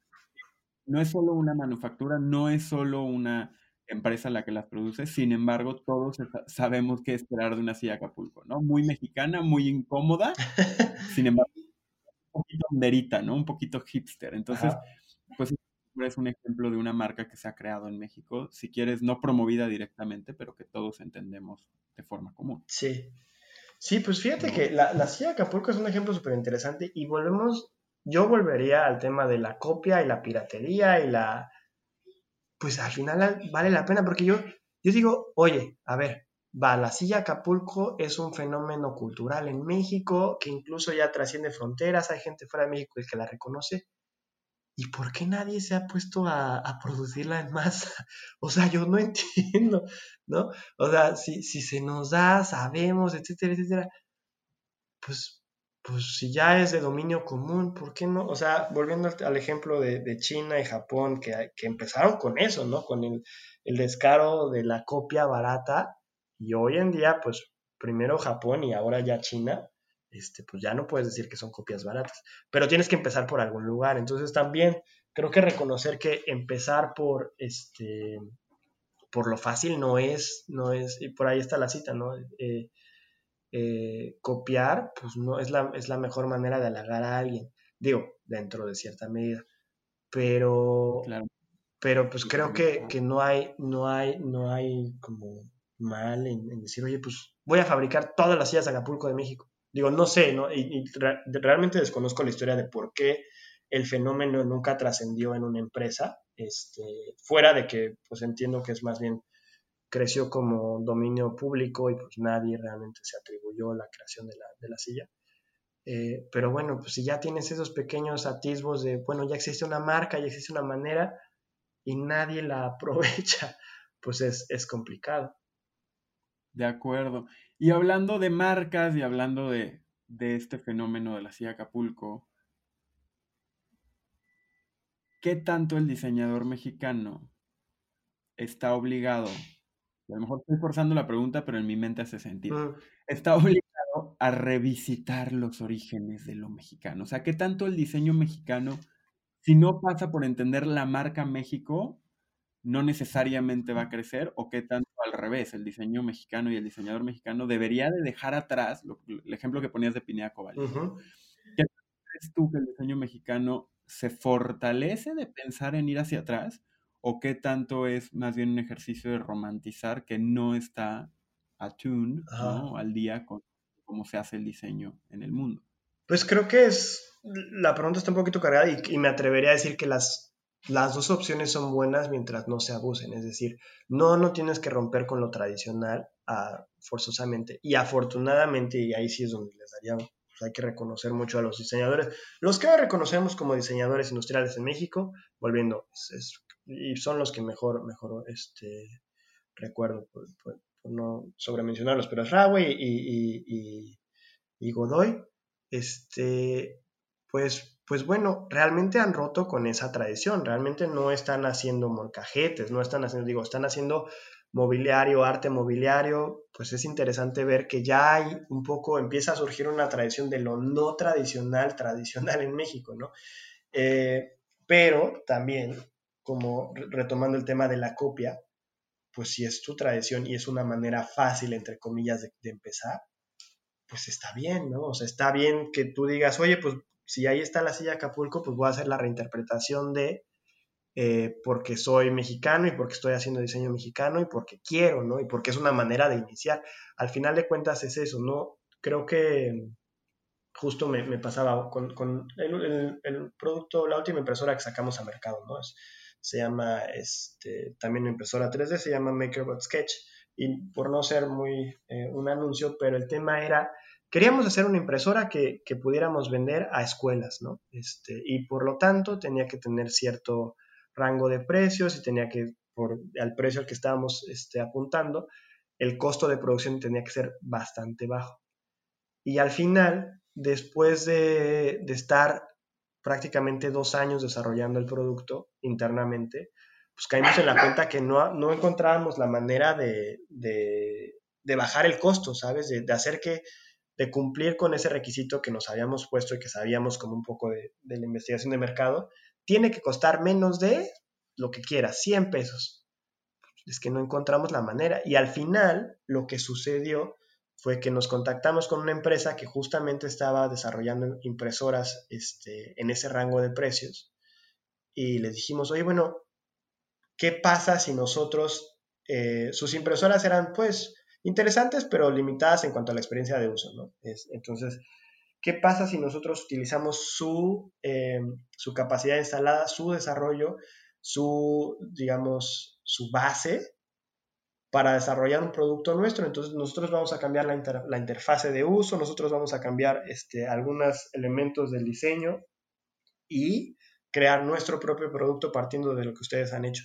no 0.87 1.01
es 1.01 1.11
solo 1.11 1.35
una 1.35 1.55
manufactura, 1.55 2.19
no 2.19 2.49
es 2.49 2.65
solo 2.65 3.03
una 3.05 3.57
empresa 3.87 4.31
la 4.31 4.45
que 4.45 4.51
las 4.51 4.67
produce, 4.67 5.07
sin 5.07 5.33
embargo, 5.33 5.77
todos 5.77 6.17
sabemos 6.47 7.03
qué 7.03 7.15
esperar 7.15 7.55
de 7.55 7.61
una 7.61 7.75
silla 7.75 7.95
Acapulco, 7.95 8.45
¿no? 8.45 8.61
Muy 8.61 8.83
mexicana, 8.83 9.43
muy 9.43 9.69
incómoda, 9.69 10.33
sin 11.15 11.29
embargo, 11.29 11.53
poquito 12.33 12.67
underita, 12.71 13.23
¿no? 13.23 13.35
Un 13.35 13.45
poquito 13.45 13.81
hipster. 13.81 14.35
Entonces, 14.35 14.75
pues 15.37 15.55
es 16.01 16.17
un 16.17 16.27
ejemplo 16.27 16.71
de 16.71 16.77
una 16.77 16.93
marca 16.93 17.29
que 17.29 17.37
se 17.37 17.49
ha 17.49 17.55
creado 17.55 17.89
en 17.89 17.99
México, 17.99 18.49
si 18.51 18.71
quieres, 18.71 19.03
no 19.03 19.21
promovida 19.21 19.69
directamente, 19.69 20.35
pero 20.35 20.55
que 20.55 20.65
todos 20.65 21.01
entendemos 21.01 21.69
de 21.97 22.03
forma 22.03 22.33
común. 22.35 22.65
Sí. 22.67 23.11
Sí, 23.79 23.99
pues 24.01 24.23
fíjate 24.23 24.53
que 24.53 24.71
la, 24.71 24.95
la 24.95 25.07
silla 25.09 25.33
Acapulco 25.33 25.71
es 25.71 25.77
un 25.77 25.89
ejemplo 25.89 26.15
súper 26.15 26.35
interesante 26.35 26.91
y 26.95 27.07
volvemos, 27.07 27.73
yo 28.05 28.29
volvería 28.29 28.87
al 28.87 29.01
tema 29.01 29.27
de 29.27 29.39
la 29.39 29.59
copia 29.59 30.03
y 30.03 30.07
la 30.07 30.23
piratería 30.23 31.01
y 31.01 31.11
la, 31.11 31.51
pues 32.59 32.79
al 32.79 32.93
final 32.93 33.51
vale 33.53 33.71
la 33.71 33.85
pena, 33.85 34.05
porque 34.05 34.25
yo, 34.25 34.37
yo 34.85 34.93
digo, 34.93 35.33
oye, 35.35 35.79
a 35.85 35.97
ver, 35.97 36.29
va, 36.53 36.77
la 36.77 36.91
silla 36.91 37.19
Acapulco 37.19 37.97
es 37.99 38.19
un 38.19 38.35
fenómeno 38.35 38.95
cultural 38.95 39.49
en 39.49 39.65
México 39.65 40.39
que 40.41 40.51
incluso 40.51 40.93
ya 40.93 41.13
trasciende 41.13 41.51
fronteras, 41.51 42.11
hay 42.11 42.21
gente 42.21 42.47
fuera 42.47 42.65
de 42.67 42.71
México 42.73 43.01
que 43.11 43.17
la 43.17 43.27
reconoce. 43.27 43.87
¿Y 44.77 44.89
por 44.91 45.13
qué 45.13 45.27
nadie 45.27 45.61
se 45.61 45.75
ha 45.75 45.87
puesto 45.87 46.27
a, 46.27 46.79
producirla 46.83 47.41
en 47.41 47.53
masa? 47.53 47.91
O 48.41 48.51
sea, 48.51 48.69
yo 48.69 48.87
no 48.87 48.99
entiendo, 49.55 49.83
¿no? 50.27 50.51
O 50.79 50.91
sea, 50.91 51.17
si, 51.17 51.43
si 51.43 51.63
se 51.63 51.81
nos 51.81 52.11
da, 52.11 52.45
sabemos, 52.45 53.15
etcétera, 53.15 53.53
etcétera, 53.55 53.89
pues 55.01 55.43
pues 55.83 56.17
si 56.17 56.33
ya 56.33 56.61
es 56.61 56.71
de 56.73 56.81
dominio 56.81 57.25
común, 57.25 57.75
¿por 57.75 57.93
qué 57.93 58.07
no? 58.07 58.27
O 58.27 58.37
sea, 58.37 58.69
volviendo 58.73 59.09
al, 59.25 59.37
ejemplo 59.37 59.81
de, 59.81 60.17
China 60.19 60.61
y 60.61 60.65
Japón, 60.65 61.21
que, 61.21 61.53
empezaron 61.63 62.19
con 62.19 62.39
eso, 62.39 62.65
¿no? 62.65 62.85
Con 62.85 63.03
el, 63.05 63.23
descaro 63.65 64.49
de 64.51 64.65
la 64.65 64.85
copia 64.85 65.27
barata, 65.27 65.97
y 66.43 66.55
hoy 66.55 66.79
en 66.79 66.91
día, 66.91 67.21
pues 67.23 67.53
primero 67.79 68.19
Japón 68.19 68.65
y 68.65 68.75
ahora 68.75 69.01
ya 69.01 69.21
China, 69.21 69.69
este, 70.11 70.45
pues 70.45 70.63
ya 70.63 70.75
no 70.75 70.87
puedes 70.87 71.09
decir 71.09 71.29
que 71.29 71.37
son 71.37 71.51
copias 71.51 71.85
baratas, 71.85 72.23
pero 72.51 72.69
tienes 72.69 72.89
que 72.89 72.97
empezar 72.97 73.27
por 73.27 73.41
algún 73.41 73.65
lugar. 73.65 73.97
Entonces 73.97 74.33
también 74.33 74.83
creo 75.13 75.31
que 75.31 75.41
reconocer 75.41 75.99
que 75.99 76.23
empezar 76.27 76.93
por 76.95 77.35
este 77.39 78.19
por 79.11 79.29
lo 79.29 79.37
fácil 79.37 79.79
no 79.79 79.99
es, 79.99 80.45
no 80.49 80.73
es, 80.73 81.01
y 81.01 81.11
por 81.11 81.29
ahí 81.29 81.39
está 81.39 81.59
la 81.59 81.69
cita, 81.69 81.93
¿no? 81.93 82.17
Eh, 82.39 82.71
eh, 83.53 84.17
copiar, 84.23 84.93
pues 84.99 85.17
no 85.19 85.39
es 85.39 85.51
la, 85.51 85.71
es 85.75 85.91
la 85.91 85.99
mejor 85.99 86.27
manera 86.27 86.59
de 86.59 86.69
halagar 86.69 87.03
a 87.03 87.19
alguien. 87.19 87.53
Digo, 87.79 88.15
dentro 88.25 88.67
de 88.67 88.75
cierta 88.75 89.11
medida. 89.11 89.45
Pero, 90.11 91.03
pero 91.79 92.09
pues 92.09 92.25
creo 92.25 92.55
que, 92.55 92.87
no 93.03 93.21
hay, 93.21 93.55
no 93.59 93.87
hay, 93.87 94.19
no 94.19 94.51
hay 94.51 94.95
como 95.01 95.51
mal 95.83 96.27
en, 96.27 96.61
decir, 96.61 96.85
oye, 96.85 96.99
pues 96.99 97.35
voy 97.45 97.59
a 97.59 97.65
fabricar 97.65 98.15
todas 98.17 98.39
las 98.39 98.51
sillas 98.51 98.65
de 98.65 98.71
Acapulco 98.71 99.09
de 99.09 99.15
México. 99.15 99.51
Digo, 99.73 99.91
no 99.91 100.07
sé, 100.07 100.33
¿no? 100.33 100.53
Y, 100.53 100.85
realmente 101.27 101.79
desconozco 101.79 102.23
la 102.23 102.31
historia 102.31 102.57
de 102.57 102.65
por 102.65 102.93
qué 102.95 103.25
el 103.71 103.87
fenómeno 103.87 104.45
nunca 104.45 104.77
trascendió 104.77 105.35
en 105.35 105.45
una 105.45 105.59
empresa, 105.59 106.19
este, 106.37 106.83
fuera 107.23 107.55
de 107.55 107.67
que 107.67 107.95
pues 108.09 108.23
entiendo 108.23 108.63
que 108.63 108.73
es 108.73 108.83
más 108.83 109.01
bien 109.01 109.23
creció 109.91 110.31
como 110.31 110.81
dominio 110.83 111.37
público 111.37 111.91
y 111.91 111.97
pues 111.97 112.19
nadie 112.19 112.57
realmente 112.57 113.01
se 113.03 113.17
atribuyó 113.19 113.75
la 113.75 113.87
creación 113.91 114.27
de 114.27 114.37
la, 114.37 114.47
de 114.59 114.69
la 114.69 114.79
silla. 114.79 115.09
Eh, 115.85 116.29
pero 116.31 116.51
bueno, 116.51 116.79
pues 116.79 116.95
si 116.95 117.05
ya 117.05 117.19
tienes 117.21 117.51
esos 117.51 117.71
pequeños 117.71 118.27
atisbos 118.27 118.83
de, 118.83 118.99
bueno, 118.99 119.29
ya 119.29 119.35
existe 119.35 119.65
una 119.65 119.81
marca, 119.81 120.19
ya 120.19 120.27
existe 120.27 120.53
una 120.53 120.63
manera 120.63 121.19
y 121.85 121.97
nadie 121.97 122.43
la 122.43 122.67
aprovecha, 122.77 123.57
pues 124.01 124.21
es, 124.21 124.47
es 124.49 124.67
complicado. 124.67 125.35
De 126.53 126.65
acuerdo. 126.65 127.27
Y 127.59 127.71
hablando 127.71 128.19
de 128.19 128.31
marcas 128.31 128.97
y 128.97 129.03
hablando 129.03 129.51
de, 129.51 129.83
de 130.09 130.35
este 130.37 130.59
fenómeno 130.59 131.17
de 131.17 131.23
la 131.23 131.33
silla 131.33 131.53
Acapulco, 131.53 132.29
¿qué 135.21 135.37
tanto 135.37 135.79
el 135.79 135.87
diseñador 135.87 136.45
mexicano 136.45 137.31
está 138.37 138.75
obligado? 138.75 139.29
A 139.29 140.15
lo 140.15 140.21
mejor 140.21 140.41
estoy 140.41 140.59
forzando 140.59 140.95
la 140.95 141.07
pregunta, 141.07 141.45
pero 141.45 141.59
en 141.59 141.67
mi 141.67 141.77
mente 141.77 142.03
hace 142.03 142.19
sentido. 142.19 142.73
Mm. 142.73 142.75
Está 143.07 143.37
obligado 143.37 144.17
a 144.19 144.31
revisitar 144.31 145.33
los 145.33 145.61
orígenes 145.61 146.27
de 146.27 146.35
lo 146.35 146.49
mexicano. 146.49 147.05
O 147.05 147.07
sea, 147.07 147.23
¿qué 147.23 147.33
tanto 147.33 147.67
el 147.67 147.77
diseño 147.77 148.13
mexicano, 148.13 148.79
si 149.41 149.55
no 149.55 149.81
pasa 149.81 150.11
por 150.11 150.25
entender 150.25 150.67
la 150.67 150.87
marca 150.87 151.25
México, 151.25 152.01
no 152.63 152.83
necesariamente 152.83 153.73
va 153.73 153.83
a 153.83 153.89
crecer? 153.89 154.33
¿O 154.37 154.51
qué 154.51 154.63
tanto 154.63 154.91
al 155.13 155.19
revés, 155.19 155.55
el 155.55 155.65
diseño 155.65 156.03
mexicano 156.03 156.51
y 156.51 156.57
el 156.57 156.65
diseñador 156.65 157.05
mexicano 157.05 157.47
debería 157.47 157.91
de 157.91 158.03
dejar 158.03 158.35
atrás, 158.35 158.83
el 159.07 159.35
ejemplo 159.35 159.61
que 159.61 159.69
ponías 159.69 159.95
de 159.95 160.01
Pineda 160.01 160.33
Cobal? 160.33 160.55
¿Qué 160.57 161.65
crees 162.05 162.33
tú 162.35 162.51
que 162.51 162.59
el 162.59 162.67
diseño 162.67 162.97
mexicano 162.97 163.71
se 163.87 164.11
fortalece 164.11 165.15
de 165.15 165.27
pensar 165.27 165.75
en 165.75 165.89
ir 165.89 165.99
hacia 165.99 166.21
atrás 166.21 166.63
o 167.01 167.21
qué 167.21 167.35
tanto 167.35 167.87
es 167.87 168.15
más 168.15 168.37
bien 168.37 168.51
un 168.51 168.59
ejercicio 168.59 169.11
de 169.11 169.19
romantizar 169.19 170.05
que 170.05 170.19
no 170.19 170.55
está 170.55 171.11
attuned 171.59 172.23
al 172.31 172.93
día 172.93 173.25
con 173.27 173.43
cómo 173.85 174.05
se 174.05 174.17
hace 174.17 174.37
el 174.37 174.45
diseño 174.45 174.99
en 175.11 175.23
el 175.23 175.33
mundo? 175.33 175.63
Pues 176.07 176.25
creo 176.25 176.49
que 176.49 176.67
es, 176.67 177.19
la 177.23 177.75
pregunta 177.75 177.99
está 177.99 178.11
un 178.11 178.17
poquito 178.17 178.41
cargada 178.41 178.69
y, 178.69 178.99
me 178.99 179.09
atrevería 179.09 179.51
a 179.51 179.55
decir 179.55 179.77
que 179.77 179.87
las, 179.87 180.32
las 180.69 180.95
dos 180.95 181.11
opciones 181.11 181.53
son 181.53 181.73
buenas 181.73 182.09
mientras 182.09 182.47
no 182.49 182.61
se 182.61 182.73
abusen, 182.73 183.13
es 183.13 183.25
decir, 183.25 183.59
no, 183.89 184.17
no 184.17 184.33
tienes 184.33 184.61
que 184.61 184.71
romper 184.71 185.07
con 185.07 185.21
lo 185.21 185.31
tradicional 185.31 186.09
ah, 186.27 186.67
forzosamente 186.81 187.59
y 187.63 187.75
afortunadamente, 187.75 188.79
y 188.79 188.95
ahí 188.95 189.09
sí 189.09 189.25
es 189.25 189.33
donde 189.33 189.55
les 189.55 189.71
daría 189.73 189.97
pues, 189.97 190.43
hay 190.43 190.53
que 190.53 190.63
reconocer 190.63 191.13
mucho 191.13 191.39
a 191.39 191.43
los 191.43 191.59
diseñadores. 191.59 192.09
Los 192.41 192.59
que 192.59 192.75
reconocemos 192.77 193.37
como 193.37 193.55
diseñadores 193.55 194.11
industriales 194.11 194.57
en 194.57 194.65
México, 194.65 195.13
volviendo, 195.41 195.89
y 196.67 196.97
son 196.97 197.19
los 197.19 197.33
que 197.33 197.43
mejor, 197.43 197.85
mejor 197.85 198.25
este, 198.29 199.03
recuerdo, 199.57 200.09
por, 200.13 200.27
no 200.85 201.33
sobremencionarlos, 201.37 202.09
pero 202.09 202.23
es 202.23 202.33
y, 202.59 203.99
y, 204.59 204.73
Godoy, 204.73 205.23
este, 205.71 206.83
pues, 207.31 207.81
pues 207.93 208.07
bueno, 208.07 208.47
realmente 208.49 208.99
han 209.01 209.13
roto 209.13 209.47
con 209.47 209.67
esa 209.67 209.93
tradición, 209.93 210.47
realmente 210.47 210.87
no 210.87 211.11
están 211.11 211.45
haciendo 211.45 211.91
molcajetes, 211.91 212.71
no 212.71 212.81
están 212.81 213.05
haciendo, 213.05 213.27
digo, 213.27 213.43
están 213.43 213.67
haciendo 213.67 214.09
mobiliario, 214.51 215.25
arte 215.25 215.51
mobiliario, 215.51 216.47
pues 216.55 216.73
es 216.73 216.87
interesante 216.87 217.45
ver 217.45 217.67
que 217.67 217.85
ya 217.85 218.15
hay 218.15 218.39
un 218.49 218.63
poco, 218.63 218.99
empieza 218.99 219.33
a 219.33 219.37
surgir 219.37 219.69
una 219.69 219.91
tradición 219.91 220.31
de 220.31 220.39
lo 220.39 220.57
no 220.57 220.97
tradicional, 220.97 221.77
tradicional 221.77 222.41
en 222.41 222.55
México, 222.55 222.95
¿no? 222.97 223.11
Eh, 223.71 224.39
pero 224.67 225.23
también, 225.27 225.77
como 226.23 226.73
retomando 226.75 227.37
el 227.37 227.45
tema 227.45 227.69
de 227.69 227.77
la 227.77 227.95
copia, 227.95 228.41
pues 229.13 229.35
si 229.35 229.45
es 229.45 229.61
tu 229.61 229.77
tradición 229.77 230.27
y 230.27 230.35
es 230.35 230.49
una 230.49 230.65
manera 230.65 231.05
fácil, 231.05 231.53
entre 231.53 231.79
comillas, 231.79 232.23
de, 232.23 232.33
de 232.41 232.51
empezar, 232.53 233.03
pues 233.87 234.09
está 234.09 234.33
bien, 234.35 234.71
¿no? 234.71 234.81
O 234.81 234.95
sea, 234.95 235.05
está 235.05 235.31
bien 235.31 235.71
que 235.71 235.85
tú 235.85 236.07
digas, 236.07 236.41
oye, 236.41 236.57
pues 236.57 236.77
si 237.05 237.27
ahí 237.27 237.41
está 237.41 237.63
la 237.63 237.73
silla 237.73 237.95
Acapulco, 237.95 238.43
pues 238.43 238.57
voy 238.57 238.67
a 238.67 238.71
hacer 238.71 238.89
la 238.89 238.99
reinterpretación 238.99 239.93
de 239.93 240.25
eh, 240.95 241.37
porque 241.43 241.77
soy 241.77 242.11
mexicano 242.11 242.67
y 242.67 242.73
porque 242.73 242.95
estoy 242.95 243.15
haciendo 243.15 243.41
diseño 243.41 243.71
mexicano 243.71 244.21
y 244.21 244.27
porque 244.27 244.61
quiero, 244.61 245.03
¿no? 245.03 245.21
Y 245.21 245.27
porque 245.27 245.51
es 245.51 245.57
una 245.57 245.73
manera 245.73 246.09
de 246.09 246.17
iniciar. 246.17 246.63
Al 246.97 247.09
final 247.09 247.35
de 247.35 247.49
cuentas 247.49 247.83
es 247.85 247.97
eso, 247.97 248.19
¿no? 248.21 248.59
Creo 248.81 249.07
que 249.07 249.71
justo 250.55 250.89
me, 250.89 251.19
pasaba 251.19 251.71
con, 251.71 252.29
el, 252.37 253.33
producto, 253.39 253.87
la 253.87 253.97
última 253.97 254.19
impresora 254.19 254.55
que 254.55 254.61
sacamos 254.61 255.01
a 255.01 255.05
mercado, 255.05 255.45
¿no? 255.49 255.57
se 256.21 256.39
llama, 256.39 256.85
este, 256.95 257.75
también 257.81 258.05
una 258.05 258.13
impresora 258.13 258.51
3D, 258.51 258.77
se 258.77 258.91
llama 258.91 259.13
MakerBot 259.13 259.61
Sketch. 259.61 259.93
Y 260.37 260.71
por 260.73 260.89
no 260.89 261.03
ser 261.03 261.27
muy 261.27 261.75
eh, 261.89 262.09
un 262.11 262.29
anuncio, 262.29 262.77
pero 262.79 262.97
el 262.97 263.07
tema 263.09 263.45
era, 263.45 263.71
queríamos 264.13 264.47
hacer 264.47 264.67
una 264.67 264.77
impresora 264.77 265.31
que, 265.31 265.63
que 265.65 265.75
pudiéramos 265.75 266.31
vender 266.31 266.69
a 266.71 266.83
escuelas, 266.83 267.39
¿no? 267.41 267.63
Este, 267.71 268.23
y 268.25 268.47
por 268.47 268.65
lo 268.65 268.77
tanto 268.77 269.19
tenía 269.19 269.47
que 269.47 269.57
tener 269.57 269.91
cierto 269.91 270.57
rango 270.95 271.31
de 271.31 271.41
precios 271.41 271.97
y 271.97 272.03
tenía 272.03 272.29
que, 272.29 272.53
por 272.75 273.01
al 273.19 273.35
precio 273.35 273.61
al 273.63 273.67
que 273.67 273.73
estábamos 273.73 274.29
este, 274.29 274.61
apuntando, 274.61 275.29
el 275.79 275.97
costo 275.97 276.29
de 276.29 276.37
producción 276.37 276.79
tenía 276.79 277.03
que 277.03 277.11
ser 277.11 277.33
bastante 277.41 278.07
bajo. 278.07 278.39
Y 279.25 279.39
al 279.39 279.51
final, 279.51 280.21
después 280.35 281.07
de, 281.07 281.81
de 281.83 281.93
estar 281.95 282.43
prácticamente 283.03 283.71
dos 283.71 283.95
años 283.95 284.23
desarrollando 284.23 284.79
el 284.79 284.85
producto 284.85 285.49
internamente, 285.63 286.51
pues 286.95 287.07
caímos 287.07 287.39
en 287.39 287.47
la 287.47 287.59
cuenta 287.59 287.89
que 287.89 288.03
no, 288.03 288.35
no 288.35 288.53
encontrábamos 288.53 289.17
la 289.17 289.27
manera 289.27 289.73
de, 289.73 290.19
de, 290.29 291.15
de 291.43 291.57
bajar 291.57 291.87
el 291.87 291.99
costo, 291.99 292.35
¿sabes? 292.35 292.69
De, 292.69 292.83
de, 292.83 292.93
hacer 292.93 293.21
que, 293.21 293.41
de 293.97 294.11
cumplir 294.11 294.57
con 294.57 294.75
ese 294.75 294.89
requisito 294.89 295.43
que 295.43 295.51
nos 295.51 295.69
habíamos 295.69 296.09
puesto 296.09 296.35
y 296.35 296.39
que 296.39 296.49
sabíamos 296.49 296.99
como 296.99 297.15
un 297.15 297.23
poco 297.23 297.51
de, 297.51 297.73
la 297.85 298.07
investigación 298.07 298.51
de 298.51 298.59
mercado, 298.59 299.11
tiene 299.45 299.71
que 299.71 299.81
costar 299.81 300.23
menos 300.23 300.59
de 300.59 300.91
lo 301.37 301.51
que 301.51 301.61
quiera, 301.61 301.93
100 301.93 302.31
pesos. 302.31 302.87
Es 303.67 303.81
que 303.81 303.91
no 303.91 304.01
encontramos 304.01 304.51
la 304.51 304.63
manera. 304.63 305.03
Y 305.05 305.15
al 305.15 305.29
final, 305.29 305.99
lo 306.07 306.27
que 306.27 306.39
sucedió 306.39 307.17
fue 307.57 307.79
que 307.79 307.91
nos 307.91 308.09
contactamos 308.09 308.67
con 308.67 308.81
una 308.81 308.93
empresa 308.93 309.37
que 309.37 309.47
justamente 309.47 310.07
estaba 310.07 310.49
desarrollando 310.49 311.19
impresoras 311.23 312.07
este, 312.11 312.75
en 312.81 312.91
ese 312.91 313.09
rango 313.09 313.41
de 313.41 313.51
precios. 313.51 314.13
Y 314.95 315.19
les 315.19 315.35
dijimos, 315.35 315.71
oye, 315.71 315.83
bueno, 315.83 316.25
¿qué 317.17 317.33
pasa 317.33 317.79
si 317.79 317.95
nosotros, 317.95 318.79
eh, 319.07 319.51
sus 319.53 319.75
impresoras 319.75 320.25
eran 320.25 320.53
pues 320.53 320.95
interesantes, 321.23 321.85
pero 321.85 322.11
limitadas 322.11 322.65
en 322.65 322.73
cuanto 322.73 322.93
a 322.93 322.95
la 322.95 323.01
experiencia 323.01 323.39
de 323.39 323.49
uso, 323.49 323.73
¿no? 323.75 323.95
entonces, 324.33 324.81
¿Qué 325.43 325.55
pasa 325.55 325.89
si 325.89 325.99
nosotros 325.99 326.45
utilizamos 326.45 327.17
su, 327.17 327.73
eh, 327.83 328.21
su 328.57 328.73
capacidad 328.73 329.19
instalada, 329.19 329.67
su 329.67 329.91
desarrollo, 329.91 330.57
su, 331.01 331.77
digamos, 331.91 332.81
su 332.85 333.11
base 333.11 333.75
para 334.71 334.95
desarrollar 334.95 335.43
un 335.43 335.51
producto 335.51 335.97
nuestro? 335.97 336.25
Entonces 336.27 336.55
nosotros 336.55 336.93
vamos 336.93 337.13
a 337.13 337.19
cambiar 337.19 337.47
la, 337.47 337.85
la 337.89 337.99
interfase 337.99 338.53
de 338.53 338.63
uso, 338.63 338.97
nosotros 338.97 339.33
vamos 339.33 339.53
a 339.53 339.61
cambiar 339.61 340.05
este, 340.07 340.47
algunos 340.47 341.11
elementos 341.13 341.73
del 341.73 341.83
diseño 341.83 342.39
y 343.29 343.77
crear 344.13 344.45
nuestro 344.45 344.79
propio 344.79 345.11
producto 345.11 345.51
partiendo 345.51 345.97
de 345.97 346.05
lo 346.05 346.13
que 346.13 346.21
ustedes 346.21 346.53
han 346.53 346.67
hecho 346.67 346.85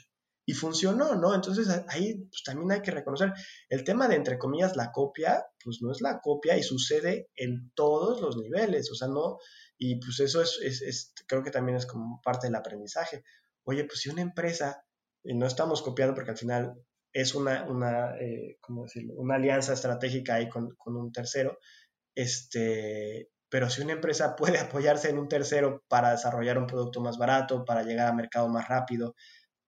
y 0.50 0.54
funcionó, 0.54 1.16
¿no? 1.16 1.36
Entonces 1.36 1.68
ahí 1.90 2.24
pues, 2.30 2.42
también 2.44 2.72
hay 2.72 2.82
que 2.82 2.92
reconocer 2.92 3.34
el 3.68 3.84
tema 3.84 4.08
de, 4.08 4.16
entre 4.16 4.40
comillas, 4.40 4.78
la 4.78 4.94
copia, 4.94 5.46
pues 5.62 5.80
no 5.82 5.92
es 5.92 6.00
la 6.00 6.22
copia 6.22 6.58
y 6.58 6.64
sucede 6.64 7.30
en 7.36 7.70
todos 7.76 8.22
los 8.22 8.38
niveles, 8.38 8.90
o 8.90 8.96
sea, 8.96 9.10
no, 9.10 9.40
y 9.78 10.00
pues 10.00 10.22
eso 10.22 10.42
es, 10.42 10.58
es, 10.62 11.14
creo 11.28 11.44
que 11.44 11.52
también 11.52 11.78
es 11.78 11.86
como 11.86 12.22
parte 12.24 12.48
del 12.48 12.56
aprendizaje. 12.56 13.26
Oye, 13.64 13.84
pues 13.84 14.00
si 14.00 14.10
una 14.10 14.22
empresa, 14.22 14.86
y 15.22 15.36
no 15.36 15.46
estamos 15.48 15.82
copiando 15.82 16.16
porque 16.16 16.32
al 16.32 16.38
final 16.38 16.76
es 17.12 17.36
una, 17.36 17.66
una 17.66 18.18
eh, 18.18 18.58
¿cómo 18.62 18.84
decirlo? 18.84 19.16
Una 19.18 19.36
alianza 19.36 19.74
estratégica 19.74 20.36
ahí 20.36 20.48
con, 20.48 20.76
con 20.78 20.96
un 20.96 21.12
tercero, 21.12 21.58
este, 22.16 23.32
pero 23.50 23.70
si 23.70 23.82
una 23.82 23.92
empresa 23.92 24.34
puede 24.38 24.60
apoyarse 24.60 25.10
en 25.10 25.18
un 25.18 25.28
tercero 25.28 25.84
para 25.90 26.12
desarrollar 26.12 26.58
un 26.58 26.68
producto 26.68 27.02
más 27.02 27.18
barato, 27.18 27.66
para 27.66 27.84
llegar 27.84 28.08
a 28.08 28.14
mercado 28.14 28.48
más 28.48 28.70
rápido, 28.70 29.14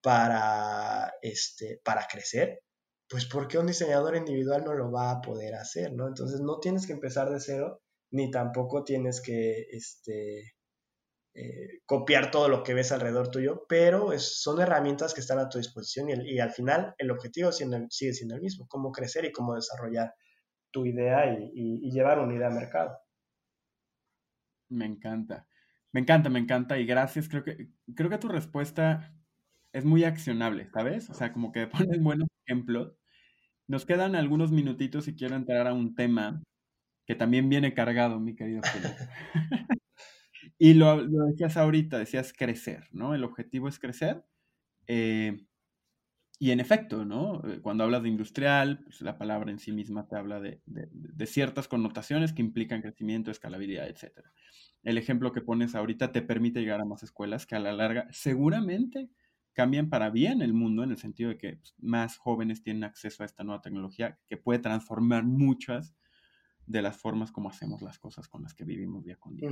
para, 0.01 1.13
este, 1.21 1.81
para 1.83 2.07
crecer, 2.07 2.61
pues 3.09 3.25
porque 3.25 3.57
un 3.57 3.67
diseñador 3.67 4.15
individual 4.15 4.63
no 4.63 4.73
lo 4.73 4.91
va 4.91 5.11
a 5.11 5.21
poder 5.21 5.55
hacer, 5.55 5.93
¿no? 5.93 6.07
Entonces 6.07 6.41
no 6.41 6.59
tienes 6.59 6.87
que 6.87 6.93
empezar 6.93 7.29
de 7.29 7.39
cero, 7.39 7.81
ni 8.11 8.31
tampoco 8.31 8.83
tienes 8.83 9.21
que 9.21 9.67
este, 9.71 10.55
eh, 11.35 11.81
copiar 11.85 12.31
todo 12.31 12.49
lo 12.49 12.63
que 12.63 12.73
ves 12.73 12.91
alrededor 12.91 13.29
tuyo, 13.29 13.65
pero 13.67 14.17
son 14.19 14.61
herramientas 14.61 15.13
que 15.13 15.21
están 15.21 15.39
a 15.39 15.49
tu 15.49 15.57
disposición 15.57 16.09
y, 16.09 16.39
al 16.39 16.51
final 16.51 16.95
el 16.97 17.11
objetivo 17.11 17.51
sigue 17.51 18.13
siendo 18.13 18.35
el 18.35 18.41
mismo, 18.41 18.67
cómo 18.67 18.91
crecer 18.91 19.25
y 19.25 19.31
cómo 19.31 19.55
desarrollar 19.55 20.13
tu 20.71 20.85
idea 20.85 21.25
y, 21.33 21.51
y 21.53 21.91
llevar 21.91 22.19
una 22.19 22.35
idea 22.35 22.47
al 22.47 22.55
mercado. 22.55 22.97
Me 24.69 24.85
encanta. 24.85 25.47
Me 25.91 26.01
encanta, 26.01 26.29
me 26.29 26.39
encanta 26.39 26.77
y 26.77 26.85
gracias. 26.85 27.27
Creo 27.27 27.43
que, 27.43 27.69
creo 27.95 28.09
que 28.09 28.17
tu 28.17 28.27
respuesta 28.27 29.13
es 29.73 29.85
muy 29.85 30.03
accionable, 30.03 30.69
¿sabes? 30.73 31.09
O 31.09 31.13
sea, 31.13 31.33
como 31.33 31.51
que 31.51 31.67
pones 31.67 32.01
buenos 32.01 32.27
ejemplos. 32.45 32.95
Nos 33.67 33.85
quedan 33.85 34.15
algunos 34.15 34.51
minutitos 34.51 35.07
y 35.07 35.15
quiero 35.15 35.35
entrar 35.35 35.67
a 35.67 35.73
un 35.73 35.95
tema 35.95 36.41
que 37.05 37.15
también 37.15 37.49
viene 37.49 37.73
cargado, 37.73 38.19
mi 38.19 38.35
querido 38.35 38.61
Felipe. 38.63 39.09
y 40.59 40.73
lo, 40.73 41.05
decías 41.27 41.57
ahorita, 41.57 41.97
decías 41.97 42.33
crecer, 42.33 42.87
¿no? 42.91 43.15
El 43.15 43.23
objetivo 43.23 43.67
es 43.67 43.79
crecer. 43.79 44.23
Eh, 44.87 45.45
y 46.41 46.51
en 46.51 46.61
efecto, 46.61 47.03
¿no? 47.03 47.41
Eh, 47.47 47.59
cuando 47.61 47.83
hablas 47.83 48.01
de 48.03 48.09
industrial, 48.09 48.81
pues 48.83 49.01
la 49.01 49.17
palabra 49.17 49.51
en 49.51 49.59
sí 49.59 49.71
misma 49.71 50.07
te 50.07 50.15
habla 50.15 50.39
de, 50.39 50.61
de, 50.65 51.25
ciertas 51.25 51.67
connotaciones 51.67 52.31
que 52.31 52.41
implican 52.41 52.81
crecimiento, 52.81 53.29
escalabilidad, 53.29 53.89
etc. 53.89 54.21
El 54.83 54.97
ejemplo 54.97 55.33
que 55.33 55.41
pones 55.41 55.75
ahorita 55.75 56.11
te 56.13 56.21
permite 56.21 56.61
llegar 56.61 56.79
a 56.79 56.85
más 56.85 57.03
escuelas 57.03 57.45
que 57.45 57.55
a 57.55 57.59
la 57.59 57.73
larga 57.73 58.07
seguramente 58.11 59.09
cambian 59.53 59.89
para 59.89 60.09
bien 60.09 60.41
el 60.41 60.53
mundo 60.53 60.83
en 60.83 60.91
el 60.91 60.97
sentido 60.97 61.29
de 61.29 61.37
que 61.37 61.57
pues, 61.57 61.75
más 61.79 62.17
jóvenes 62.17 62.61
tienen 62.61 62.83
acceso 62.83 63.23
a 63.23 63.25
esta 63.25 63.43
nueva 63.43 63.61
tecnología 63.61 64.19
que 64.27 64.37
puede 64.37 64.59
transformar 64.59 65.23
muchas 65.23 65.95
de 66.65 66.81
las 66.81 66.97
formas 66.97 67.31
como 67.31 67.49
hacemos 67.49 67.81
las 67.81 67.97
cosas 67.99 68.27
con 68.27 68.43
las 68.43 68.53
que 68.53 68.63
vivimos 68.63 69.03
día 69.03 69.17
con 69.17 69.35
día. 69.35 69.49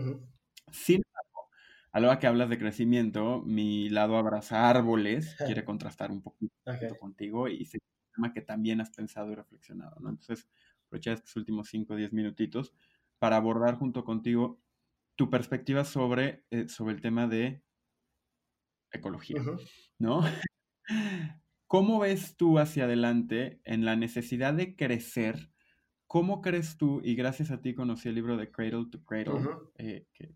Sin 0.71 1.01
embargo, 1.03 1.49
a 1.91 1.99
la 1.99 2.07
hora 2.07 2.19
que 2.19 2.27
hablas 2.27 2.49
de 2.49 2.59
crecimiento, 2.59 3.41
mi 3.41 3.89
lado 3.89 4.17
abraza 4.17 4.69
árboles 4.69 5.35
quiere 5.35 5.65
contrastar 5.65 6.11
un 6.11 6.21
poquito 6.21 6.53
contigo 6.99 7.47
y 7.47 7.65
se 7.65 7.77
un 7.77 8.13
tema 8.13 8.33
que 8.33 8.41
también 8.41 8.81
has 8.81 8.91
pensado 8.91 9.31
y 9.31 9.35
reflexionado, 9.35 9.99
¿no? 9.99 10.09
Entonces, 10.09 10.47
aprovechar 10.85 11.15
estos 11.15 11.35
últimos 11.35 11.69
5 11.69 11.93
o 11.93 11.97
10 11.97 12.13
minutitos 12.13 12.73
para 13.19 13.37
abordar 13.37 13.75
junto 13.75 14.03
contigo 14.03 14.61
tu 15.15 15.29
perspectiva 15.29 15.83
sobre, 15.83 16.45
eh, 16.51 16.67
sobre 16.69 16.93
el 16.93 17.01
tema 17.01 17.27
de 17.27 17.63
ecología, 18.91 19.41
¿no? 19.99 20.21
¿Cómo 21.67 21.99
ves 21.99 22.37
tú 22.37 22.59
hacia 22.59 22.85
adelante 22.85 23.59
en 23.65 23.83
la 23.83 23.95
necesidad 23.95 24.53
de 24.53 24.75
crecer? 24.75 25.51
¿Cómo 26.07 26.41
crees 26.41 26.77
tú, 26.77 27.01
y 27.03 27.15
gracias 27.15 27.51
a 27.51 27.61
ti 27.61 27.75
conocí 27.75 28.07
el 28.07 28.15
libro 28.15 28.37
de 28.37 28.49
Cradle 28.49 28.87
to 28.89 29.03
Cradle, 29.03 29.45
eh, 29.77 30.07
que 30.13 30.33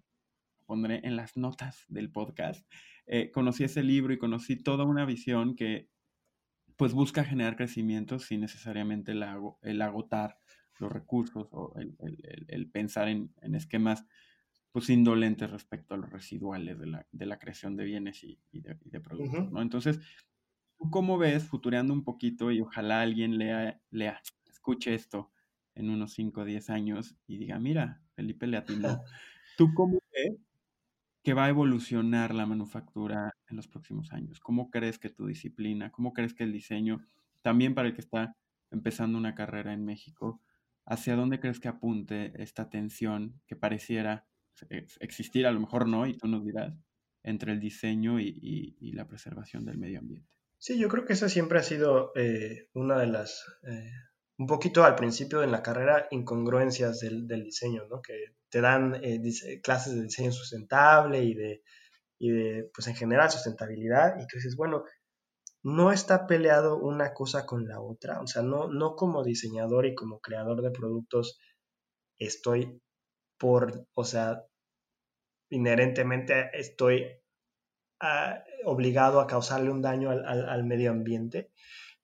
pondré 0.66 1.00
en 1.04 1.16
las 1.16 1.38
notas 1.38 1.86
del 1.88 2.12
podcast, 2.12 2.66
eh, 3.06 3.32
conocí 3.32 3.64
ese 3.64 3.84
libro 3.84 4.14
y 4.14 4.18
conocí 4.18 4.58
toda 4.58 4.84
una 4.84 5.06
visión 5.06 5.56
que 5.56 5.90
pues 6.76 6.94
busca 6.94 7.24
generar 7.24 7.56
crecimiento 7.56 8.20
sin 8.20 8.42
necesariamente 8.42 9.12
el, 9.12 9.24
el 9.62 9.82
agotar 9.82 10.40
los 10.80 10.92
recursos 10.92 11.48
o 11.52 11.74
el, 11.78 12.72
pensar 12.72 13.08
en, 13.08 13.34
en 13.42 13.56
esquemas 13.56 14.06
pues 14.72 14.90
indolentes 14.90 15.50
respecto 15.50 15.96
a 15.96 15.98
los 15.98 16.10
residuales 16.10 16.80
de 16.80 16.88
la, 16.88 17.06
de 17.12 17.26
la 17.26 17.40
creación 17.40 17.76
de 17.76 17.84
bienes 17.84 18.24
y, 18.24 18.40
de, 18.52 19.00
productos, 19.02 19.52
¿no? 19.52 19.62
Entonces, 19.62 20.00
¿tú 20.78 20.90
cómo 20.90 21.18
ves, 21.18 21.44
futureando 21.44 21.94
un 21.94 22.04
poquito, 22.04 22.52
y 22.52 22.62
ojalá 22.62 23.02
alguien 23.02 23.38
lea, 23.38 23.82
lea 23.90 24.22
escuche 24.62 24.94
esto 24.94 25.32
en 25.74 25.90
unos 25.90 26.14
5 26.14 26.42
o 26.42 26.46
10 26.46 26.70
años 26.70 27.16
y 27.26 27.38
diga, 27.38 27.58
mira, 27.60 28.02
Felipe 28.14 28.46
le 28.46 28.58
atinó. 28.58 29.02
¿Tú 29.58 29.74
cómo 29.74 30.00
ves 30.14 30.38
que 31.24 31.34
va 31.34 31.46
a 31.46 31.50
evolucionar 31.50 32.34
la 32.34 32.46
manufactura 32.46 33.32
en 33.48 33.58
los 33.58 33.68
próximos 33.68 34.14
años? 34.14 34.40
¿Cómo 34.40 34.70
crees 34.70 35.00
que 35.00 35.10
tu 35.10 35.26
disciplina, 35.26 35.92
cómo 35.92 36.14
crees 36.14 36.34
que 36.34 36.44
el 36.44 36.54
diseño, 36.54 37.06
también 37.42 37.74
para 37.74 37.88
el 37.88 37.96
que 37.96 38.02
está 38.02 38.36
empezando 38.70 39.18
una 39.18 39.34
carrera 39.34 39.74
en 39.74 39.84
México, 39.84 40.42
hacia 40.86 41.16
dónde 41.16 41.40
crees 41.40 41.60
que 41.60 41.68
apunte 41.68 42.32
esta 42.42 42.70
tensión 42.70 43.42
que 43.48 43.56
pareciera 43.56 44.28
existir, 45.00 45.46
a 45.48 45.52
lo 45.52 45.60
mejor 45.60 45.88
no, 45.88 46.06
y 46.06 46.18
tú 46.18 46.28
nos 46.28 46.46
dirás, 46.46 46.74
entre 47.24 47.52
el 47.52 47.60
diseño 47.60 48.20
y, 48.20 48.92
la 48.94 49.08
preservación 49.08 49.66
del 49.66 49.78
medio 49.78 50.00
ambiente. 50.00 50.30
Sí, 50.58 50.78
yo 50.78 50.90
creo 50.90 51.06
que 51.06 51.14
esa 51.14 51.30
siempre 51.30 51.60
ha 51.60 51.64
sido 51.64 52.12
eh, 52.16 52.70
una 52.74 53.00
de 53.00 53.08
las, 53.08 53.44
eh, 53.64 53.92
un 54.38 54.48
poquito 54.48 54.84
al 54.84 54.96
principio 54.96 55.42
en 55.42 55.52
la 55.52 55.64
carrera, 55.64 56.08
incongruencias 56.12 57.00
del, 57.00 57.28
diseño, 57.28 57.88
¿no? 57.90 58.02
Que 58.02 58.36
te 58.50 58.62
dan 58.62 59.00
eh, 59.02 59.22
clases 59.64 59.96
de 59.96 60.04
diseño 60.04 60.32
sustentable 60.32 61.24
y 61.24 61.34
de, 61.34 61.64
y 62.20 62.32
de, 62.32 62.70
pues 62.74 62.88
en 62.88 62.96
general, 62.96 63.32
sustentabilidad, 63.32 64.20
y 64.20 64.28
tú 64.28 64.38
dices, 64.38 64.56
bueno, 64.56 64.84
no 65.64 65.92
está 65.92 66.28
peleado 66.28 66.78
una 66.78 67.14
cosa 67.14 67.46
con 67.46 67.68
la 67.68 67.82
otra, 67.82 68.22
o 68.22 68.28
sea, 68.28 68.42
no, 68.42 68.68
no 68.68 68.96
como 68.96 69.24
diseñador 69.24 69.86
y 69.86 69.96
como 69.96 70.20
creador 70.20 70.62
de 70.62 70.72
productos 70.72 71.40
estoy 72.18 72.82
por, 73.42 73.88
o 73.96 74.04
sea, 74.04 74.46
inherentemente 75.50 76.52
estoy 76.54 77.08
ah, 78.00 78.44
obligado 78.66 79.20
a 79.20 79.26
causarle 79.26 79.72
un 79.72 79.82
daño 79.82 80.12
al, 80.12 80.64
medio 80.64 80.92
ambiente. 80.92 81.50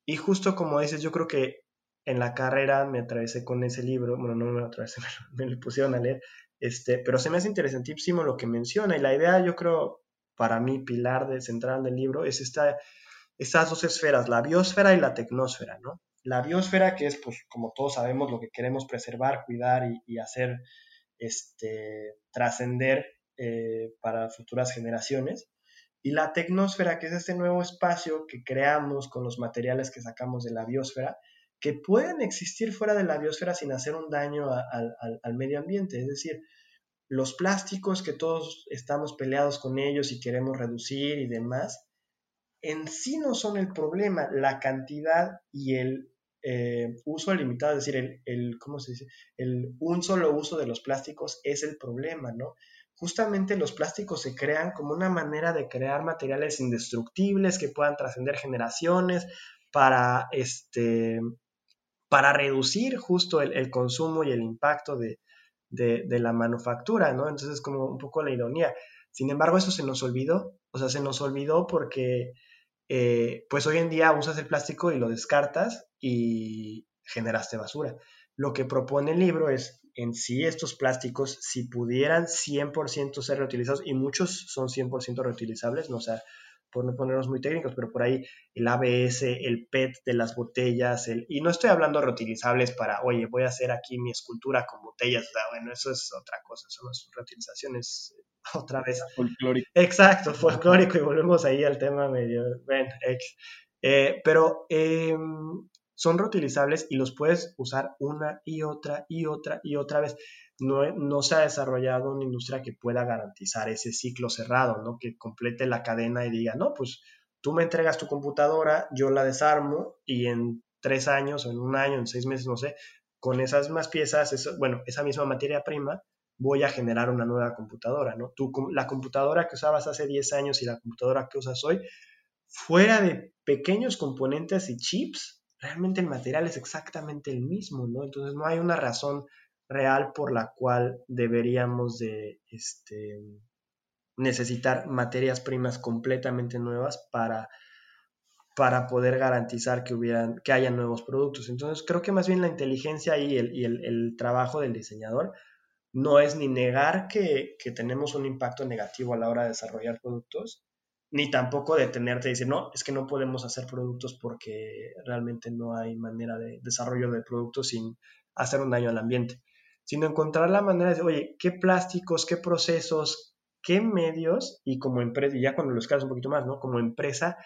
Y 0.04 0.16
justo 0.16 0.56
como 0.56 0.80
dices, 0.80 1.04
yo 1.04 1.12
creo 1.12 1.28
que 1.28 1.62
en 2.06 2.18
la 2.18 2.34
carrera 2.34 2.86
me 2.86 3.02
atravesé 3.02 3.46
con 3.46 3.64
ese 3.64 3.84
libro, 3.84 4.18
bueno, 4.18 4.34
no 4.34 4.46
me 4.46 4.66
atravesé, 4.66 5.00
me, 5.34 5.46
lo 5.46 5.60
pusieron 5.60 5.94
a 5.94 6.00
leer, 6.00 6.24
este, 6.60 6.98
pero 6.98 7.20
se 7.20 7.30
me 7.30 7.38
hace 7.38 7.50
interesantísimo 7.50 8.24
lo 8.24 8.36
que 8.36 8.48
menciona 8.48 8.98
y 8.98 9.00
la 9.00 9.14
idea, 9.14 9.40
yo 9.46 9.56
creo, 9.56 10.02
para 10.36 10.60
mí, 10.60 10.80
pilar 10.80 11.28
de 11.28 11.40
central 11.40 11.84
del 11.84 11.98
libro, 11.98 12.26
es 12.26 12.42
esta, 12.42 12.80
estas 13.38 13.70
dos 13.70 13.84
esferas, 13.84 14.28
la 14.28 14.42
biosfera 14.42 14.96
y 14.96 15.00
la 15.00 15.14
tecnosfera, 15.14 15.78
¿no? 15.84 16.02
La 16.24 16.42
biosfera, 16.42 16.96
que 16.96 17.06
es, 17.06 17.18
pues, 17.18 17.46
como 17.48 17.74
todos 17.76 17.94
sabemos, 17.94 18.32
lo 18.32 18.40
que 18.40 18.50
queremos 18.50 18.88
preservar, 18.88 19.44
cuidar 19.46 19.92
y, 19.92 20.02
y 20.08 20.18
hacer 20.18 20.62
este, 21.20 22.16
trascender 22.32 23.06
eh, 23.38 23.94
para 24.02 24.30
futuras 24.30 24.74
generaciones. 24.74 25.50
Y 26.02 26.12
la 26.12 26.34
tecnosfera, 26.34 27.00
que 27.00 27.08
es 27.08 27.14
este 27.14 27.36
nuevo 27.36 27.62
espacio 27.62 28.26
que 28.28 28.44
creamos 28.44 29.10
con 29.10 29.24
los 29.24 29.40
materiales 29.40 29.92
que 29.92 30.02
sacamos 30.02 30.44
de 30.44 30.52
la 30.52 30.66
biosfera, 30.66 31.18
que 31.60 31.74
pueden 31.74 32.22
existir 32.22 32.72
fuera 32.72 32.94
de 32.94 33.04
la 33.04 33.18
biosfera 33.18 33.54
sin 33.54 33.72
hacer 33.72 33.96
un 33.96 34.10
daño 34.10 34.50
al 34.52 35.34
medio 35.36 35.60
ambiente. 35.60 36.00
Es 36.00 36.08
decir, 36.08 36.44
los 37.10 37.34
plásticos 37.34 38.04
que 38.04 38.14
todos 38.14 38.66
estamos 38.70 39.14
peleados 39.14 39.60
con 39.60 39.80
ellos 39.80 40.12
y 40.12 40.20
queremos 40.20 40.58
reducir 40.58 41.18
y 41.20 41.28
demás, 41.28 41.88
en 42.62 42.88
sí 42.88 43.18
no 43.18 43.34
son 43.34 43.58
el 43.58 43.70
problema. 43.70 44.30
La 44.32 44.60
cantidad 44.60 45.42
y 45.52 45.76
el 45.76 46.12
eh, 46.50 46.96
uso 47.06 47.34
limitado, 47.34 47.74
es 47.74 47.86
decir, 47.86 47.98
el, 47.98 48.22
el, 48.26 48.58
¿cómo 48.60 48.80
se 48.80 48.92
dice? 48.92 49.08
El 49.36 49.76
un 49.80 50.02
solo 50.02 50.34
uso 50.34 50.58
de 50.58 50.68
los 50.68 50.80
plásticos 50.80 51.42
es 51.44 51.64
el 51.64 51.78
problema, 51.78 52.32
¿no? 52.32 52.54
justamente 52.98 53.56
los 53.56 53.74
plásticos 53.74 54.24
se 54.24 54.36
crean 54.36 54.72
como 54.72 54.94
una 54.94 55.10
manera 55.10 55.54
de 55.54 55.70
crear 55.70 56.04
materiales 56.04 56.60
indestructibles 56.60 57.60
que 57.60 57.70
puedan 57.70 57.96
trascender 57.96 58.38
generaciones 58.38 59.28
para, 59.72 60.28
este, 60.32 61.20
para 62.10 62.34
reducir 62.34 62.98
justo 62.98 63.42
el, 63.42 63.70
consumo 63.70 64.24
y 64.24 64.32
el 64.32 64.42
impacto 64.42 64.98
de, 64.98 65.20
la 65.70 66.34
manufactura, 66.34 67.14
¿no? 67.14 67.30
Entonces 67.30 67.50
es 67.50 67.62
como 67.62 67.86
un 67.86 68.00
poco 68.00 68.24
la 68.24 68.32
ironía. 68.32 68.74
Sin 69.12 69.30
embargo, 69.30 69.58
eso 69.58 69.70
se 69.70 69.84
nos 69.84 70.02
olvidó, 70.02 70.58
o 70.72 70.80
sea, 70.80 70.90
se 70.90 71.02
nos 71.02 71.22
olvidó 71.22 71.68
porque 71.68 72.34
eh, 72.90 73.46
pues 73.50 73.68
hoy 73.68 73.78
en 73.78 73.90
día 73.90 74.12
usas 74.14 74.38
el 74.38 74.48
plástico 74.48 74.92
y 74.92 75.00
lo 75.00 75.10
descartas 75.10 75.88
y 76.00 76.88
generaste 77.04 77.58
basura. 77.58 77.96
Lo 78.36 78.54
que 78.54 78.66
propone 78.66 79.12
el 79.12 79.20
libro 79.20 79.50
es 79.50 79.82
en 79.96 80.14
sí 80.14 80.46
estos 80.46 80.76
plásticos, 80.76 81.40
si 81.42 81.68
pudieran 81.68 82.28
100% 82.28 83.22
ser 83.22 83.40
reutilizados, 83.40 83.82
y 83.84 83.96
muchos 83.96 84.46
son 84.48 84.68
100% 84.68 85.24
reutilizables, 85.24 85.90
no 85.90 86.00
sea, 86.00 86.22
por 86.72 86.86
no 86.86 86.96
ponernos 86.96 87.28
muy 87.28 87.42
técnicos, 87.42 87.74
pero 87.76 87.92
por 87.92 88.04
ahí 88.04 88.26
el 88.54 88.68
ABS, 88.68 89.24
el 89.24 89.68
PET 89.70 89.98
de 90.06 90.14
las 90.14 90.36
botellas, 90.36 91.08
el, 91.08 91.26
y 91.30 91.42
no 91.42 91.50
estoy 91.50 91.70
hablando 91.70 92.00
de 92.00 92.06
reutilizables 92.06 92.72
para, 92.72 93.02
oye, 93.04 93.26
voy 93.26 93.44
a 93.44 93.48
hacer 93.48 93.72
aquí 93.72 94.00
mi 94.00 94.12
escultura 94.12 94.66
con 94.66 94.82
botellas, 94.82 95.24
o 95.24 95.32
sea, 95.32 95.42
bueno, 95.52 95.72
eso 95.72 95.92
es 95.92 96.12
otra 96.14 96.38
cosa, 96.44 96.68
son 96.70 96.88
las 96.88 97.10
reutilizaciones 97.16 98.16
otra 98.54 98.82
vez. 98.82 99.02
Folclórico. 99.16 99.70
Exacto, 99.74 100.34
folclórico, 100.34 100.98
y 100.98 101.02
volvemos 101.02 101.46
ahí 101.46 101.64
al 101.64 101.78
tema 101.78 102.10
medio, 102.10 102.44
bueno, 102.66 102.90
eh, 103.82 104.22
pero 104.24 104.66
eh, 104.70 105.16
son 105.98 106.18
reutilizables 106.20 106.88
y 106.90 106.96
los 106.96 107.16
puedes 107.16 107.56
usar 107.58 107.96
una 108.00 108.42
y 108.46 108.62
otra 108.62 109.06
y 109.10 109.26
otra 109.26 109.60
y 109.64 109.76
otra 109.76 110.00
vez. 110.00 110.16
No, 110.60 110.92
no, 110.92 111.22
se 111.22 111.36
ha 111.36 111.40
desarrollado 111.40 112.12
una 112.12 112.24
industria 112.24 112.62
que 112.62 112.74
pueda 112.74 113.04
garantizar 113.06 113.70
ese 113.70 113.92
ciclo 113.92 114.30
cerrado, 114.30 114.82
¿no? 114.84 114.98
Que 115.00 115.18
complete 115.18 115.68
la 115.68 115.84
cadena 115.84 116.26
y 116.26 116.32
diga, 116.32 116.56
no, 116.56 116.74
pues 116.74 117.02
tú 117.42 117.54
me 117.54 117.64
entregas 117.64 117.98
tu 117.98 118.08
computadora, 118.08 118.88
yo 118.92 119.10
la 119.12 119.24
desarmo 119.24 119.98
y 120.06 120.26
en 120.26 120.64
tres 120.82 121.08
años 121.08 121.46
o 121.46 121.52
en 121.52 121.60
un 121.60 121.76
año, 121.76 122.00
en 122.00 122.08
seis 122.08 122.26
meses, 122.26 122.48
no 122.48 122.58
sé, 122.58 122.76
con 123.20 123.40
esas 123.40 123.68
mismas 123.68 123.88
piezas, 123.88 124.58
bueno, 124.58 124.82
esa 124.86 125.04
misma 125.04 125.26
materia 125.26 125.64
prima, 125.64 126.02
voy 126.38 126.64
a 126.64 126.70
generar 126.70 127.10
una 127.10 127.26
nueva 127.26 127.56
computadora, 127.56 128.16
¿no? 128.16 128.32
Tú, 128.36 128.52
la 128.72 128.88
computadora 128.88 129.48
que 129.48 129.56
usabas 129.56 129.88
hace 129.88 130.08
10 130.08 130.34
años 130.34 130.62
y 130.62 130.66
la 130.66 130.80
computadora 130.80 131.28
que 131.30 131.40
usas 131.40 131.64
hoy, 131.64 131.82
fuera 132.48 133.02
de 133.02 133.34
pequeños 133.44 133.98
componentes 133.98 134.70
y 134.70 134.78
chips, 134.78 135.44
realmente 135.60 136.02
el 136.02 136.08
material 136.08 136.46
es 136.46 136.58
exactamente 136.58 137.32
el 137.32 137.42
mismo, 137.42 137.88
¿no? 137.88 138.04
Entonces 138.04 138.36
no 138.36 138.46
hay 138.46 138.60
una 138.60 138.76
razón 138.76 139.26
real 139.70 140.12
por 140.14 140.32
la 140.32 140.54
cual 140.56 141.04
deberíamos 141.08 141.98
de, 142.00 142.40
este, 142.50 143.20
necesitar 144.18 144.88
materias 144.88 145.40
primas 145.40 145.78
completamente 145.78 146.60
nuevas 146.60 147.08
para, 147.12 147.50
para 148.56 148.88
poder 148.88 149.20
garantizar 149.20 149.84
que, 149.84 149.94
hubieran, 149.94 150.42
que 150.44 150.52
haya 150.52 150.72
nuevos 150.72 151.04
productos. 151.04 151.50
Entonces, 151.50 151.86
creo 151.86 152.02
que 152.02 152.12
más 152.12 152.28
bien 152.28 152.42
la 152.42 152.48
inteligencia 152.48 153.18
y 153.18 153.38
el, 153.38 153.56
y 153.56 153.66
el, 153.66 154.16
trabajo 154.18 154.62
del 154.62 154.74
diseñador 154.74 155.34
no 155.94 156.20
es 156.20 156.36
ni 156.36 156.48
negar 156.48 157.08
que, 157.08 157.56
que, 157.60 157.72
tenemos 157.72 158.16
un 158.16 158.26
impacto 158.26 158.66
negativo 158.66 159.14
a 159.14 159.18
la 159.18 159.30
hora 159.30 159.44
de 159.44 159.50
desarrollar 159.50 160.00
productos, 160.02 160.66
ni 161.12 161.32
tampoco 161.32 161.76
detenerte 161.76 162.28
y 162.28 162.32
decir, 162.32 162.48
no, 162.48 162.72
es 162.74 162.84
que 162.84 162.92
no 162.92 163.08
podemos 163.08 163.46
hacer 163.46 163.66
productos 163.66 164.18
porque 164.22 164.94
realmente 165.06 165.52
no 165.52 165.76
hay 165.76 165.96
manera 165.96 166.38
de 166.38 166.60
desarrollo 166.62 167.10
de 167.12 167.22
productos 167.22 167.70
sin 167.70 167.98
hacer 168.36 168.62
un 168.62 168.72
daño 168.72 168.90
al 168.90 168.98
ambiente, 168.98 169.42
sino 169.88 170.06
encontrar 170.06 170.50
la 170.50 170.62
manera 170.62 170.94
de, 170.94 171.02
oye, 171.02 171.36
¿qué 171.40 171.52
plásticos, 171.54 172.26
qué 172.26 172.36
procesos, 172.36 173.38
qué 173.64 173.80
medios 173.80 174.62
y 174.66 174.80
como 174.80 175.02
empresa, 175.02 175.38
y 175.38 175.42
ya 175.42 175.56
cuando 175.56 175.74
lo 175.74 175.80
escalas 175.80 176.04
un 176.04 176.10
poquito 176.10 176.30
más, 176.30 176.46
¿no? 176.46 176.60
Como 176.60 176.80
empresa, 176.80 177.38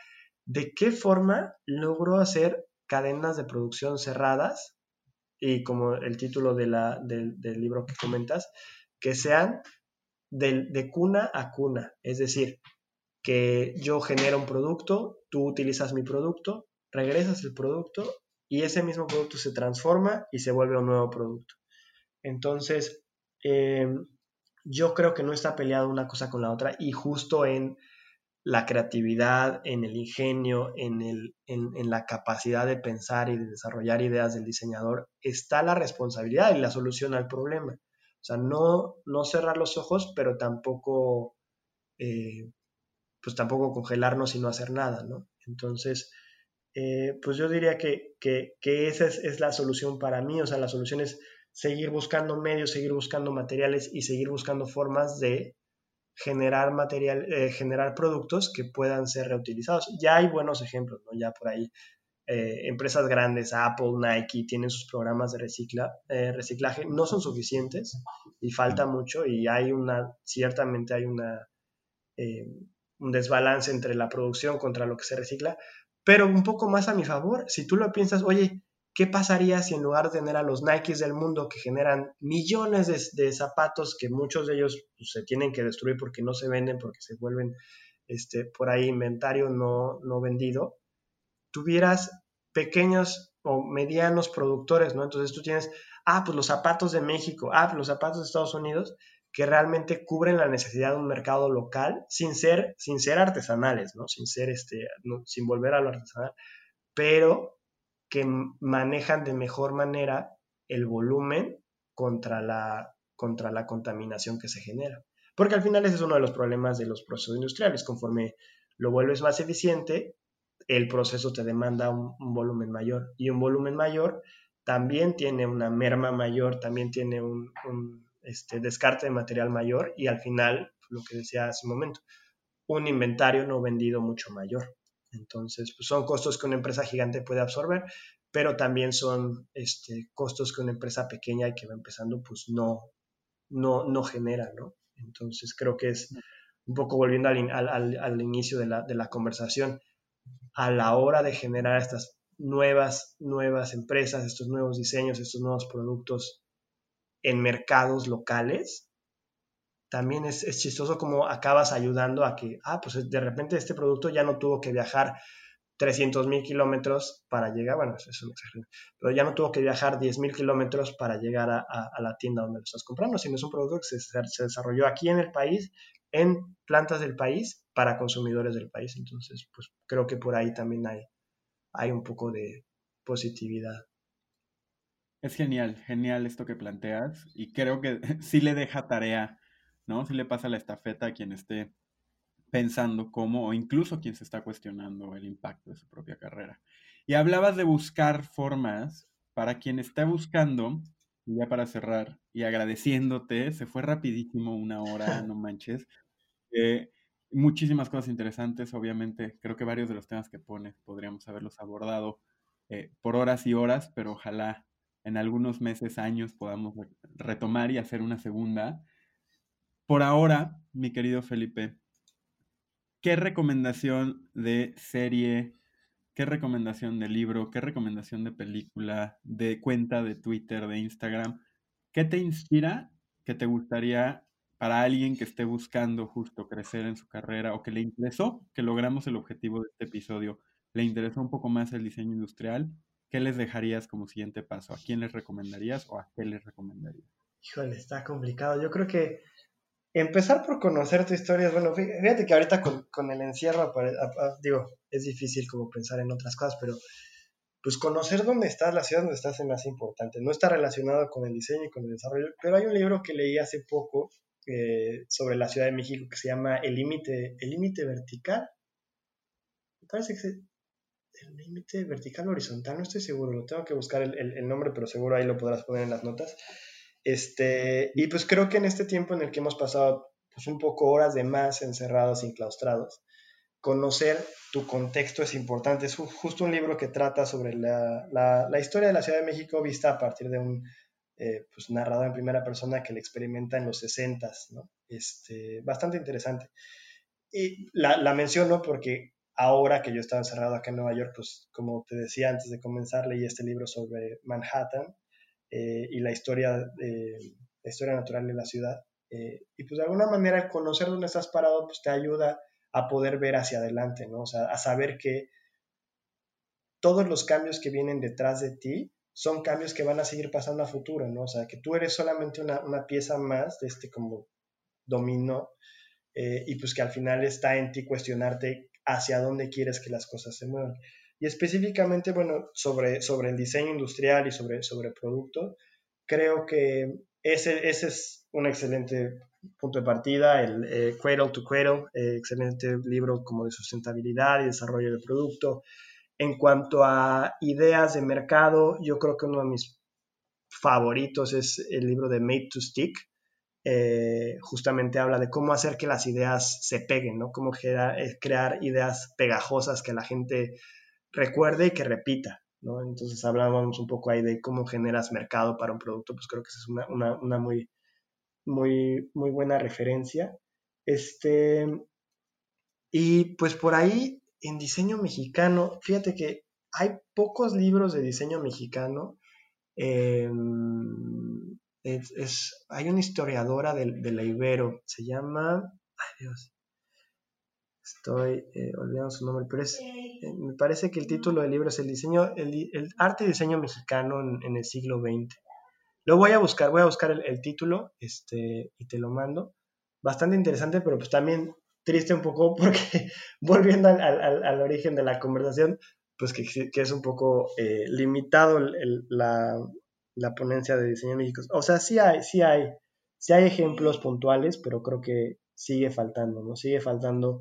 ¿de 0.48 0.74
qué 0.74 0.92
forma 0.92 1.54
logro 1.68 2.18
hacer 2.18 2.66
cadenas 2.88 3.38
de 3.38 3.44
producción 3.44 4.00
cerradas? 4.00 4.76
Y 5.40 5.64
como 5.64 5.94
el 5.94 6.18
título 6.18 6.56
de 6.56 6.66
la, 6.66 7.00
del, 7.04 7.38
libro 7.44 7.86
que 7.86 7.94
comentas, 7.94 8.52
que 9.00 9.14
sean 9.14 9.62
de, 10.32 10.66
de 10.72 10.90
cuna 10.90 11.30
a 11.32 11.52
cuna, 11.52 11.94
es 12.02 12.18
decir, 12.18 12.60
que 13.24 13.76
yo 13.78 14.02
genero 14.02 14.40
un 14.40 14.48
producto, 14.48 15.20
tú 15.30 15.48
utilizas 15.48 15.94
mi 15.94 16.02
producto, 16.02 16.66
regresas 16.92 17.44
el 17.44 17.54
producto 17.54 18.04
y 18.50 18.64
ese 18.64 18.82
mismo 18.82 19.06
producto 19.06 19.38
se 19.38 19.54
transforma 19.54 20.26
y 20.32 20.40
se 20.40 20.52
vuelve 20.52 20.80
un 20.80 20.88
nuevo 20.88 21.12
producto. 21.12 21.61
Entonces, 22.24 23.04
eh, 23.44 23.88
yo 24.64 24.94
creo 24.94 25.14
que 25.14 25.24
no 25.24 25.34
está 25.34 25.56
peleado 25.56 25.90
una 25.90 26.08
cosa 26.08 26.30
con 26.30 26.42
la 26.42 26.52
otra 26.52 26.76
y 26.80 26.92
justo 26.92 27.46
en 27.46 27.78
la 28.44 28.66
creatividad, 28.66 29.62
en 29.66 29.84
el 29.84 29.96
ingenio, 29.96 30.74
en, 30.76 31.02
el, 31.02 31.36
en, 31.46 31.90
la 31.90 32.06
capacidad 32.06 32.66
de 32.66 32.78
pensar 32.78 33.30
y 33.30 33.38
de 33.38 33.46
desarrollar 33.46 34.02
ideas 34.02 34.34
del 34.34 34.46
diseñador, 34.46 35.10
está 35.22 35.62
la 35.62 35.76
responsabilidad 35.76 36.56
y 36.56 36.60
la 36.60 36.72
solución 36.72 37.14
al 37.14 37.28
problema. 37.28 37.74
O 37.74 38.24
sea, 38.24 38.38
no, 38.38 38.96
no 39.06 39.24
cerrar 39.26 39.58
los 39.58 39.78
ojos, 39.78 40.14
pero 40.16 40.38
tampoco, 40.38 41.36
eh, 42.00 42.52
pues 43.22 43.36
tampoco 43.36 43.74
congelarnos 43.74 44.36
y 44.36 44.40
no 44.40 44.48
hacer 44.48 44.72
nada, 44.72 45.04
¿no? 45.04 45.28
Entonces, 45.46 46.12
eh, 46.74 47.20
pues 47.22 47.38
yo 47.38 47.48
diría 47.48 47.78
que, 47.78 48.16
que, 48.20 48.54
que 48.60 48.88
esa 48.88 49.06
es, 49.06 49.20
es, 49.20 49.40
la 49.40 49.52
solución 49.52 50.00
para 50.00 50.22
mí, 50.22 50.42
o 50.42 50.48
sea, 50.48 50.58
la 50.58 50.68
solución 50.68 51.02
es 51.02 51.20
seguir 51.52 51.90
buscando 51.90 52.40
medios, 52.40 52.72
seguir 52.72 52.94
buscando 52.94 53.32
materiales 53.32 53.90
y 53.94 54.02
seguir 54.02 54.30
buscando 54.30 54.66
formas 54.66 55.20
de 55.20 55.56
generar 56.16 56.72
material, 56.72 57.26
eh, 57.32 57.52
generar 57.52 57.96
productos 57.96 58.52
que 58.54 58.66
puedan 58.66 59.08
ser 59.08 59.28
reutilizados. 59.28 59.88
Ya 60.00 60.18
hay 60.18 60.28
buenos 60.28 60.62
ejemplos, 60.62 61.02
¿no? 61.06 61.18
Ya 61.18 61.32
por 61.32 61.50
ahí 61.50 61.72
eh, 62.28 62.68
empresas 62.68 63.08
grandes, 63.08 63.54
Apple, 63.54 63.94
Nike, 63.98 64.46
tienen 64.48 64.70
sus 64.70 64.90
programas 64.90 65.32
de 65.32 65.40
recicla, 65.40 65.92
eh, 66.08 66.32
reciclaje, 66.32 66.86
no 66.86 67.06
son 67.06 67.22
suficientes 67.22 68.02
y 68.40 68.52
falta 68.52 68.86
mucho 68.86 69.26
y 69.26 69.48
hay 69.48 69.72
una, 69.72 70.16
ciertamente 70.24 70.94
hay 70.94 71.06
una, 71.06 71.48
un 73.00 73.12
desbalance 73.12 73.72
entre 73.72 73.96
la 73.96 74.08
producción 74.08 74.60
contra 74.60 74.86
lo 74.86 74.96
que 74.96 75.04
se 75.04 75.16
recicla, 75.16 75.58
pero 76.04 76.28
un 76.28 76.44
poco 76.44 76.70
más 76.70 76.88
a 76.88 76.94
mi 76.94 77.04
favor. 77.04 77.46
Si 77.48 77.66
tú 77.66 77.76
lo 77.76 77.92
piensas, 77.92 78.22
oye, 78.24 78.61
¿Qué 78.94 79.08
pasaría 79.08 79.62
si 79.64 79.76
en 79.76 79.84
lugar 79.84 80.10
de 80.10 80.20
tener 80.20 80.36
a 80.36 80.44
los 80.44 80.64
Nikes 80.64 81.00
del 81.00 81.14
mundo 81.14 81.48
que 81.48 81.60
generan 81.60 82.12
millones 82.20 83.12
de, 83.16 83.32
zapatos, 83.32 83.96
que 83.98 84.10
muchos 84.10 84.48
de 84.48 84.56
ellos 84.56 84.84
pues, 84.98 85.12
se 85.12 85.24
tienen 85.24 85.54
que 85.54 85.64
destruir 85.64 85.96
porque 85.98 86.22
no 86.22 86.34
se 86.34 86.50
venden, 86.50 86.78
porque 86.78 87.00
se 87.00 87.16
vuelven 87.16 87.56
este, 88.08 88.46
por 88.46 88.70
ahí 88.70 88.88
inventario 88.88 89.50
no, 89.50 90.00
no 90.04 90.20
vendido, 90.20 90.78
tuvieras 91.52 92.12
pequeños 92.54 93.34
o 93.44 93.64
medianos 93.64 94.28
productores, 94.28 94.94
¿no? 94.94 95.04
Entonces 95.04 95.34
tú 95.34 95.42
tienes, 95.42 95.72
ah, 96.06 96.24
pues 96.26 96.36
los 96.36 96.48
zapatos 96.48 96.92
de 96.92 97.02
México, 97.02 97.52
ah, 97.54 97.68
pues 97.68 97.78
los 97.78 97.88
zapatos 97.88 98.20
de 98.20 98.26
Estados 98.26 98.54
Unidos, 98.54 98.96
que 99.32 99.46
realmente 99.46 100.06
cubren 100.06 100.36
la 100.36 100.50
necesidad 100.50 100.92
de 100.92 100.98
un 100.98 101.08
mercado 101.08 101.50
local 101.50 102.06
sin 102.10 102.36
ser, 102.36 102.76
sin 102.78 103.00
ser 103.00 103.18
artesanales, 103.18 103.94
¿no? 103.96 104.08
Sin 104.10 104.28
ser, 104.28 104.50
este, 104.50 104.88
sin 105.26 105.48
volver 105.48 105.74
a 105.74 105.82
lo 105.82 105.90
artesanal, 105.90 106.34
pero 106.94 107.61
que 108.12 108.26
manejan 108.60 109.24
de 109.24 109.34
mejor 109.34 109.74
manera 109.74 110.38
el 110.68 110.86
volumen 110.86 111.58
contra 111.96 112.42
la, 112.42 112.94
contra 113.16 113.52
la 113.52 113.66
contaminación 113.66 114.38
que 114.38 114.50
se 114.50 114.60
genera. 114.60 115.04
Porque 115.34 115.56
al 115.56 115.62
final 115.62 115.86
ese 115.86 115.96
es 115.96 116.02
uno 116.02 116.16
de 116.16 116.22
los 116.22 116.32
problemas 116.32 116.78
de 116.78 116.86
los 116.86 117.04
procesos 117.04 117.38
industriales. 117.38 117.86
Conforme 117.86 118.36
lo 118.78 118.92
vuelves 118.92 119.22
más 119.22 119.40
eficiente, 119.40 120.18
el 120.68 120.90
proceso 120.90 121.32
te 121.32 121.46
demanda 121.46 121.90
un, 121.90 122.16
volumen 122.34 122.70
mayor. 122.70 123.14
Y 123.16 123.30
un 123.30 123.40
volumen 123.40 123.76
mayor 123.76 124.22
también 124.66 125.16
tiene 125.16 125.48
una 125.48 125.70
merma 125.70 126.12
mayor, 126.12 126.60
también 126.60 126.92
tiene 126.92 127.22
un, 127.22 127.54
este, 128.24 128.60
descarte 128.60 129.06
de 129.06 129.12
material 129.12 129.50
mayor 129.50 129.94
y 129.96 130.08
al 130.08 130.20
final, 130.20 130.74
lo 130.90 131.02
que 131.04 131.18
decía 131.18 131.48
hace 131.48 131.66
un 131.66 131.74
momento, 131.74 132.02
un 132.68 132.88
inventario 132.88 133.48
no 133.48 133.62
vendido 133.62 134.02
mucho 134.02 134.32
mayor. 134.32 134.76
Entonces, 135.12 135.74
pues 135.78 135.88
son 135.88 136.06
costos 136.06 136.38
que 136.38 136.48
una 136.48 136.56
empresa 136.56 136.84
gigante 136.84 137.22
puede 137.22 137.42
absorber, 137.42 137.84
pero 138.32 138.56
también 138.56 138.94
son 138.94 139.50
este, 139.54 140.10
costos 140.14 140.54
que 140.54 140.62
una 140.62 140.72
empresa 140.72 141.08
pequeña 141.08 141.50
y 141.50 141.54
que 141.54 141.68
va 141.68 141.74
empezando, 141.74 142.22
pues 142.24 142.46
no, 142.48 142.92
no, 143.50 143.86
no 143.86 144.04
genera, 144.04 144.52
¿no? 144.56 144.76
Entonces, 144.96 145.54
creo 145.56 145.76
que 145.78 145.90
es 145.90 146.14
un 146.66 146.76
poco 146.76 146.98
volviendo 146.98 147.28
al, 147.30 147.50
al, 147.50 148.22
inicio 148.22 148.60
de 148.60 148.68
la, 148.68 148.84
de 148.84 148.96
la, 148.96 149.08
conversación, 149.08 149.80
a 150.54 150.72
la 150.72 150.96
hora 150.96 151.24
de 151.24 151.34
generar 151.34 151.82
estas 151.82 152.18
nuevas, 152.38 153.16
nuevas 153.20 153.74
empresas, 153.74 154.26
estos 154.26 154.48
nuevos 154.48 154.78
diseños, 154.78 155.20
estos 155.20 155.42
nuevos 155.42 155.68
productos 155.72 156.42
en 157.24 157.42
mercados 157.42 158.08
locales, 158.08 158.91
también 159.92 160.24
es, 160.24 160.46
chistoso 160.58 160.98
como 160.98 161.28
acabas 161.28 161.74
ayudando 161.74 162.24
a 162.24 162.34
que, 162.34 162.60
ah, 162.64 162.80
pues 162.80 163.10
de 163.10 163.20
repente 163.20 163.58
este 163.58 163.76
producto 163.76 164.08
ya 164.08 164.24
no 164.24 164.38
tuvo 164.38 164.62
que 164.62 164.72
viajar 164.72 165.16
300 165.76 166.28
mil 166.28 166.44
kilómetros 166.44 167.26
para 167.28 167.54
llegar, 167.54 167.76
bueno, 167.76 167.96
eso 167.98 168.10
es 168.10 168.24
un 168.24 168.32
exagero, 168.32 168.68
pero 168.98 169.14
ya 169.14 169.26
no 169.26 169.34
tuvo 169.34 169.52
que 169.52 169.60
viajar 169.60 170.00
10 170.00 170.20
mil 170.20 170.32
kilómetros 170.34 170.94
para 170.94 171.18
llegar 171.18 171.50
a, 171.50 171.66
la 172.00 172.16
tienda 172.18 172.44
donde 172.44 172.60
lo 172.60 172.64
estás 172.64 172.86
comprando, 172.86 173.18
sino 173.18 173.36
es 173.36 173.44
un 173.44 173.50
producto 173.50 173.80
que 173.80 174.00
se, 174.00 174.00
se, 174.00 174.44
desarrolló 174.44 174.88
aquí 174.88 175.10
en 175.10 175.20
el 175.20 175.30
país, 175.30 175.74
en 176.14 176.56
plantas 176.66 177.02
del 177.02 177.18
país, 177.18 177.66
para 177.74 177.98
consumidores 177.98 178.56
del 178.56 178.70
país. 178.70 178.96
Entonces, 178.96 179.50
pues 179.54 179.74
creo 179.88 180.08
que 180.08 180.16
por 180.16 180.36
ahí 180.36 180.54
también 180.54 180.88
hay, 180.88 181.02
hay 181.74 181.92
un 181.92 182.04
poco 182.04 182.32
de 182.32 182.64
positividad. 183.04 183.88
Es 185.22 185.36
genial, 185.36 185.76
genial 185.86 186.26
esto 186.26 186.46
que 186.46 186.56
planteas 186.56 187.28
y 187.36 187.52
creo 187.52 187.82
que 187.82 188.00
sí 188.22 188.40
le 188.40 188.54
deja 188.54 188.88
tarea 188.88 189.41
¿no? 189.88 190.06
Si 190.06 190.14
le 190.14 190.26
pasa 190.26 190.50
la 190.50 190.58
estafeta 190.58 191.08
a 191.08 191.14
quien 191.14 191.32
esté 191.32 191.74
pensando 192.52 193.12
cómo, 193.12 193.48
o 193.48 193.54
incluso 193.54 194.02
quien 194.02 194.16
se 194.16 194.24
está 194.24 194.44
cuestionando 194.44 195.16
el 195.16 195.26
impacto 195.26 195.72
de 195.72 195.78
su 195.78 195.88
propia 195.90 196.18
carrera. 196.18 196.62
Y 197.08 197.14
hablabas 197.14 197.56
de 197.56 197.64
buscar 197.64 198.24
formas 198.24 199.10
para 199.34 199.60
quien 199.60 199.80
está 199.80 200.06
buscando, 200.06 200.82
y 201.26 201.38
ya 201.38 201.48
para 201.48 201.66
cerrar, 201.66 202.20
y 202.34 202.44
agradeciéndote, 202.44 203.54
se 203.54 203.66
fue 203.66 203.82
rapidísimo 203.82 204.56
una 204.56 204.84
hora, 204.84 205.06
no 205.28 205.36
manches. 205.36 205.88
Eh, 206.52 206.92
muchísimas 207.32 207.90
cosas 207.90 208.10
interesantes, 208.10 208.74
obviamente, 208.74 209.38
creo 209.42 209.56
que 209.56 209.64
varios 209.64 209.90
de 209.90 209.96
los 209.96 210.08
temas 210.08 210.30
que 210.30 210.40
pones 210.40 210.78
podríamos 210.84 211.28
haberlos 211.28 211.60
abordado 211.60 212.20
eh, 212.70 212.92
por 213.02 213.16
horas 213.16 213.48
y 213.48 213.54
horas, 213.54 213.92
pero 213.96 214.14
ojalá 214.14 214.66
en 215.04 215.18
algunos 215.18 215.62
meses, 215.62 215.98
años 215.98 216.34
podamos 216.34 216.76
retomar 217.16 217.72
y 217.72 217.78
hacer 217.78 218.02
una 218.02 218.20
segunda 218.20 218.84
por 219.92 220.04
ahora, 220.04 220.58
mi 220.72 220.94
querido 220.94 221.22
Felipe, 221.22 221.76
¿qué 223.02 223.18
recomendación 223.18 224.30
de 224.34 224.74
serie, 224.78 225.58
qué 226.14 226.24
recomendación 226.24 226.98
de 226.98 227.10
libro, 227.10 227.52
qué 227.52 227.60
recomendación 227.60 228.24
de 228.24 228.32
película, 228.32 229.20
de 229.24 229.60
cuenta 229.60 230.02
de 230.02 230.16
Twitter, 230.16 230.66
de 230.66 230.80
Instagram, 230.80 231.42
qué 231.92 232.06
te 232.06 232.20
inspira 232.20 232.90
que 233.26 233.34
te 233.34 233.46
gustaría 233.46 234.26
para 234.58 234.82
alguien 234.82 235.18
que 235.18 235.26
esté 235.26 235.44
buscando 235.44 236.08
justo 236.08 236.48
crecer 236.48 236.86
en 236.86 236.96
su 236.96 237.10
carrera 237.10 237.54
o 237.54 237.62
que 237.62 237.72
le 237.72 237.82
interesó, 237.82 238.48
que 238.54 238.62
logramos 238.62 239.08
el 239.08 239.18
objetivo 239.18 239.60
de 239.60 239.68
este 239.72 239.84
episodio, 239.88 240.40
le 240.72 240.84
interesó 240.84 241.20
un 241.20 241.30
poco 241.30 241.50
más 241.50 241.74
el 241.74 241.84
diseño 241.84 242.14
industrial, 242.14 242.72
¿qué 243.10 243.20
les 243.20 243.36
dejarías 243.36 243.90
como 243.90 244.08
siguiente 244.08 244.42
paso? 244.42 244.74
¿A 244.74 244.78
quién 244.78 245.02
les 245.02 245.12
recomendarías 245.12 245.86
o 245.90 246.00
a 246.00 246.10
qué 246.16 246.24
les 246.24 246.46
recomendarías? 246.46 247.12
Híjole, 247.44 247.76
está 247.76 248.04
complicado. 248.04 248.62
Yo 248.62 248.70
creo 248.70 248.88
que 248.88 249.24
empezar 249.94 250.46
por 250.46 250.60
conocer 250.60 251.06
tu 251.06 251.14
historia, 251.14 251.50
bueno, 251.50 251.74
fíjate 251.76 252.26
que 252.26 252.34
ahorita 252.34 252.62
con, 252.62 253.12
el 253.12 253.22
encierro, 253.22 253.74
digo, 254.42 254.70
es 254.90 255.04
difícil 255.04 255.48
como 255.50 255.70
pensar 255.70 256.00
en 256.00 256.12
otras 256.12 256.36
cosas, 256.36 256.58
pero 256.60 256.76
pues 257.64 257.78
conocer 257.78 258.24
dónde 258.24 258.48
estás, 258.48 258.74
la 258.74 258.84
ciudad 258.84 259.04
donde 259.04 259.16
estás 259.16 259.40
es 259.40 259.46
más 259.46 259.66
importante. 259.66 260.20
No 260.20 260.32
está 260.32 260.50
relacionado 260.50 261.10
con 261.10 261.28
el 261.28 261.34
diseño 261.34 261.66
y 261.66 261.70
con 261.70 261.84
el 261.84 261.92
desarrollo, 261.92 262.28
pero 262.42 262.56
hay 262.56 262.66
un 262.66 262.74
libro 262.74 263.02
que 263.04 263.14
leí 263.14 263.38
hace 263.38 263.64
poco 263.68 264.10
eh, 264.48 265.06
sobre 265.08 265.36
la 265.36 265.48
Ciudad 265.48 265.68
de 265.68 265.74
México 265.74 266.08
que 266.10 266.18
se 266.18 266.30
llama 266.30 266.58
El 266.58 266.74
límite 266.74 267.36
el 267.40 267.50
límite 267.50 267.86
vertical. 267.86 268.50
Me 269.82 269.88
parece 269.88 270.16
que 270.16 270.28
el 270.28 271.36
límite 271.36 271.84
vertical 271.84 272.28
horizontal, 272.30 272.78
no 272.78 272.84
estoy 272.84 273.02
seguro, 273.02 273.32
lo 273.32 273.46
tengo 273.46 273.64
que 273.64 273.76
buscar 273.76 274.02
el, 274.02 274.18
el, 274.18 274.48
nombre, 274.48 274.72
pero 274.74 274.88
seguro 274.88 275.16
ahí 275.16 275.26
lo 275.26 275.38
podrás 275.38 275.64
poner 275.64 275.84
en 275.84 275.92
las 275.92 276.04
notas. 276.04 276.36
Este, 277.04 277.92
y 277.96 278.08
pues 278.08 278.26
creo 278.26 278.50
que 278.50 278.58
en 278.58 278.66
este 278.66 278.86
tiempo 278.86 279.14
en 279.14 279.22
el 279.22 279.32
que 279.32 279.40
hemos 279.40 279.56
pasado 279.56 280.12
pues 280.34 280.48
un 280.48 280.60
poco 280.60 280.90
horas 280.90 281.14
de 281.14 281.24
más 281.24 281.62
encerrados, 281.62 282.24
enclaustrados, 282.24 283.02
conocer 283.60 284.18
tu 284.52 284.66
contexto 284.66 285.24
es 285.24 285.34
importante. 285.34 285.86
Es 285.86 285.96
justo 285.96 286.44
un 286.44 286.52
libro 286.52 286.78
que 286.78 286.88
trata 286.88 287.26
sobre 287.26 287.54
la, 287.54 288.08
la, 288.12 288.60
historia 288.60 288.88
de 288.88 288.94
la 288.94 289.02
Ciudad 289.02 289.20
de 289.20 289.26
México 289.26 289.62
vista 289.62 289.92
a 289.92 289.98
partir 289.98 290.30
de 290.30 290.40
un 290.40 290.64
eh, 291.18 291.46
pues, 291.54 291.70
narrador 291.70 292.08
en 292.08 292.14
primera 292.14 292.44
persona 292.44 292.82
que 292.82 292.94
le 292.94 293.00
experimenta 293.00 293.58
en 293.58 293.66
los 293.66 293.80
60, 293.80 294.32
¿no? 294.52 294.70
Este, 294.88 295.62
bastante 295.62 295.98
interesante. 295.98 296.50
Y 297.32 297.68
la, 297.74 297.98
la 297.98 298.14
menciono 298.14 298.62
porque 298.62 299.14
ahora 299.36 299.82
que 299.82 299.94
yo 299.94 300.02
estaba 300.02 300.22
encerrado 300.22 300.56
acá 300.56 300.72
en 300.72 300.78
Nueva 300.78 300.98
York, 300.98 301.14
pues 301.16 301.50
como 301.54 301.86
te 301.88 301.96
decía 301.96 302.30
antes 302.30 302.50
de 302.50 302.60
comenzar, 302.60 303.08
leí 303.08 303.26
este 303.26 303.44
libro 303.44 303.68
sobre 303.68 304.20
Manhattan 304.24 304.96
eh, 305.52 305.88
y 305.92 306.00
la 306.00 306.12
historia, 306.12 306.58
la 306.58 307.70
historia 307.70 307.94
natural 307.94 308.26
de 308.26 308.34
la 308.34 308.46
ciudad. 308.46 308.82
Eh, 309.10 309.42
y 309.58 309.66
pues 309.66 309.78
de 309.78 309.84
alguna 309.84 310.08
manera 310.08 310.48
conocer 310.50 310.88
dónde 310.88 311.08
estás 311.08 311.28
parado 311.28 311.66
pues 311.66 311.82
te 311.84 311.90
ayuda 311.90 312.40
a 312.72 312.88
poder 312.88 313.20
ver 313.20 313.36
hacia 313.36 313.58
adelante, 313.58 314.08
¿no? 314.08 314.22
O 314.22 314.26
sea, 314.26 314.46
a 314.46 314.58
saber 314.58 314.98
que 314.98 315.30
todos 316.80 317.06
los 317.08 317.26
cambios 317.26 317.60
que 317.60 317.70
vienen 317.70 318.00
detrás 318.00 318.40
de 318.40 318.56
ti 318.56 318.94
son 319.12 319.42
cambios 319.42 319.74
que 319.74 319.84
van 319.84 320.00
a 320.00 320.06
seguir 320.06 320.32
pasando 320.32 320.64
a 320.64 320.68
futuro, 320.68 321.10
¿no? 321.10 321.24
O 321.24 321.28
sea, 321.28 321.46
que 321.46 321.58
tú 321.58 321.76
eres 321.76 321.94
solamente 321.94 322.42
una, 322.42 322.62
una 322.62 322.88
pieza 322.88 323.18
más 323.18 323.60
de 323.60 323.68
este 323.68 323.90
como 323.90 324.28
dominó 324.86 325.50
eh, 326.14 326.44
y 326.48 326.56
pues 326.56 326.74
que 326.74 326.82
al 326.82 326.92
final 326.92 327.24
está 327.26 327.58
en 327.58 327.74
ti 327.74 327.84
cuestionarte 327.84 328.70
hacia 328.86 329.20
dónde 329.20 329.50
quieres 329.50 329.82
que 329.82 329.90
las 329.90 330.08
cosas 330.08 330.38
se 330.38 330.48
muevan. 330.48 330.76
Y 331.22 331.28
específicamente, 331.28 332.14
bueno, 332.14 332.50
sobre, 332.52 333.00
sobre 333.00 333.30
el 333.30 333.38
diseño 333.38 333.70
industrial 333.70 334.26
y 334.26 334.32
sobre, 334.32 334.64
sobre 334.64 334.90
producto, 334.92 335.56
creo 336.08 336.48
que 336.48 336.96
ese, 337.22 337.70
ese 337.70 337.90
es 337.90 338.28
un 338.32 338.48
excelente 338.48 339.20
punto 339.60 339.78
de 339.78 339.86
partida, 339.86 340.42
el 340.42 340.64
eh, 340.64 340.98
Cradle 341.00 341.30
to 341.30 341.44
Cradle, 341.44 341.84
eh, 341.94 342.16
excelente 342.18 342.76
libro 342.86 343.24
como 343.24 343.46
de 343.46 343.52
sustentabilidad 343.52 344.42
y 344.42 344.46
desarrollo 344.46 344.92
de 344.92 344.98
producto. 344.98 345.62
En 346.18 346.40
cuanto 346.40 346.84
a 346.84 347.36
ideas 347.40 347.94
de 347.94 348.02
mercado, 348.02 348.80
yo 348.82 348.98
creo 348.98 349.16
que 349.16 349.28
uno 349.28 349.42
de 349.44 349.50
mis 349.50 349.80
favoritos 350.50 351.34
es 351.34 351.64
el 351.70 351.86
libro 351.86 352.10
de 352.10 352.20
Made 352.20 352.50
to 352.52 352.60
Stick. 352.60 352.98
Eh, 353.64 354.38
justamente 354.42 354.98
habla 354.98 355.20
de 355.20 355.30
cómo 355.30 355.54
hacer 355.54 355.78
que 355.78 355.86
las 355.86 356.08
ideas 356.08 356.66
se 356.68 356.80
peguen, 356.80 357.20
¿no? 357.20 357.32
Cómo 357.32 357.52
crear 357.52 358.58
ideas 358.64 359.14
pegajosas 359.18 359.84
que 359.84 359.94
la 359.94 360.04
gente 360.04 360.56
recuerde 361.14 361.68
y 361.68 361.72
que 361.72 361.84
repita, 361.84 362.42
¿no? 362.62 362.82
Entonces 362.82 363.24
hablábamos 363.26 363.80
un 363.80 363.88
poco 363.88 364.12
ahí 364.12 364.22
de 364.22 364.42
cómo 364.42 364.66
generas 364.66 365.12
mercado 365.12 365.58
para 365.58 365.74
un 365.74 365.80
producto, 365.80 366.14
pues 366.14 366.28
creo 366.28 366.44
que 366.44 366.50
esa 366.50 366.60
es 366.60 366.68
una, 366.90 367.40
muy, 367.40 367.70
muy, 368.46 369.10
muy 369.14 369.32
buena 369.32 369.60
referencia. 369.60 370.36
Este, 370.86 371.68
y 372.92 373.36
pues 373.36 373.56
por 373.56 373.76
ahí, 373.76 374.22
en 374.42 374.58
diseño 374.58 374.98
mexicano, 374.98 375.80
fíjate 375.82 376.16
que 376.16 376.44
hay 376.74 376.98
pocos 377.14 377.54
libros 377.54 377.94
de 377.94 378.02
diseño 378.02 378.42
mexicano. 378.42 379.18
Em, 379.76 381.58
es, 381.84 382.66
hay 382.70 382.90
una 382.90 383.00
historiadora 383.00 383.74
de, 383.74 383.92
de, 383.92 384.12
la 384.12 384.24
Ibero, 384.24 384.82
se 384.86 385.04
llama, 385.04 385.64
ay 385.98 386.08
Dios, 386.20 386.54
estoy 387.84 388.46
eh, 388.54 388.72
olvidando 388.78 389.12
su 389.12 389.26
nombre, 389.26 389.46
pero 389.50 389.64
es, 389.64 389.80
eh, 389.80 390.01
me 390.22 390.54
parece 390.54 390.92
que 390.92 391.00
el 391.00 391.08
título 391.08 391.42
del 391.42 391.52
libro 391.52 391.70
es 391.70 391.80
el 391.80 391.88
diseño, 391.88 392.34
el, 392.36 392.90
arte 392.98 393.24
y 393.24 393.28
diseño 393.28 393.60
mexicano 393.60 394.20
en, 394.20 394.56
el 394.56 394.64
siglo 394.64 395.00
XX. 395.00 395.36
Lo 396.06 396.18
voy 396.18 396.32
a 396.32 396.40
buscar, 396.40 396.72
voy 396.72 396.82
a 396.82 396.86
buscar 396.86 397.12
el, 397.12 397.42
título 397.42 397.92
este, 398.00 398.72
y 398.78 398.88
te 398.88 398.98
lo 399.00 399.10
mando. 399.10 399.54
Bastante 400.04 400.36
interesante, 400.36 400.82
pero 400.82 400.98
pues 400.98 401.10
también 401.10 401.56
triste 401.84 402.14
un 402.14 402.22
poco 402.22 402.56
porque 402.58 403.12
volviendo 403.42 403.88
al, 403.90 404.02
al, 404.44 404.62
origen 404.62 404.96
de 404.96 405.04
la 405.04 405.20
conversación, 405.20 405.80
pues 406.18 406.34
que, 406.34 406.70
que 406.72 406.82
es 406.82 406.92
un 406.92 407.02
poco 407.02 407.50
eh, 407.58 407.86
limitado 407.88 408.60
la, 409.10 409.60
la, 410.16 410.36
ponencia 410.36 410.78
de 410.78 410.88
diseño 410.88 411.16
México. 411.16 411.42
O 411.52 411.62
sea, 411.62 411.78
sí 411.78 411.98
hay, 411.98 412.24
sí 412.24 412.42
hay, 412.42 412.70
sí 413.18 413.34
hay 413.34 413.46
ejemplos 413.46 413.98
puntuales, 413.98 414.58
pero 414.58 414.84
creo 414.84 415.02
que 415.02 415.38
sigue 415.56 415.90
faltando, 415.90 416.44
¿no? 416.44 416.56
Sigue 416.56 416.80
faltando 416.80 417.40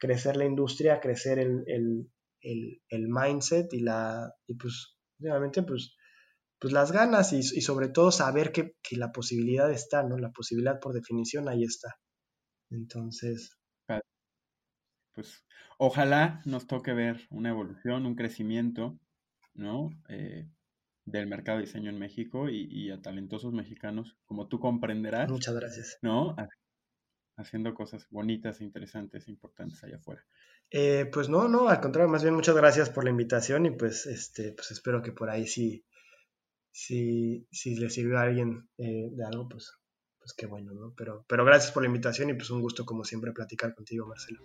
crecer 0.00 0.36
la 0.36 0.46
industria, 0.46 1.00
crecer 1.00 1.38
el, 1.38 1.62
el, 1.66 2.10
el, 2.40 2.82
el 2.88 3.08
mindset 3.08 3.72
y 3.72 3.80
la, 3.80 4.32
y 4.46 4.54
pues, 4.54 4.96
obviamente, 5.20 5.62
pues 5.62 5.94
pues 6.60 6.74
las 6.74 6.92
ganas 6.92 7.32
y, 7.32 7.42
sobre 7.42 7.88
todo 7.88 8.12
saber 8.12 8.52
que, 8.52 8.74
la 8.92 9.12
posibilidad 9.12 9.70
está, 9.70 10.02
¿no? 10.02 10.18
La 10.18 10.30
posibilidad 10.30 10.78
por 10.78 10.92
definición 10.92 11.48
ahí 11.48 11.64
está. 11.64 11.96
Entonces. 12.70 13.56
Pues 15.12 15.44
ojalá 15.78 16.40
nos 16.44 16.66
toque 16.66 16.92
ver 16.92 17.26
una 17.30 17.48
evolución, 17.48 18.06
un 18.06 18.14
crecimiento, 18.14 19.00
¿no? 19.54 19.90
Eh, 20.08 20.48
del 21.04 21.26
mercado 21.26 21.58
de 21.58 21.64
diseño 21.64 21.90
en 21.90 21.98
México 21.98 22.48
y, 22.48 22.90
a 22.90 23.00
talentosos 23.00 23.52
mexicanos, 23.52 24.16
como 24.26 24.46
tú 24.46 24.60
comprenderás. 24.60 25.30
Muchas 25.30 25.54
gracias. 25.54 25.98
¿No? 26.02 26.36
Haciendo 27.40 27.74
cosas 27.74 28.06
bonitas, 28.10 28.60
interesantes, 28.60 29.28
importantes 29.28 29.82
allá 29.82 29.96
afuera. 29.96 30.24
Eh, 30.70 31.08
pues 31.12 31.28
no, 31.28 31.48
no, 31.48 31.68
al 31.68 31.80
contrario, 31.80 32.10
más 32.10 32.22
bien 32.22 32.34
muchas 32.34 32.54
gracias 32.54 32.90
por 32.90 33.04
la 33.04 33.10
invitación 33.10 33.66
y 33.66 33.70
pues, 33.70 34.06
este, 34.06 34.52
pues 34.52 34.70
espero 34.70 35.02
que 35.02 35.12
por 35.12 35.30
ahí 35.30 35.46
sí 35.46 35.84
si, 36.72 37.46
si 37.50 37.76
le 37.76 37.90
sirvió 37.90 38.18
a 38.18 38.22
alguien 38.22 38.68
eh, 38.78 39.08
de 39.10 39.24
algo, 39.24 39.48
pues, 39.48 39.72
pues 40.18 40.32
qué 40.34 40.46
bueno, 40.46 40.72
¿no? 40.72 40.94
Pero, 40.96 41.24
pero 41.28 41.44
gracias 41.44 41.72
por 41.72 41.82
la 41.82 41.88
invitación 41.88 42.30
y 42.30 42.34
pues 42.34 42.50
un 42.50 42.60
gusto 42.60 42.84
como 42.84 43.04
siempre 43.04 43.32
platicar 43.32 43.74
contigo, 43.74 44.06
Marcelo. 44.06 44.44